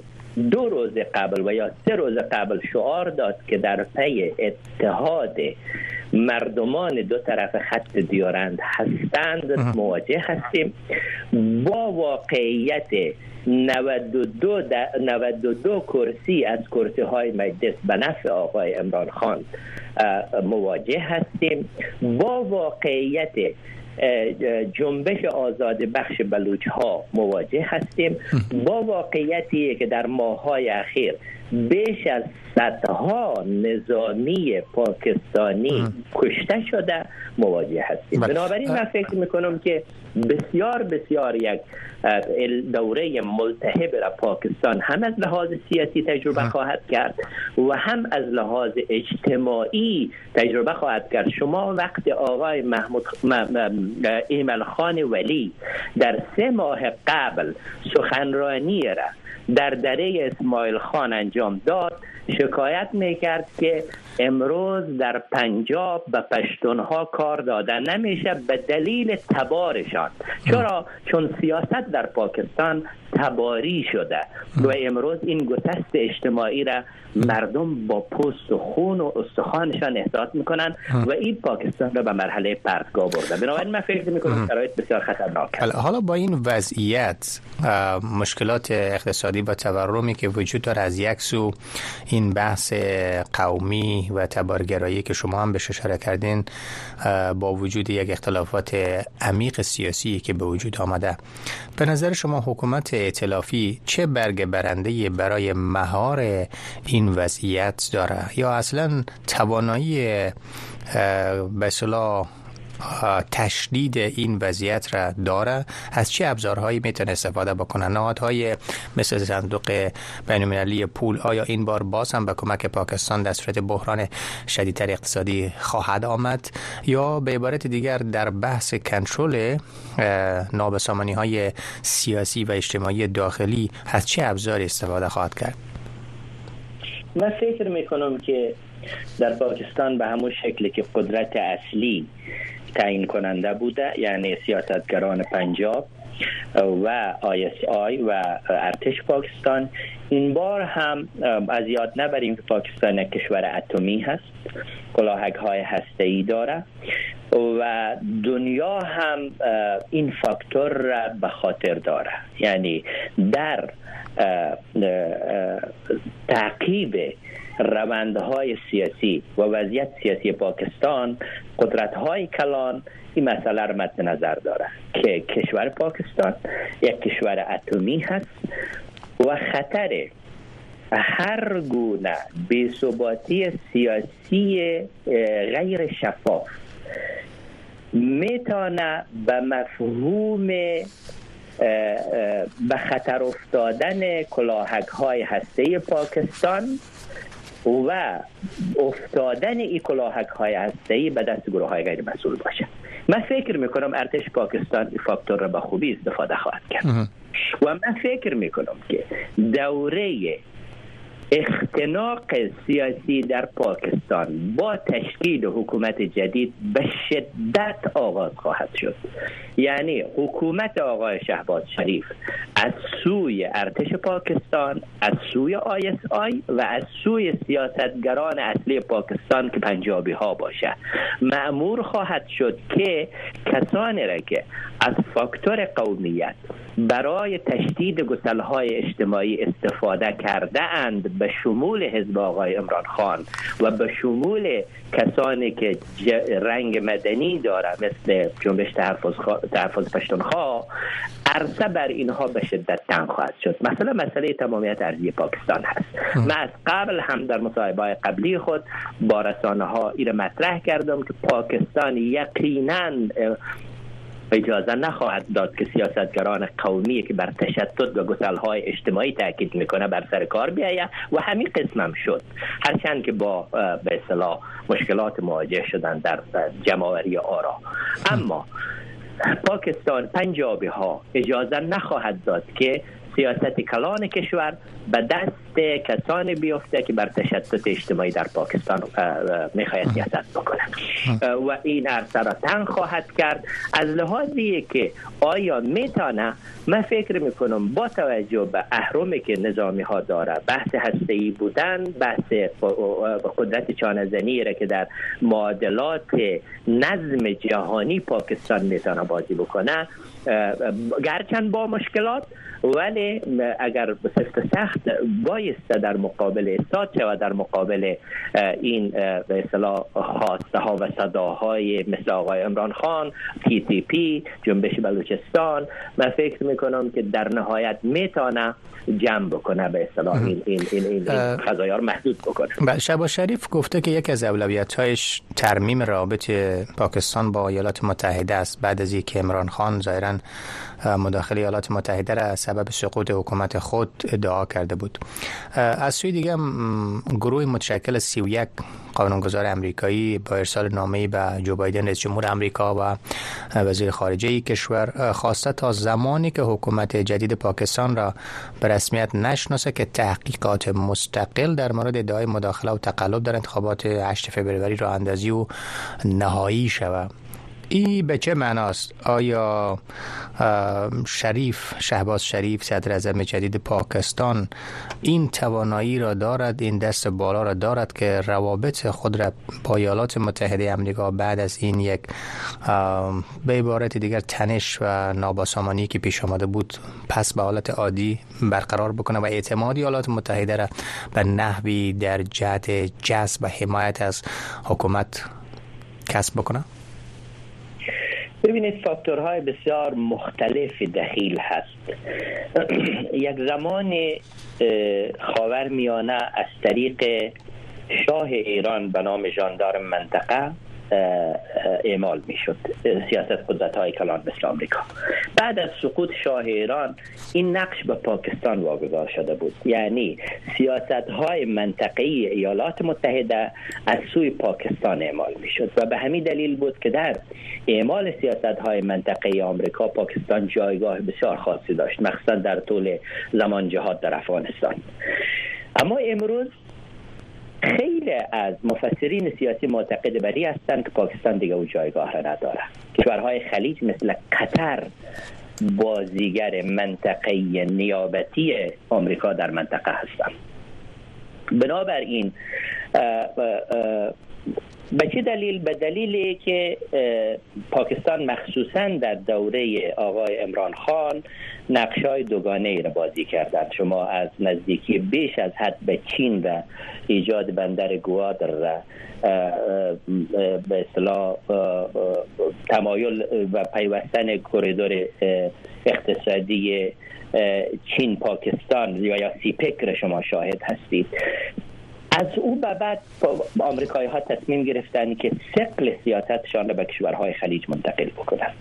دو 0.50 0.68
روز 0.68 0.92
قبل 1.14 1.42
و 1.48 1.52
یا 1.52 1.70
سه 1.88 1.94
روز 1.96 2.18
قبل 2.18 2.60
شعار 2.72 3.10
داد 3.10 3.36
که 3.48 3.58
در 3.58 3.84
پی 3.96 4.32
اتحاد 4.38 5.36
مردمان 6.12 7.02
دو 7.02 7.18
طرف 7.18 7.56
خط 7.56 7.96
دیارند 7.96 8.58
هستند 8.62 9.76
مواجه 9.76 10.18
هستیم. 10.18 10.72
با 11.64 11.92
واقعیت 11.92 13.14
92 13.46 14.62
92 15.00 15.80
کرسی 15.80 16.44
از 16.44 16.60
کرسی 16.70 17.00
های 17.00 17.32
مجلس 17.32 17.74
به 17.84 17.96
نفع 17.96 18.28
آقای 18.28 18.74
امران 18.74 19.10
خان 19.10 19.44
مواجه 20.42 21.00
هستیم. 21.00 21.68
با 22.02 22.44
واقعیت 22.44 23.54
جنبش 24.72 25.24
آزاد 25.24 25.82
بخش 25.82 26.22
بلوچ 26.30 26.68
ها 26.68 27.04
مواجه 27.14 27.62
هستیم. 27.62 28.16
با 28.64 28.82
واقعیتی 28.82 29.74
که 29.74 29.86
در 29.86 30.06
ماهای 30.06 30.68
اخیر 30.68 31.14
بیش 31.52 32.06
از 32.06 32.22
صدها 32.54 33.44
نظامی 33.46 34.60
پاکستانی 34.60 35.84
کشته 36.14 36.62
شده 36.70 37.04
مواجه 37.38 37.84
هستیم. 37.86 38.20
بله. 38.20 38.34
بنابراین 38.34 38.68
من 38.68 38.84
فکر 38.84 39.14
می‌کنم 39.14 39.58
که 39.58 39.82
بسیار 40.28 40.82
بسیار 40.82 41.36
یک 41.36 41.60
دوره 42.72 43.20
ملتهب 43.20 43.96
را 43.96 44.10
پاکستان 44.18 44.80
هم 44.82 45.02
از 45.02 45.14
لحاظ 45.18 45.48
سیاسی 45.68 46.02
تجربه 46.02 46.40
خواهد 46.40 46.80
کرد 46.90 47.14
و 47.58 47.76
هم 47.76 48.06
از 48.12 48.24
لحاظ 48.24 48.72
اجتماعی 48.88 50.10
تجربه 50.34 50.72
خواهد 50.72 51.10
کرد. 51.12 51.28
شما 51.28 51.74
وقت 51.74 52.08
آقای 52.08 52.62
محمود 52.62 53.04
ایمل 54.28 54.62
خان 54.62 55.02
ولی 55.02 55.52
در 55.98 56.22
سه 56.36 56.50
ماه 56.50 56.80
قبل 57.06 57.52
سخنرانی 57.94 58.80
را 58.80 59.23
در 59.56 59.70
دره 59.70 60.30
اسماعیل 60.32 60.78
خان 60.78 61.12
انجام 61.12 61.60
داد. 61.66 61.96
شکایت 62.28 62.88
می‌کرد 62.92 63.46
که 63.60 63.84
امروز 64.18 64.98
در 64.98 65.22
پنجاب 65.32 66.04
به 66.08 66.20
پشتونها 66.20 67.04
کار 67.04 67.40
داده. 67.40 67.72
نمیشه 67.72 68.34
به 68.48 68.56
دلیل 68.56 69.16
تبارشان. 69.16 70.10
چرا؟ 70.46 70.86
چون 71.06 71.34
سیاست 71.40 71.90
در 71.92 72.06
پاکستان 72.06 72.82
تباری 73.12 73.86
شده 73.92 74.20
و 74.56 74.72
امروز 74.82 75.18
این 75.22 75.38
گسست 75.38 75.90
اجتماعی 75.94 76.64
را 76.64 76.82
مردم 77.16 77.86
با 77.86 78.00
پوست 78.00 78.52
و 78.52 78.58
خون 78.58 79.00
و 79.00 79.12
استخوانشان 79.16 79.96
احساس 79.96 80.28
می‌کنن 80.34 80.76
و 81.06 81.10
این 81.10 81.34
پاکستان 81.34 81.94
را 81.94 82.02
به 82.02 82.12
مرحله 82.12 82.54
پرتگاه 82.54 83.10
برده. 83.10 83.36
بنابراین 83.36 83.70
من 83.70 83.80
فکر 83.80 84.10
می‌کنم 84.10 84.46
شرایط 84.46 84.76
بسیار 84.76 85.00
خطرناک 85.00 85.58
حالا 85.58 86.00
با 86.00 86.14
این 86.14 86.42
وضعیت 86.46 87.40
مشکلات 88.20 88.70
اقتصادی 88.70 89.42
و 89.42 89.54
تورمی 89.54 90.14
که 90.14 90.28
وجود 90.28 90.62
داره 90.62 90.82
از 90.82 90.98
یک 90.98 91.20
سو 91.20 91.50
این 92.14 92.30
بحث 92.30 92.72
قومی 93.32 94.10
و 94.14 94.26
تبارگرایی 94.26 95.02
که 95.02 95.12
شما 95.12 95.42
هم 95.42 95.52
بهش 95.52 95.70
اشاره 95.70 95.98
کردین 95.98 96.44
با 97.34 97.54
وجود 97.54 97.90
یک 97.90 98.10
اختلافات 98.10 98.76
عمیق 99.20 99.62
سیاسی 99.62 100.20
که 100.20 100.32
به 100.32 100.44
وجود 100.44 100.80
آمده. 100.80 101.16
به 101.76 101.86
نظر 101.86 102.12
شما 102.12 102.40
حکومت 102.40 102.94
ائتلافی 102.94 103.80
چه 103.86 104.06
برگ 104.06 104.44
برنده 104.44 105.10
برای 105.10 105.52
مهار 105.52 106.46
این 106.86 107.08
وضعیت 107.08 107.88
داره؟ 107.92 108.30
یا 108.36 108.52
اصلا 108.52 109.04
توانایی 109.26 110.30
به 111.58 111.70
تشدید 113.30 113.98
این 113.98 114.38
وضعیت 114.40 114.94
را 114.94 115.12
داره. 115.12 115.64
از 115.92 116.12
چه 116.12 116.26
ابزارهایی 116.26 116.80
می‌تونه 116.84 117.12
استفاده 117.12 117.54
بکنه؟ 117.54 117.88
نهادهای 117.88 118.56
مثل 118.96 119.18
صندوق 119.18 119.90
بینالمللی 120.28 120.86
پول. 120.86 121.18
آیا 121.18 121.42
این 121.42 121.64
بار 121.64 121.82
باز 121.82 122.12
هم 122.12 122.26
به 122.26 122.34
کمک 122.34 122.66
پاکستان 122.66 123.22
در 123.22 123.32
صورت 123.32 123.58
بحران 123.58 124.08
شدیدتر 124.48 124.90
اقتصادی 124.90 125.52
خواهد 125.58 126.04
آمد؟ 126.04 126.50
یا 126.86 127.20
به 127.20 127.34
عبارت 127.34 127.66
دیگر 127.66 127.98
در 127.98 128.30
بحث 128.30 128.74
کنترل 128.74 129.56
نابسامانی 130.52 131.12
های 131.12 131.52
سیاسی 131.82 132.44
و 132.44 132.52
اجتماعی 132.52 133.06
داخلی 133.06 133.70
از 133.86 134.06
چه 134.06 134.24
ابزاری 134.24 134.64
استفاده 134.64 135.08
خواهد 135.08 135.34
کرد؟ 135.34 135.54
من 137.16 137.30
فکر 137.30 137.68
می‌کنم 137.68 138.18
که 138.18 138.54
در 139.18 139.34
پاکستان 139.34 139.98
به 139.98 140.06
همون 140.06 140.32
شکلی 140.42 140.70
که 140.70 140.84
قدرت 140.94 141.32
اصلی 141.36 142.06
تعیین 142.74 143.06
کننده 143.06 143.54
بوده 143.54 143.92
یعنی 143.98 144.36
سیاستگران 144.46 145.22
پنجاب 145.22 145.86
و 146.54 147.14
آی 147.20 147.50
آی 147.68 147.96
و 147.96 148.38
ارتش 148.48 149.02
پاکستان. 149.02 149.68
این 150.08 150.34
بار 150.34 150.62
هم 150.62 151.08
از 151.48 151.68
یاد 151.68 151.92
نبریم 151.96 152.36
که 152.36 152.42
پاکستان 152.42 153.04
کشور 153.04 153.56
اتمی 153.56 154.00
هست 154.00 154.22
کلاهک 154.94 155.34
های 155.34 155.60
هسته 155.60 156.04
ای 156.04 156.22
داره. 156.22 156.64
و 157.32 157.96
دنیا 158.24 158.78
هم 158.78 159.18
این 159.90 160.12
فاکتور 160.22 160.72
را 160.72 161.02
به 161.20 161.28
خاطر 161.28 161.74
داره. 161.74 162.10
یعنی 162.38 162.84
در 163.32 163.70
تعقیب 166.28 167.14
روندهای 167.58 168.56
سیاسی 168.70 169.22
و 169.38 169.42
وضعیت 169.42 169.88
سیاسی 170.02 170.32
پاکستان 170.32 171.16
قدرت 171.58 171.94
های 171.94 172.26
کلان 172.26 172.82
این 173.14 173.28
مسئله 173.28 173.66
را 173.66 173.74
مد 173.74 174.00
نظر 174.00 174.34
داره 174.34 174.66
که 174.94 175.20
کشور 175.20 175.68
پاکستان 175.68 176.34
یک 176.82 177.00
کشور 177.00 177.46
اتمی 177.50 177.98
هست 177.98 178.28
و 179.20 179.36
خطر 179.52 180.08
هر 180.92 181.60
گونه 181.60 182.16
بی‌ثباتی 182.48 183.52
سیاسی 183.72 184.80
غیر 185.54 185.92
شفاف 185.92 186.48
می‌تونه 187.92 189.04
به 189.26 189.40
مفهوم 189.40 190.46
به 192.68 192.76
خطر 192.90 193.22
افتادن 193.22 194.22
کلاهک 194.22 194.88
های 194.88 195.22
هسته 195.22 195.78
پاکستان 195.78 196.78
و 197.66 198.20
افتادن 198.80 199.58
این 199.58 199.78
کلاهک 199.78 200.26
های 200.26 200.54
هسته 200.54 201.10
به 201.10 201.22
دست 201.22 201.50
گروه 201.50 201.68
های 201.68 201.84
غیر 201.84 202.02
مسئول 202.02 202.36
باشه. 202.36 202.66
من 203.08 203.20
فکر 203.20 203.56
می‌کنم 203.56 203.94
ارتش 203.94 204.30
پاکستان 204.30 204.86
این 204.86 204.98
فاکتور 205.06 205.38
را 205.38 205.48
به 205.48 205.60
خوبی 205.60 205.92
استفاده 205.92 206.36
خواهد 206.36 206.62
کرد. 206.70 206.84
و 207.62 207.74
من 207.74 207.94
فکر 208.02 208.34
می‌کنم 208.34 208.76
که 208.88 209.04
دوره 209.52 210.38
اختناق 211.36 212.20
سیاسی 212.66 213.20
در 213.20 213.46
پاکستان 213.46 214.54
با 214.56 214.76
تشکیل 214.76 215.46
حکومت 215.46 216.02
جدید 216.02 216.54
به 216.74 216.84
شدت 217.08 217.96
آغاز 217.96 218.32
خواهد 218.36 218.68
شد. 218.76 218.94
یعنی 219.56 220.04
حکومت 220.16 220.78
آقای 220.78 221.20
شهباز 221.26 221.62
شریف 221.76 222.04
از 222.56 222.72
سوی 223.04 223.44
ارتش 223.54 223.92
پاکستان 223.92 224.82
از 225.00 225.12
سوی 225.32 225.54
آی 225.54 225.88
اس 225.88 225.98
آی 226.10 226.42
و 226.48 226.60
از 226.68 226.82
سوی 227.04 227.32
سیاستگران 227.46 228.38
اصلی 228.38 228.80
پاکستان 228.80 229.50
که 229.50 229.58
پنجابی 229.60 230.12
ها 230.12 230.34
باشه. 230.34 230.76
مأمور 231.22 231.82
خواهد 231.82 232.26
شد 232.38 232.58
که 232.76 233.08
کسانی 233.46 234.06
را 234.06 234.16
که 234.16 234.44
از 234.84 234.94
فاکتور 235.14 235.64
قومیت 235.64 236.34
برای 236.78 237.38
تشدید 237.38 238.00
گسلهای 238.00 238.74
اجتماعی 238.74 239.42
استفاده 239.42 240.12
کرده 240.12 240.62
اند 240.62 241.18
به 241.18 241.30
شمول 241.42 241.82
حزب 241.82 242.18
آقای 242.18 242.56
امران 242.56 242.84
خان 242.84 243.24
و 243.60 243.70
به 243.70 243.92
شمول 244.02 244.62
کسانی 244.92 245.50
که 245.50 245.78
رنگ 246.42 246.78
مدنی 246.78 247.38
داره 247.38 247.70
مثل 247.72 248.28
جنبش 248.40 248.72
تحفظ, 248.72 249.12
تحفظ 249.52 249.96
پشتونخوا 249.96 250.64
عرصه 251.26 251.68
بر 251.68 251.88
اینها 251.88 252.26
به 252.26 252.46
شدت 252.46 252.80
تنگ 252.88 253.08
خواهد 253.08 253.34
شد. 253.44 253.56
مثلا 253.60 253.92
مسئله 253.92 254.32
تمامیت 254.32 254.82
ارضی 254.82 255.10
پاکستان 255.10 255.64
هست. 255.64 256.16
من 256.16 256.36
از 256.38 256.48
قبل 256.66 257.00
هم 257.00 257.26
در 257.26 257.40
مصاحبه 257.40 257.96
قبلی 258.04 258.38
خود 258.38 258.62
با 259.00 259.20
رسانه 259.20 259.64
ها 259.64 259.90
این 259.90 260.12
مطرح 260.12 260.58
کردم 260.58 261.02
که 261.02 261.14
پاکستان 261.22 261.96
یقینا 261.96 262.90
اجازه 264.32 264.74
نخواهد 264.74 265.24
داد 265.34 265.56
که 265.56 265.64
سیاستگران 265.64 266.48
قومی 266.58 267.02
که 267.02 267.14
بر 267.14 267.32
تشتت 267.38 267.80
و 267.80 268.36
های 268.36 268.62
اجتماعی 268.62 269.12
تاکید 269.12 269.54
می‌کنه 269.54 269.88
بر 269.88 270.04
سر 270.10 270.24
کار 270.24 270.50
بیاید 270.50 270.90
و 271.12 271.20
همین 271.20 271.48
قسم 271.54 271.80
هم 271.80 271.92
شد. 271.92 272.22
هرچند 272.66 273.04
که 273.04 273.12
با 273.12 273.48
به 273.84 274.00
اصطلاح 274.02 274.38
مشکلات 274.68 275.20
مواجه 275.20 275.64
شدن 275.70 275.98
در 275.98 276.20
جمعوری 276.62 277.16
آرا. 277.16 277.56
اما 278.10 278.46
پاکستان 279.46 280.06
پنجابی 280.06 280.66
ها 280.66 281.00
اجازه 281.14 281.60
نخواهد 281.60 282.24
داد 282.24 282.44
که 282.54 282.82
سیاست 283.16 283.60
کلان 283.60 284.06
کشور 284.06 284.56
به 284.92 285.08
دست 285.10 285.58
کسانی 285.84 286.34
بیفته 286.34 286.82
که 286.82 286.92
بر 286.92 287.06
تشدد 287.06 287.60
اجتماعی 287.66 288.10
در 288.10 288.26
پاکستان 288.34 288.82
می‌خواهد 289.54 289.88
سیاست 289.88 290.30
بکنه 290.34 290.62
و 291.36 291.58
این 291.62 291.88
عرصه 291.88 292.22
را 292.22 292.32
تنگ 292.32 292.68
خواهد 292.68 293.12
کرد. 293.18 293.44
از 293.74 293.88
لحاظی 293.88 294.66
که 294.70 294.92
آیا 295.20 295.60
میتانه 295.60 296.32
من 296.66 296.82
فکر 296.82 297.18
می‌کنم 297.18 297.68
با 297.68 297.88
توجه 297.88 298.44
به 298.44 298.64
اهرمی 298.72 299.20
که 299.20 299.40
نظامی 299.40 299.82
ها 299.82 300.00
داره 300.00 300.34
بحث 300.46 300.74
هسته 300.74 301.32
بودن 301.38 301.84
بحث 301.84 302.32
قدرت 303.38 303.70
چانزنی 303.70 304.44
را 304.44 304.52
که 304.52 304.66
در 304.66 304.86
معادلات 305.22 306.10
نظم 306.68 307.32
جهانی 307.32 308.00
پاکستان 308.00 308.62
می‌تونه 308.62 309.04
بازی 309.04 309.34
بکنه 309.34 309.88
گرچند 311.04 311.50
با 311.50 311.66
مشکلات 311.66 312.26
ولی 312.64 313.20
اگر 313.60 313.94
سفت 314.02 314.54
سخت 314.54 314.80
بایسته 315.26 315.78
در 315.82 315.96
مقابل 315.96 316.56
استاد 316.58 316.88
و 317.00 317.16
در 317.16 317.32
مقابل 317.32 317.94
این 318.60 318.90
به 319.28 319.44
اصطلاح 319.44 319.84
خواسته 319.94 320.58
ها 320.58 320.76
و 320.76 320.88
صداهای 320.96 321.84
مثل 321.88 322.10
آقای 322.10 322.42
امران 322.42 322.72
خان 322.72 323.12
تی 323.48 323.60
تی 323.60 323.80
پی 323.80 324.24
جنبش 324.42 324.80
بلوچستان 324.80 325.66
من 325.98 326.10
فکر 326.10 326.44
می‌کنم 326.44 326.90
که 326.90 327.02
در 327.02 327.28
نهایت 327.28 327.78
می‌تونه 327.82 328.54
جمع 328.98 329.28
بکنه 329.28 329.68
به 329.68 329.88
اصطلاح 329.90 330.22
این 330.24 330.42
این 330.46 330.62
این, 330.72 330.86
این, 330.86 331.10
این 331.60 331.80
محدود 331.80 332.18
بکنه. 332.18 332.48
بله 332.66 332.78
شبا 332.78 333.06
شریف 333.06 333.46
گفته 333.50 333.80
که 333.80 333.90
یک 333.90 334.10
از 334.10 334.24
اولویت‌هایش 334.24 335.22
ترمیم 335.36 335.82
رابط 335.82 336.30
پاکستان 336.78 337.32
با 337.32 337.48
ایالات 337.48 337.84
متحده 337.84 338.34
است. 338.34 338.60
بعد 338.60 338.82
از 338.82 338.92
اینکه 338.92 339.18
عمران 339.18 339.48
خان 339.48 339.80
ظاهرا 339.80 340.18
مداخله 340.86 341.40
ایالات 341.40 341.70
متحده 341.70 342.14
را 342.14 342.36
سبب 342.36 342.70
سقوط 342.70 343.10
حکومت 343.10 343.58
خود 343.58 344.02
ادعا 344.08 344.44
کرده 344.44 344.74
بود. 344.74 344.98
از 345.54 345.94
سوی 345.94 346.12
دیگه 346.12 346.36
گروه 347.20 347.44
متشکل 347.44 347.98
31 347.98 348.48
قانونگذار 348.94 349.46
امریکایی 349.46 350.18
با 350.18 350.36
ارسال 350.36 350.74
نامه 350.74 351.08
به 351.08 351.40
جو 351.42 351.56
بایدن 351.56 351.86
رئیس 351.86 351.98
جمهور 351.98 352.26
امریکا 352.30 352.74
و 352.74 352.96
وزیر 353.58 353.90
خارجه 353.90 354.40
کشور 354.40 355.12
خواسته 355.12 355.52
تا 355.52 355.72
زمانی 355.72 356.30
که 356.30 356.42
حکومت 356.42 356.96
جدید 356.96 357.32
پاکستان 357.32 357.96
را 357.96 358.14
به 358.60 358.68
رسمیت 358.68 359.14
نشناسه 359.14 359.72
که 359.72 359.84
تحقیقات 359.84 360.68
مستقل 360.68 361.54
در 361.54 361.72
مورد 361.72 361.96
ادعای 361.96 362.26
مداخله 362.26 362.72
و 362.72 362.78
تقلب 362.78 363.22
در 363.22 363.36
انتخابات 363.36 363.86
8 363.86 364.30
فوریه 364.30 364.76
را 364.76 364.94
اندازی 364.94 365.30
و 365.30 365.46
نهایی 366.04 366.68
شود. 366.68 367.23
ای 367.68 368.02
به 368.02 368.18
چه 368.18 368.34
معناست؟ 368.34 368.92
آیا 369.04 369.78
شریف 371.06 371.74
شهباز 371.78 372.24
شریف 372.24 372.64
صدر 372.64 372.92
اعظم 372.92 373.22
جدید 373.22 373.56
پاکستان 373.56 374.48
این 375.02 375.28
توانایی 375.28 375.98
را 375.98 376.14
دارد 376.14 376.62
این 376.62 376.78
دست 376.78 377.08
بالا 377.08 377.42
را 377.42 377.54
دارد 377.54 377.92
که 377.92 378.20
روابط 378.20 378.86
خود 378.86 379.20
را 379.20 379.32
با 379.64 379.76
ایالات 379.76 380.18
متحده 380.18 380.72
امریکا 380.72 381.10
بعد 381.10 381.40
از 381.40 381.58
این 381.60 381.80
یک 381.80 382.00
به 383.46 383.52
عبارت 383.52 383.98
دیگر 383.98 384.20
تنش 384.20 384.78
و 384.80 385.12
نابسامانی 385.12 385.86
که 385.86 385.98
پیش 385.98 386.24
آمده 386.24 386.46
بود 386.46 386.74
پس 387.08 387.32
به 387.32 387.42
حالت 387.42 387.70
عادی 387.70 388.20
برقرار 388.42 388.92
بکنه 388.92 389.18
و 389.18 389.24
اعتماد 389.24 389.76
ایالات 389.76 390.08
متحده 390.08 390.56
را 390.56 390.68
به 391.14 391.24
نحوی 391.24 391.92
در 391.92 392.22
جهت 392.22 392.70
جذب 393.02 393.42
و 393.42 393.46
حمایت 393.46 394.02
از 394.02 394.22
حکومت 394.64 395.24
کسب 396.08 396.34
بکنه؟ 396.34 396.64
ببینید 398.44 398.84
فاکتورهای 398.84 399.40
بسیار 399.40 399.94
مختلف 399.94 400.82
دخیل 400.82 401.38
هست. 401.40 401.98
یک 403.26 403.36
زمان 403.48 403.94
خاور 405.20 405.68
میانه 405.68 406.12
از 406.12 406.46
طریق 406.64 407.04
شاه 408.06 408.26
ایران 408.26 408.88
به 408.88 409.02
نام 409.02 409.28
جاندار 409.28 409.78
منطقه 409.78 410.50
اعمال 411.84 412.20
می‌شد 412.26 412.56
سیاست 412.82 413.44
قدرت 413.48 413.76
های 413.76 413.92
کلان 413.92 414.22
مثل 414.26 414.46
آمریکا. 414.46 414.80
بعد 415.36 415.58
از 415.58 415.70
سقوط 415.82 416.10
شاه 416.24 416.44
ایران 416.44 416.96
این 417.32 417.56
نقش 417.56 417.84
به 417.84 417.94
پاکستان 417.94 418.58
واگذار 418.60 419.10
شده 419.16 419.34
بود. 419.34 419.54
یعنی 419.64 420.18
سیاست 420.58 421.10
های 421.10 421.44
منطقی 421.44 422.26
ایالات 422.26 422.82
متحده 422.82 423.50
از 423.86 423.98
سوی 424.14 424.30
پاکستان 424.30 425.02
اعمال 425.02 425.34
می‌شد. 425.40 425.70
و 425.76 425.86
به 425.86 425.96
همین 425.96 426.24
دلیل 426.24 426.56
بود 426.56 426.78
که 426.78 426.90
در 426.90 427.16
اعمال 427.68 428.12
سیاست 428.20 428.44
های 428.44 428.80
منطقه 428.80 429.42
آمریکا 429.42 429.88
پاکستان 429.88 430.48
جایگاه 430.48 430.98
بسیار 431.00 431.36
خاصی 431.36 431.74
داشت 431.74 432.02
مخصوصا 432.02 432.34
در 432.34 432.60
طول 432.60 432.96
زمان 433.32 433.68
جهاد 433.68 434.00
در 434.00 434.14
افغانستان. 434.14 434.74
اما 435.82 435.96
امروز 435.96 436.46
خیلی 437.64 438.12
از 438.32 438.54
مفسرین 438.64 439.32
سیاسی 439.38 439.66
معتقد 439.66 440.22
بری 440.22 440.44
هستند 440.44 440.84
که 440.84 440.90
پاکستان 440.90 441.38
دیگه 441.38 441.54
او 441.54 441.64
جایگاه 441.64 442.12
را 442.12 442.20
نداره. 442.20 442.60
کشورهای 442.98 443.40
خلیج 443.40 443.84
مثل 443.84 444.12
قطر 444.32 444.82
بازیگر 445.76 446.62
منطقه 446.62 447.32
نیابتی 447.64 448.54
آمریکا 448.90 449.32
در 449.32 449.50
منطقه 449.50 449.92
هستند 449.92 450.34
بنابراین 451.52 452.32
به 454.92 455.08
چه 455.12 455.22
دلیل؟ 455.22 455.58
به 455.58 455.74
دلیلی 455.74 456.34
که 456.34 456.76
پاکستان 457.70 458.24
مخصوصا 458.24 458.88
در 458.88 459.14
دوره 459.14 459.94
آقای 459.96 460.38
امران 460.38 460.72
خان 460.72 461.22
نقش 461.70 462.04
های 462.04 462.22
دوگانه 462.22 462.68
ای 462.68 462.82
را 462.82 462.90
بازی 462.90 463.24
کردند. 463.24 463.72
شما 463.76 464.06
از 464.06 464.28
نزدیکی 464.40 464.98
بیش 464.98 465.38
از 465.38 465.52
حد 465.56 465.76
به 465.86 465.98
چین 466.16 466.42
و 466.42 466.62
ایجاد 467.06 467.54
بندر 467.54 467.96
گوادر 467.96 468.46
را 468.46 468.82
به 470.68 470.86
اصطلاح 470.88 471.36
تمایل 472.68 473.24
و 473.52 473.64
پیوستن 473.74 474.36
کریدور 474.36 475.04
اقتصادی 475.86 476.92
چین 477.96 478.16
پاکستان 478.16 479.04
یا 479.04 479.32
سیپک 479.42 479.84
را 479.84 479.94
شما 479.94 480.22
شاهد 480.22 480.62
هستید. 480.62 481.06
از 482.18 482.26
او 482.36 482.56
به 482.56 482.74
بعد 482.74 482.98
آمریکایی 483.60 484.08
ها 484.08 484.20
تصمیم 484.20 484.64
گرفتن 484.64 485.14
که 485.14 485.30
سقل 485.54 485.92
سیاستشان 486.04 486.68
را 486.68 486.74
به 486.74 486.84
کشورهای 486.84 487.32
خلیج 487.32 487.64
منتقل 487.68 488.04
بکنند 488.04 488.54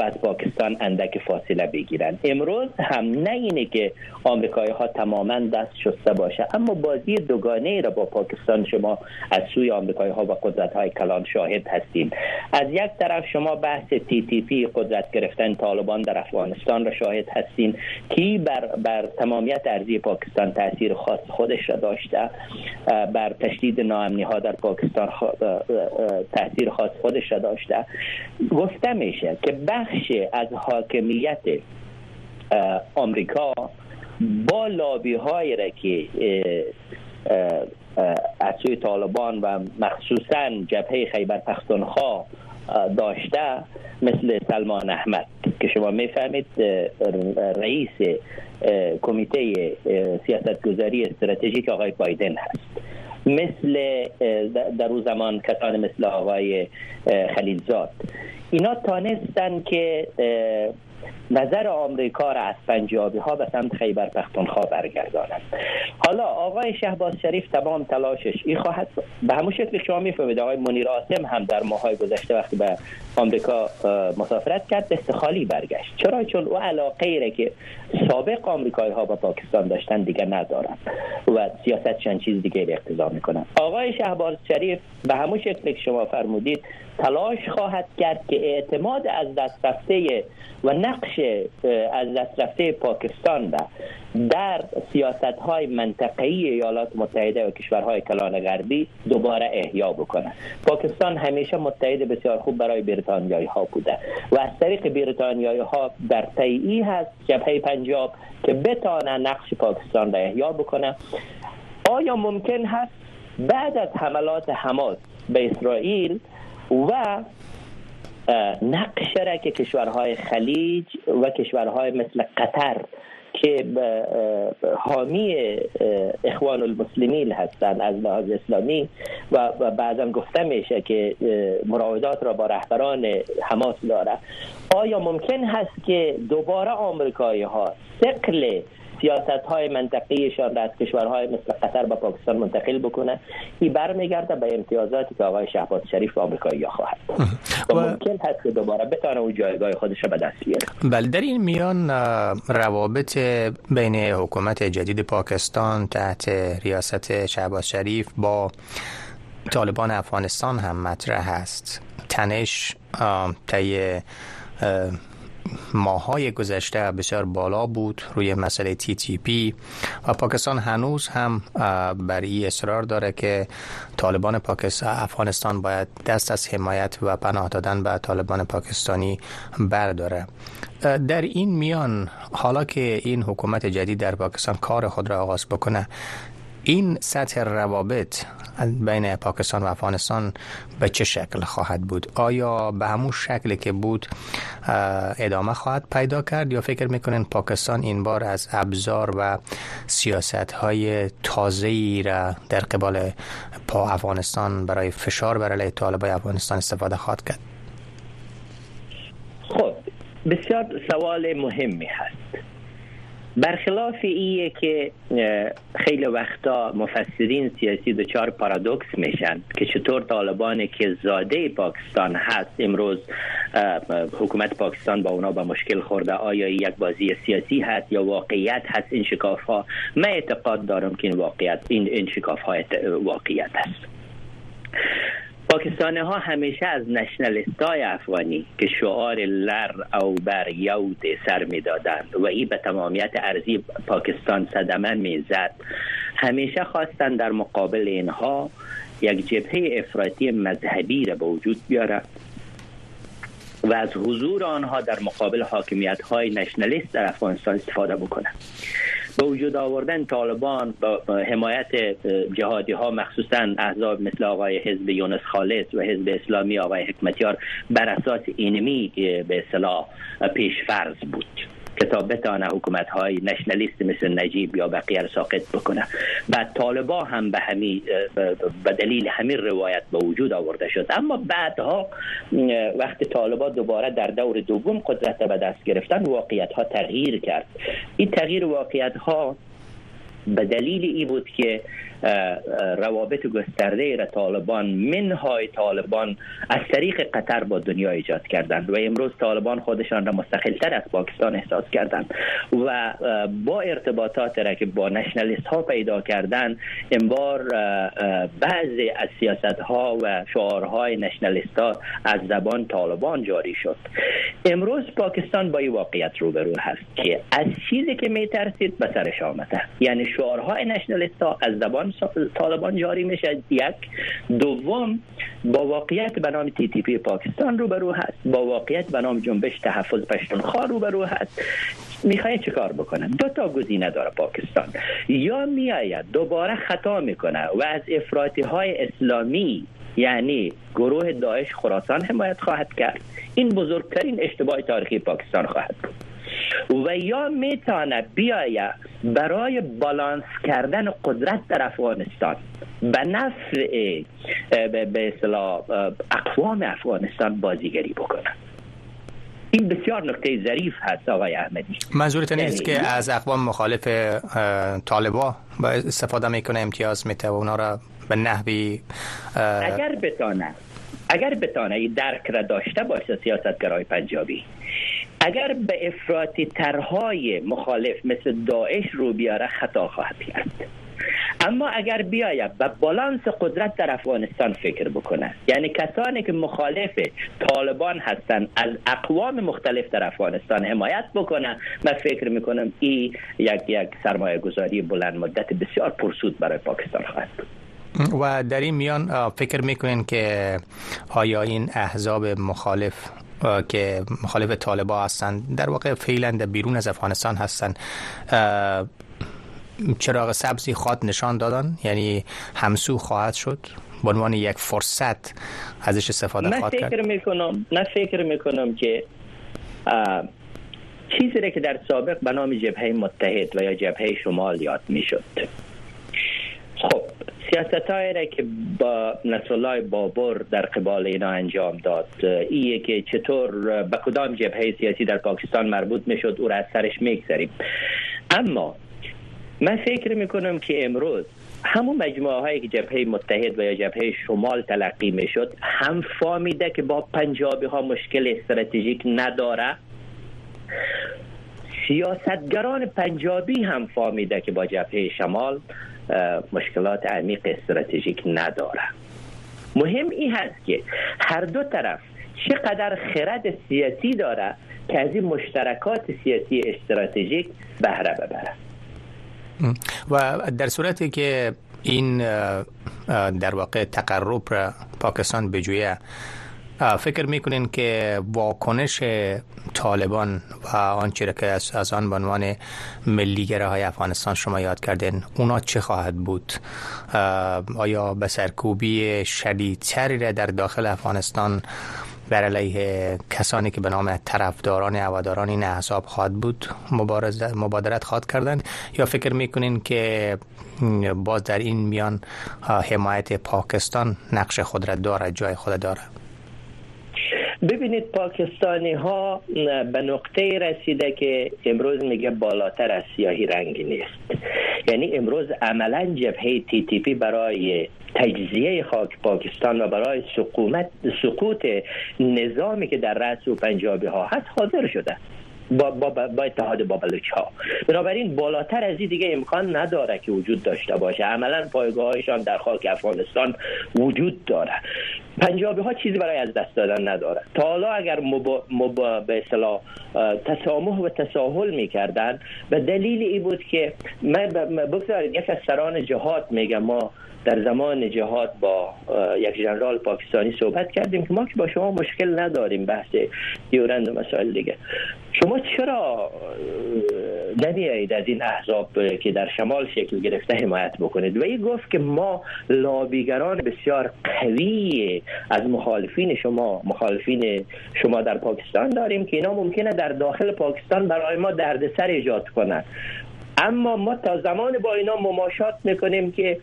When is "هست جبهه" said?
106.82-107.60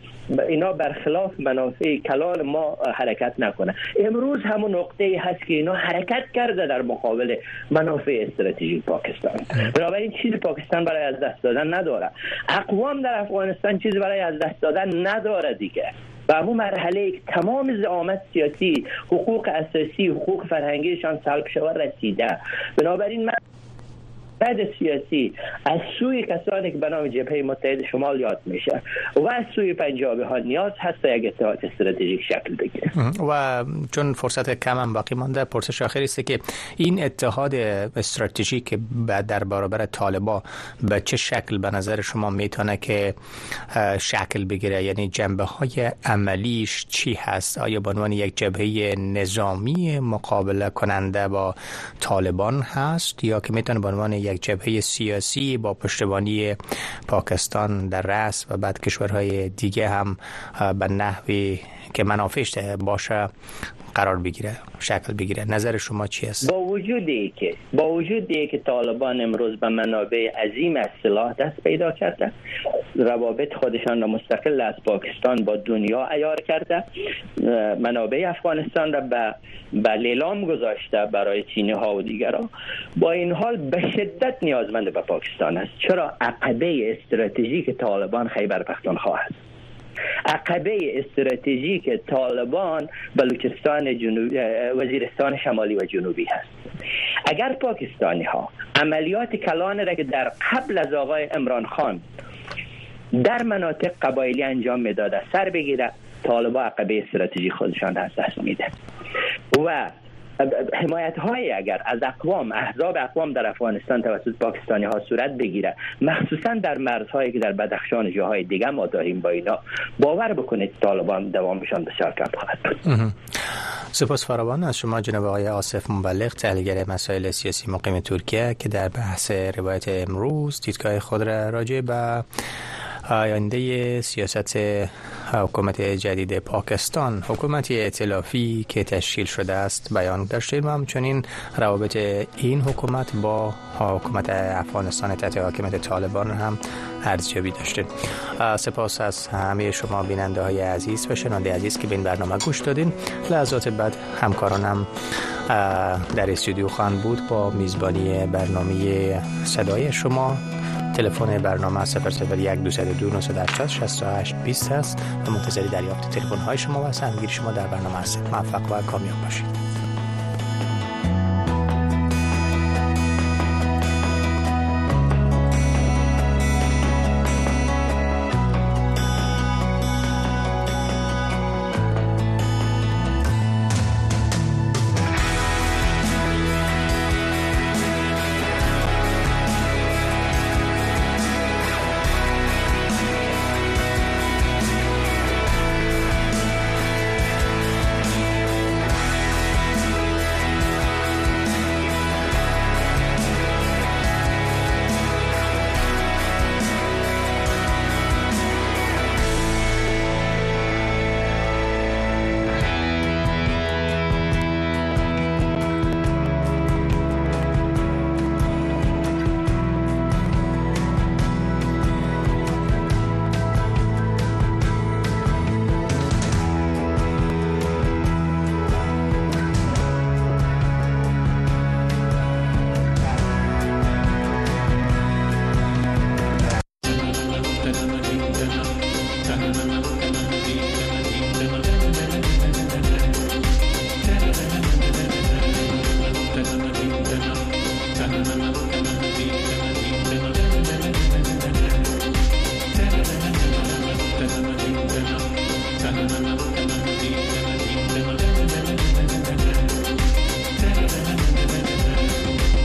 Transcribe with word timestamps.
اینا 0.48 0.72
برخلاف 0.72 1.32
منافع 1.38 1.96
کلان 1.96 2.42
ما 2.42 2.78
حرکت 2.94 3.32
نکنه 3.38 3.74
امروز 4.00 4.40
همون 4.42 4.74
نقطه 4.74 5.20
هست 5.20 5.46
که 5.46 5.54
اینا 5.54 5.72
حرکت 5.72 6.24
کرده 6.34 6.66
در 6.66 6.82
مقابل 6.82 7.36
منافع 7.70 8.26
استراتژیک 8.28 8.84
پاکستان. 8.84 9.32
بنابراین 9.74 10.12
چیزی 10.22 10.36
پاکستان 10.36 10.84
برای 10.84 11.04
از 11.04 11.20
دست 11.20 11.42
دادن 11.42 11.74
نداره. 11.74 12.10
اقوام 12.48 13.02
در 13.02 13.18
افغانستان 13.18 13.78
چیزی 13.78 13.98
برای 13.98 14.20
از 14.20 14.38
دست 14.38 14.60
دادن 14.60 15.06
نداره 15.06 15.54
دیگه. 15.54 15.84
و 16.28 16.34
همون 16.34 16.56
مرحله 16.56 17.12
تمام 17.26 17.82
زعامت 17.82 18.20
سیاسی 18.32 18.86
حقوق 19.06 19.48
اساسی 19.48 20.08
حقوق 20.08 20.46
فرهنگیشان 20.46 21.18
سلب 21.24 21.48
شوه 21.48 21.72
رسیده. 21.72 22.38
بنابراین 22.76 23.24
من 23.24 23.32
بعد 24.42 24.56
سیاسی 24.78 25.34
از 25.64 25.80
سوی 25.98 26.22
کسانی 26.22 26.70
که 26.70 26.78
به 26.78 26.88
نام 26.88 27.08
جبهه 27.08 27.42
متحد 27.42 27.86
شمال 27.86 28.20
یاد 28.20 28.40
میشه 28.46 28.82
و 29.16 29.20
از 29.20 29.44
سوی 29.54 29.74
پنجابی 29.74 30.22
ها 30.22 30.38
نیاز 30.38 30.72
هست 30.78 31.04
یک 31.04 31.24
اتحاد 31.26 31.58
استراتژیک 31.62 32.20
شکل 32.22 32.54
بگیره. 32.54 32.92
و 33.28 33.64
چون 33.92 34.12
فرصت 34.12 34.50
کم 34.64 34.78
هم 34.78 34.92
باقی 34.92 35.14
مانده 35.14 35.44
پرسش 35.44 35.82
آخری 35.82 36.04
است 36.04 36.26
که 36.26 36.38
این 36.76 37.04
اتحاد 37.04 37.54
استراتژیک 37.96 38.78
در 39.28 39.44
برابر 39.44 39.86
طالبا 39.86 40.42
به 40.82 41.00
چه 41.00 41.16
شکل 41.16 41.58
به 41.58 41.70
نظر 41.70 42.00
شما 42.00 42.30
می‌تونه 42.30 42.76
که 42.76 43.14
شکل 43.98 44.44
بگیره؟ 44.44 44.84
یعنی 44.84 45.08
جنبه 45.08 45.44
های 45.44 45.92
عملیش 46.04 46.86
چی 46.88 47.14
هست؟ 47.14 47.58
آیا 47.58 47.80
به 47.80 47.90
عنوان 47.90 48.12
یک 48.12 48.36
جبهه 48.36 48.94
نظامی 48.98 50.00
مقابله 50.00 50.70
کننده 50.70 51.28
با 51.28 51.54
طالبان 52.00 52.62
هست 52.62 53.24
یا 53.24 53.40
که 53.40 53.52
می‌تونه 53.52 53.80
به 53.80 53.88
عنوان 53.88 54.12
یک 54.12 54.31
یک 54.32 54.42
جبهه 54.42 54.80
سیاسی 54.80 55.56
با 55.56 55.74
پشتیبانی 55.74 56.56
پاکستان 57.08 57.88
در 57.88 58.02
رأس 58.02 58.46
و 58.50 58.56
بعد 58.56 58.80
کشورهای 58.80 59.48
دیگه 59.48 59.88
هم 59.88 60.16
به 60.78 60.88
نحوی 60.88 61.60
که 61.94 62.04
منافعش 62.04 62.58
باشه. 62.58 63.28
قرار 63.94 64.16
بگیره 64.16 64.52
شکل 64.78 65.12
بگیره. 65.12 65.44
نظر 65.44 65.76
شما 65.76 66.06
چی 66.06 66.26
است؟ 66.26 66.50
با 66.50 66.60
وجودی 66.60 67.32
که 67.36 67.54
با 67.72 67.90
وجودی 67.90 68.46
که 68.46 68.58
طالبان 68.58 69.20
امروز 69.20 69.60
به 69.60 69.68
منابع 69.68 70.30
عظیم 70.44 70.76
از 70.76 70.88
سلاح 71.02 71.32
دست 71.32 71.60
پیدا 71.64 71.92
کرده 71.92 72.32
روابط 72.94 73.54
خودشان 73.54 74.00
را 74.00 74.06
مستقل 74.06 74.60
از 74.60 74.74
پاکستان 74.84 75.36
با 75.36 75.56
دنیا 75.56 76.08
ایار 76.08 76.40
کرده 76.40 76.84
منابع 77.78 78.24
افغانستان 78.28 78.92
را 78.92 79.00
به 79.00 79.34
به 79.72 79.90
لیلام 79.90 80.44
گذاشته 80.44 81.06
برای 81.12 81.42
چینی 81.42 81.72
ها 81.72 81.94
و 81.94 82.02
دیگران 82.02 82.48
با 82.96 83.12
این 83.12 83.32
حال 83.32 83.56
به 83.56 83.90
شدت 83.90 84.36
نیازمند 84.42 84.92
به 84.92 85.00
پاکستان 85.00 85.56
است. 85.56 85.70
چرا؟ 85.88 86.12
عقبه 86.20 86.98
استراتژیک 86.98 87.70
طالبان 87.70 88.28
خیبر 88.28 88.62
پختونخوا 88.62 89.16
است. 89.16 89.51
عقبه 90.26 90.98
استراتژیک 90.98 91.90
طالبان 92.06 92.88
بلوچستان 93.16 93.98
جنوبی 93.98 94.38
وزیرستان 94.76 95.36
شمالی 95.36 95.76
و 95.76 95.84
جنوبی 95.84 96.24
هست. 96.24 96.48
اگر 97.26 97.52
پاکستانی 97.52 98.22
ها 98.24 98.48
عملیات 98.80 99.36
کلان 99.36 99.86
را 99.86 99.94
که 99.94 100.04
در 100.04 100.32
قبل 100.52 100.78
از 100.78 100.94
آقای 100.94 101.28
امران 101.34 101.66
خان 101.66 102.00
در 103.24 103.42
مناطق 103.42 103.92
قبایلی 104.02 104.42
انجام 104.42 104.80
می‌داده 104.80 105.20
سر 105.32 105.50
بگیره 105.50 105.90
طالبا 106.24 106.62
عقبه 106.62 107.02
استراتژی 107.02 107.50
خودشان 107.50 107.96
از 107.96 108.10
دست 108.18 108.38
میده. 108.38 108.66
و 109.64 109.90
حمایت 110.74 111.18
های 111.18 111.52
اگر 111.52 111.82
از 111.86 111.98
اقوام 112.02 112.52
احزاب 112.52 112.96
اقوام 112.98 113.32
در 113.32 113.46
افغانستان 113.46 114.02
توسط 114.02 114.34
پاکستانی 114.40 114.84
ها 114.84 115.00
صورت 115.08 115.30
بگیره 115.30 115.76
مخصوصا 116.00 116.54
در 116.54 116.78
مرزهایی 116.78 117.32
که 117.32 117.38
در 117.38 117.52
بدخشان 117.52 118.12
جاهای 118.12 118.44
دیگه 118.44 118.70
ما 118.70 118.86
داریم 118.86 119.20
با 119.20 119.30
اینا 119.30 119.58
باور 120.00 120.32
بکنید 120.32 120.72
طالبان 120.82 121.30
دوامشان 121.30 121.84
بسیار 121.84 122.12
کم 122.12 122.30
خواهد 122.38 122.58
بود. 122.62 123.12
سپاس 123.92 124.26
فراوان. 124.26 124.64
از 124.64 124.78
شما 124.78 125.00
جناب 125.00 125.24
آقای 125.24 125.48
آصف 125.48 125.90
مبلغ 125.90 126.32
تحلیلگر 126.32 126.84
مسائل 126.88 127.30
سیاسی 127.30 127.70
مقیم 127.70 128.00
ترکیه 128.00 128.56
که 128.58 128.68
در 128.68 128.88
بحث 128.88 129.30
روایت 129.30 129.84
امروز 129.88 130.60
دیدگاه 130.60 130.98
خود 130.98 131.22
را 131.22 131.50
راجع 131.50 131.80
به 131.80 132.24
آینده 133.10 134.00
سیاست 134.00 134.58
حکومت 135.32 135.80
جدید 135.80 136.38
پاکستان. 136.38 137.24
حکومتی 137.28 137.80
ائتلافی 137.80 138.66
که 138.68 138.84
تشکیل 138.84 139.26
شده 139.26 139.52
است 139.52 139.94
بیان 139.94 140.24
داشتیم 140.24 140.68
همچنین 140.68 141.24
روابط 141.56 141.96
این 142.36 142.60
حکومت 142.60 143.16
با 143.16 143.54
حکومت 143.78 144.30
افغانستان 144.30 145.16
تحت 145.16 145.38
حاکمیت 145.38 145.76
طالبان 145.76 146.30
هم 146.30 146.58
ارزیابی 147.04 147.50
داشتیم 147.50 147.86
سپاس 148.56 149.00
از 149.00 149.26
همه 149.26 149.70
شما 149.70 150.02
بیننده 150.02 150.42
های 150.42 150.60
عزیز 150.60 151.06
و 151.10 151.14
شنونده 151.14 151.54
عزیز 151.54 151.78
که 151.78 151.86
به 151.86 151.94
این 151.94 152.04
برنامه 152.04 152.38
گوش 152.38 152.60
دادین. 152.60 152.92
لحظات 153.30 153.68
بعد 153.68 153.96
همکارانم 154.20 154.86
در 156.16 156.30
استودیو 156.30 156.68
خان 156.68 156.96
بود 156.96 157.28
با 157.28 157.50
میزبانی 157.50 158.26
برنامه 158.26 159.22
صدای 159.44 159.92
شما. 159.92 160.36
تلفن 160.92 161.38
برنامه 161.38 161.84
001 161.84 162.62
202 162.62 163.10
980 163.10 164.44
20 164.44 164.72
است 164.72 164.98
و 165.26 165.30
منتظر 165.30 165.62
دریافت 165.62 166.10
تلفن 166.10 166.36
های 166.36 166.58
شما 166.58 166.82
و 166.82 167.04
همگیری 167.04 167.28
شما 167.28 167.52
در 167.52 167.66
برنامه 167.66 167.98
هستیم 167.98 168.22
موفق 168.22 168.72
و 168.72 168.82
کامیاب 168.82 169.22
باشید. 169.24 169.71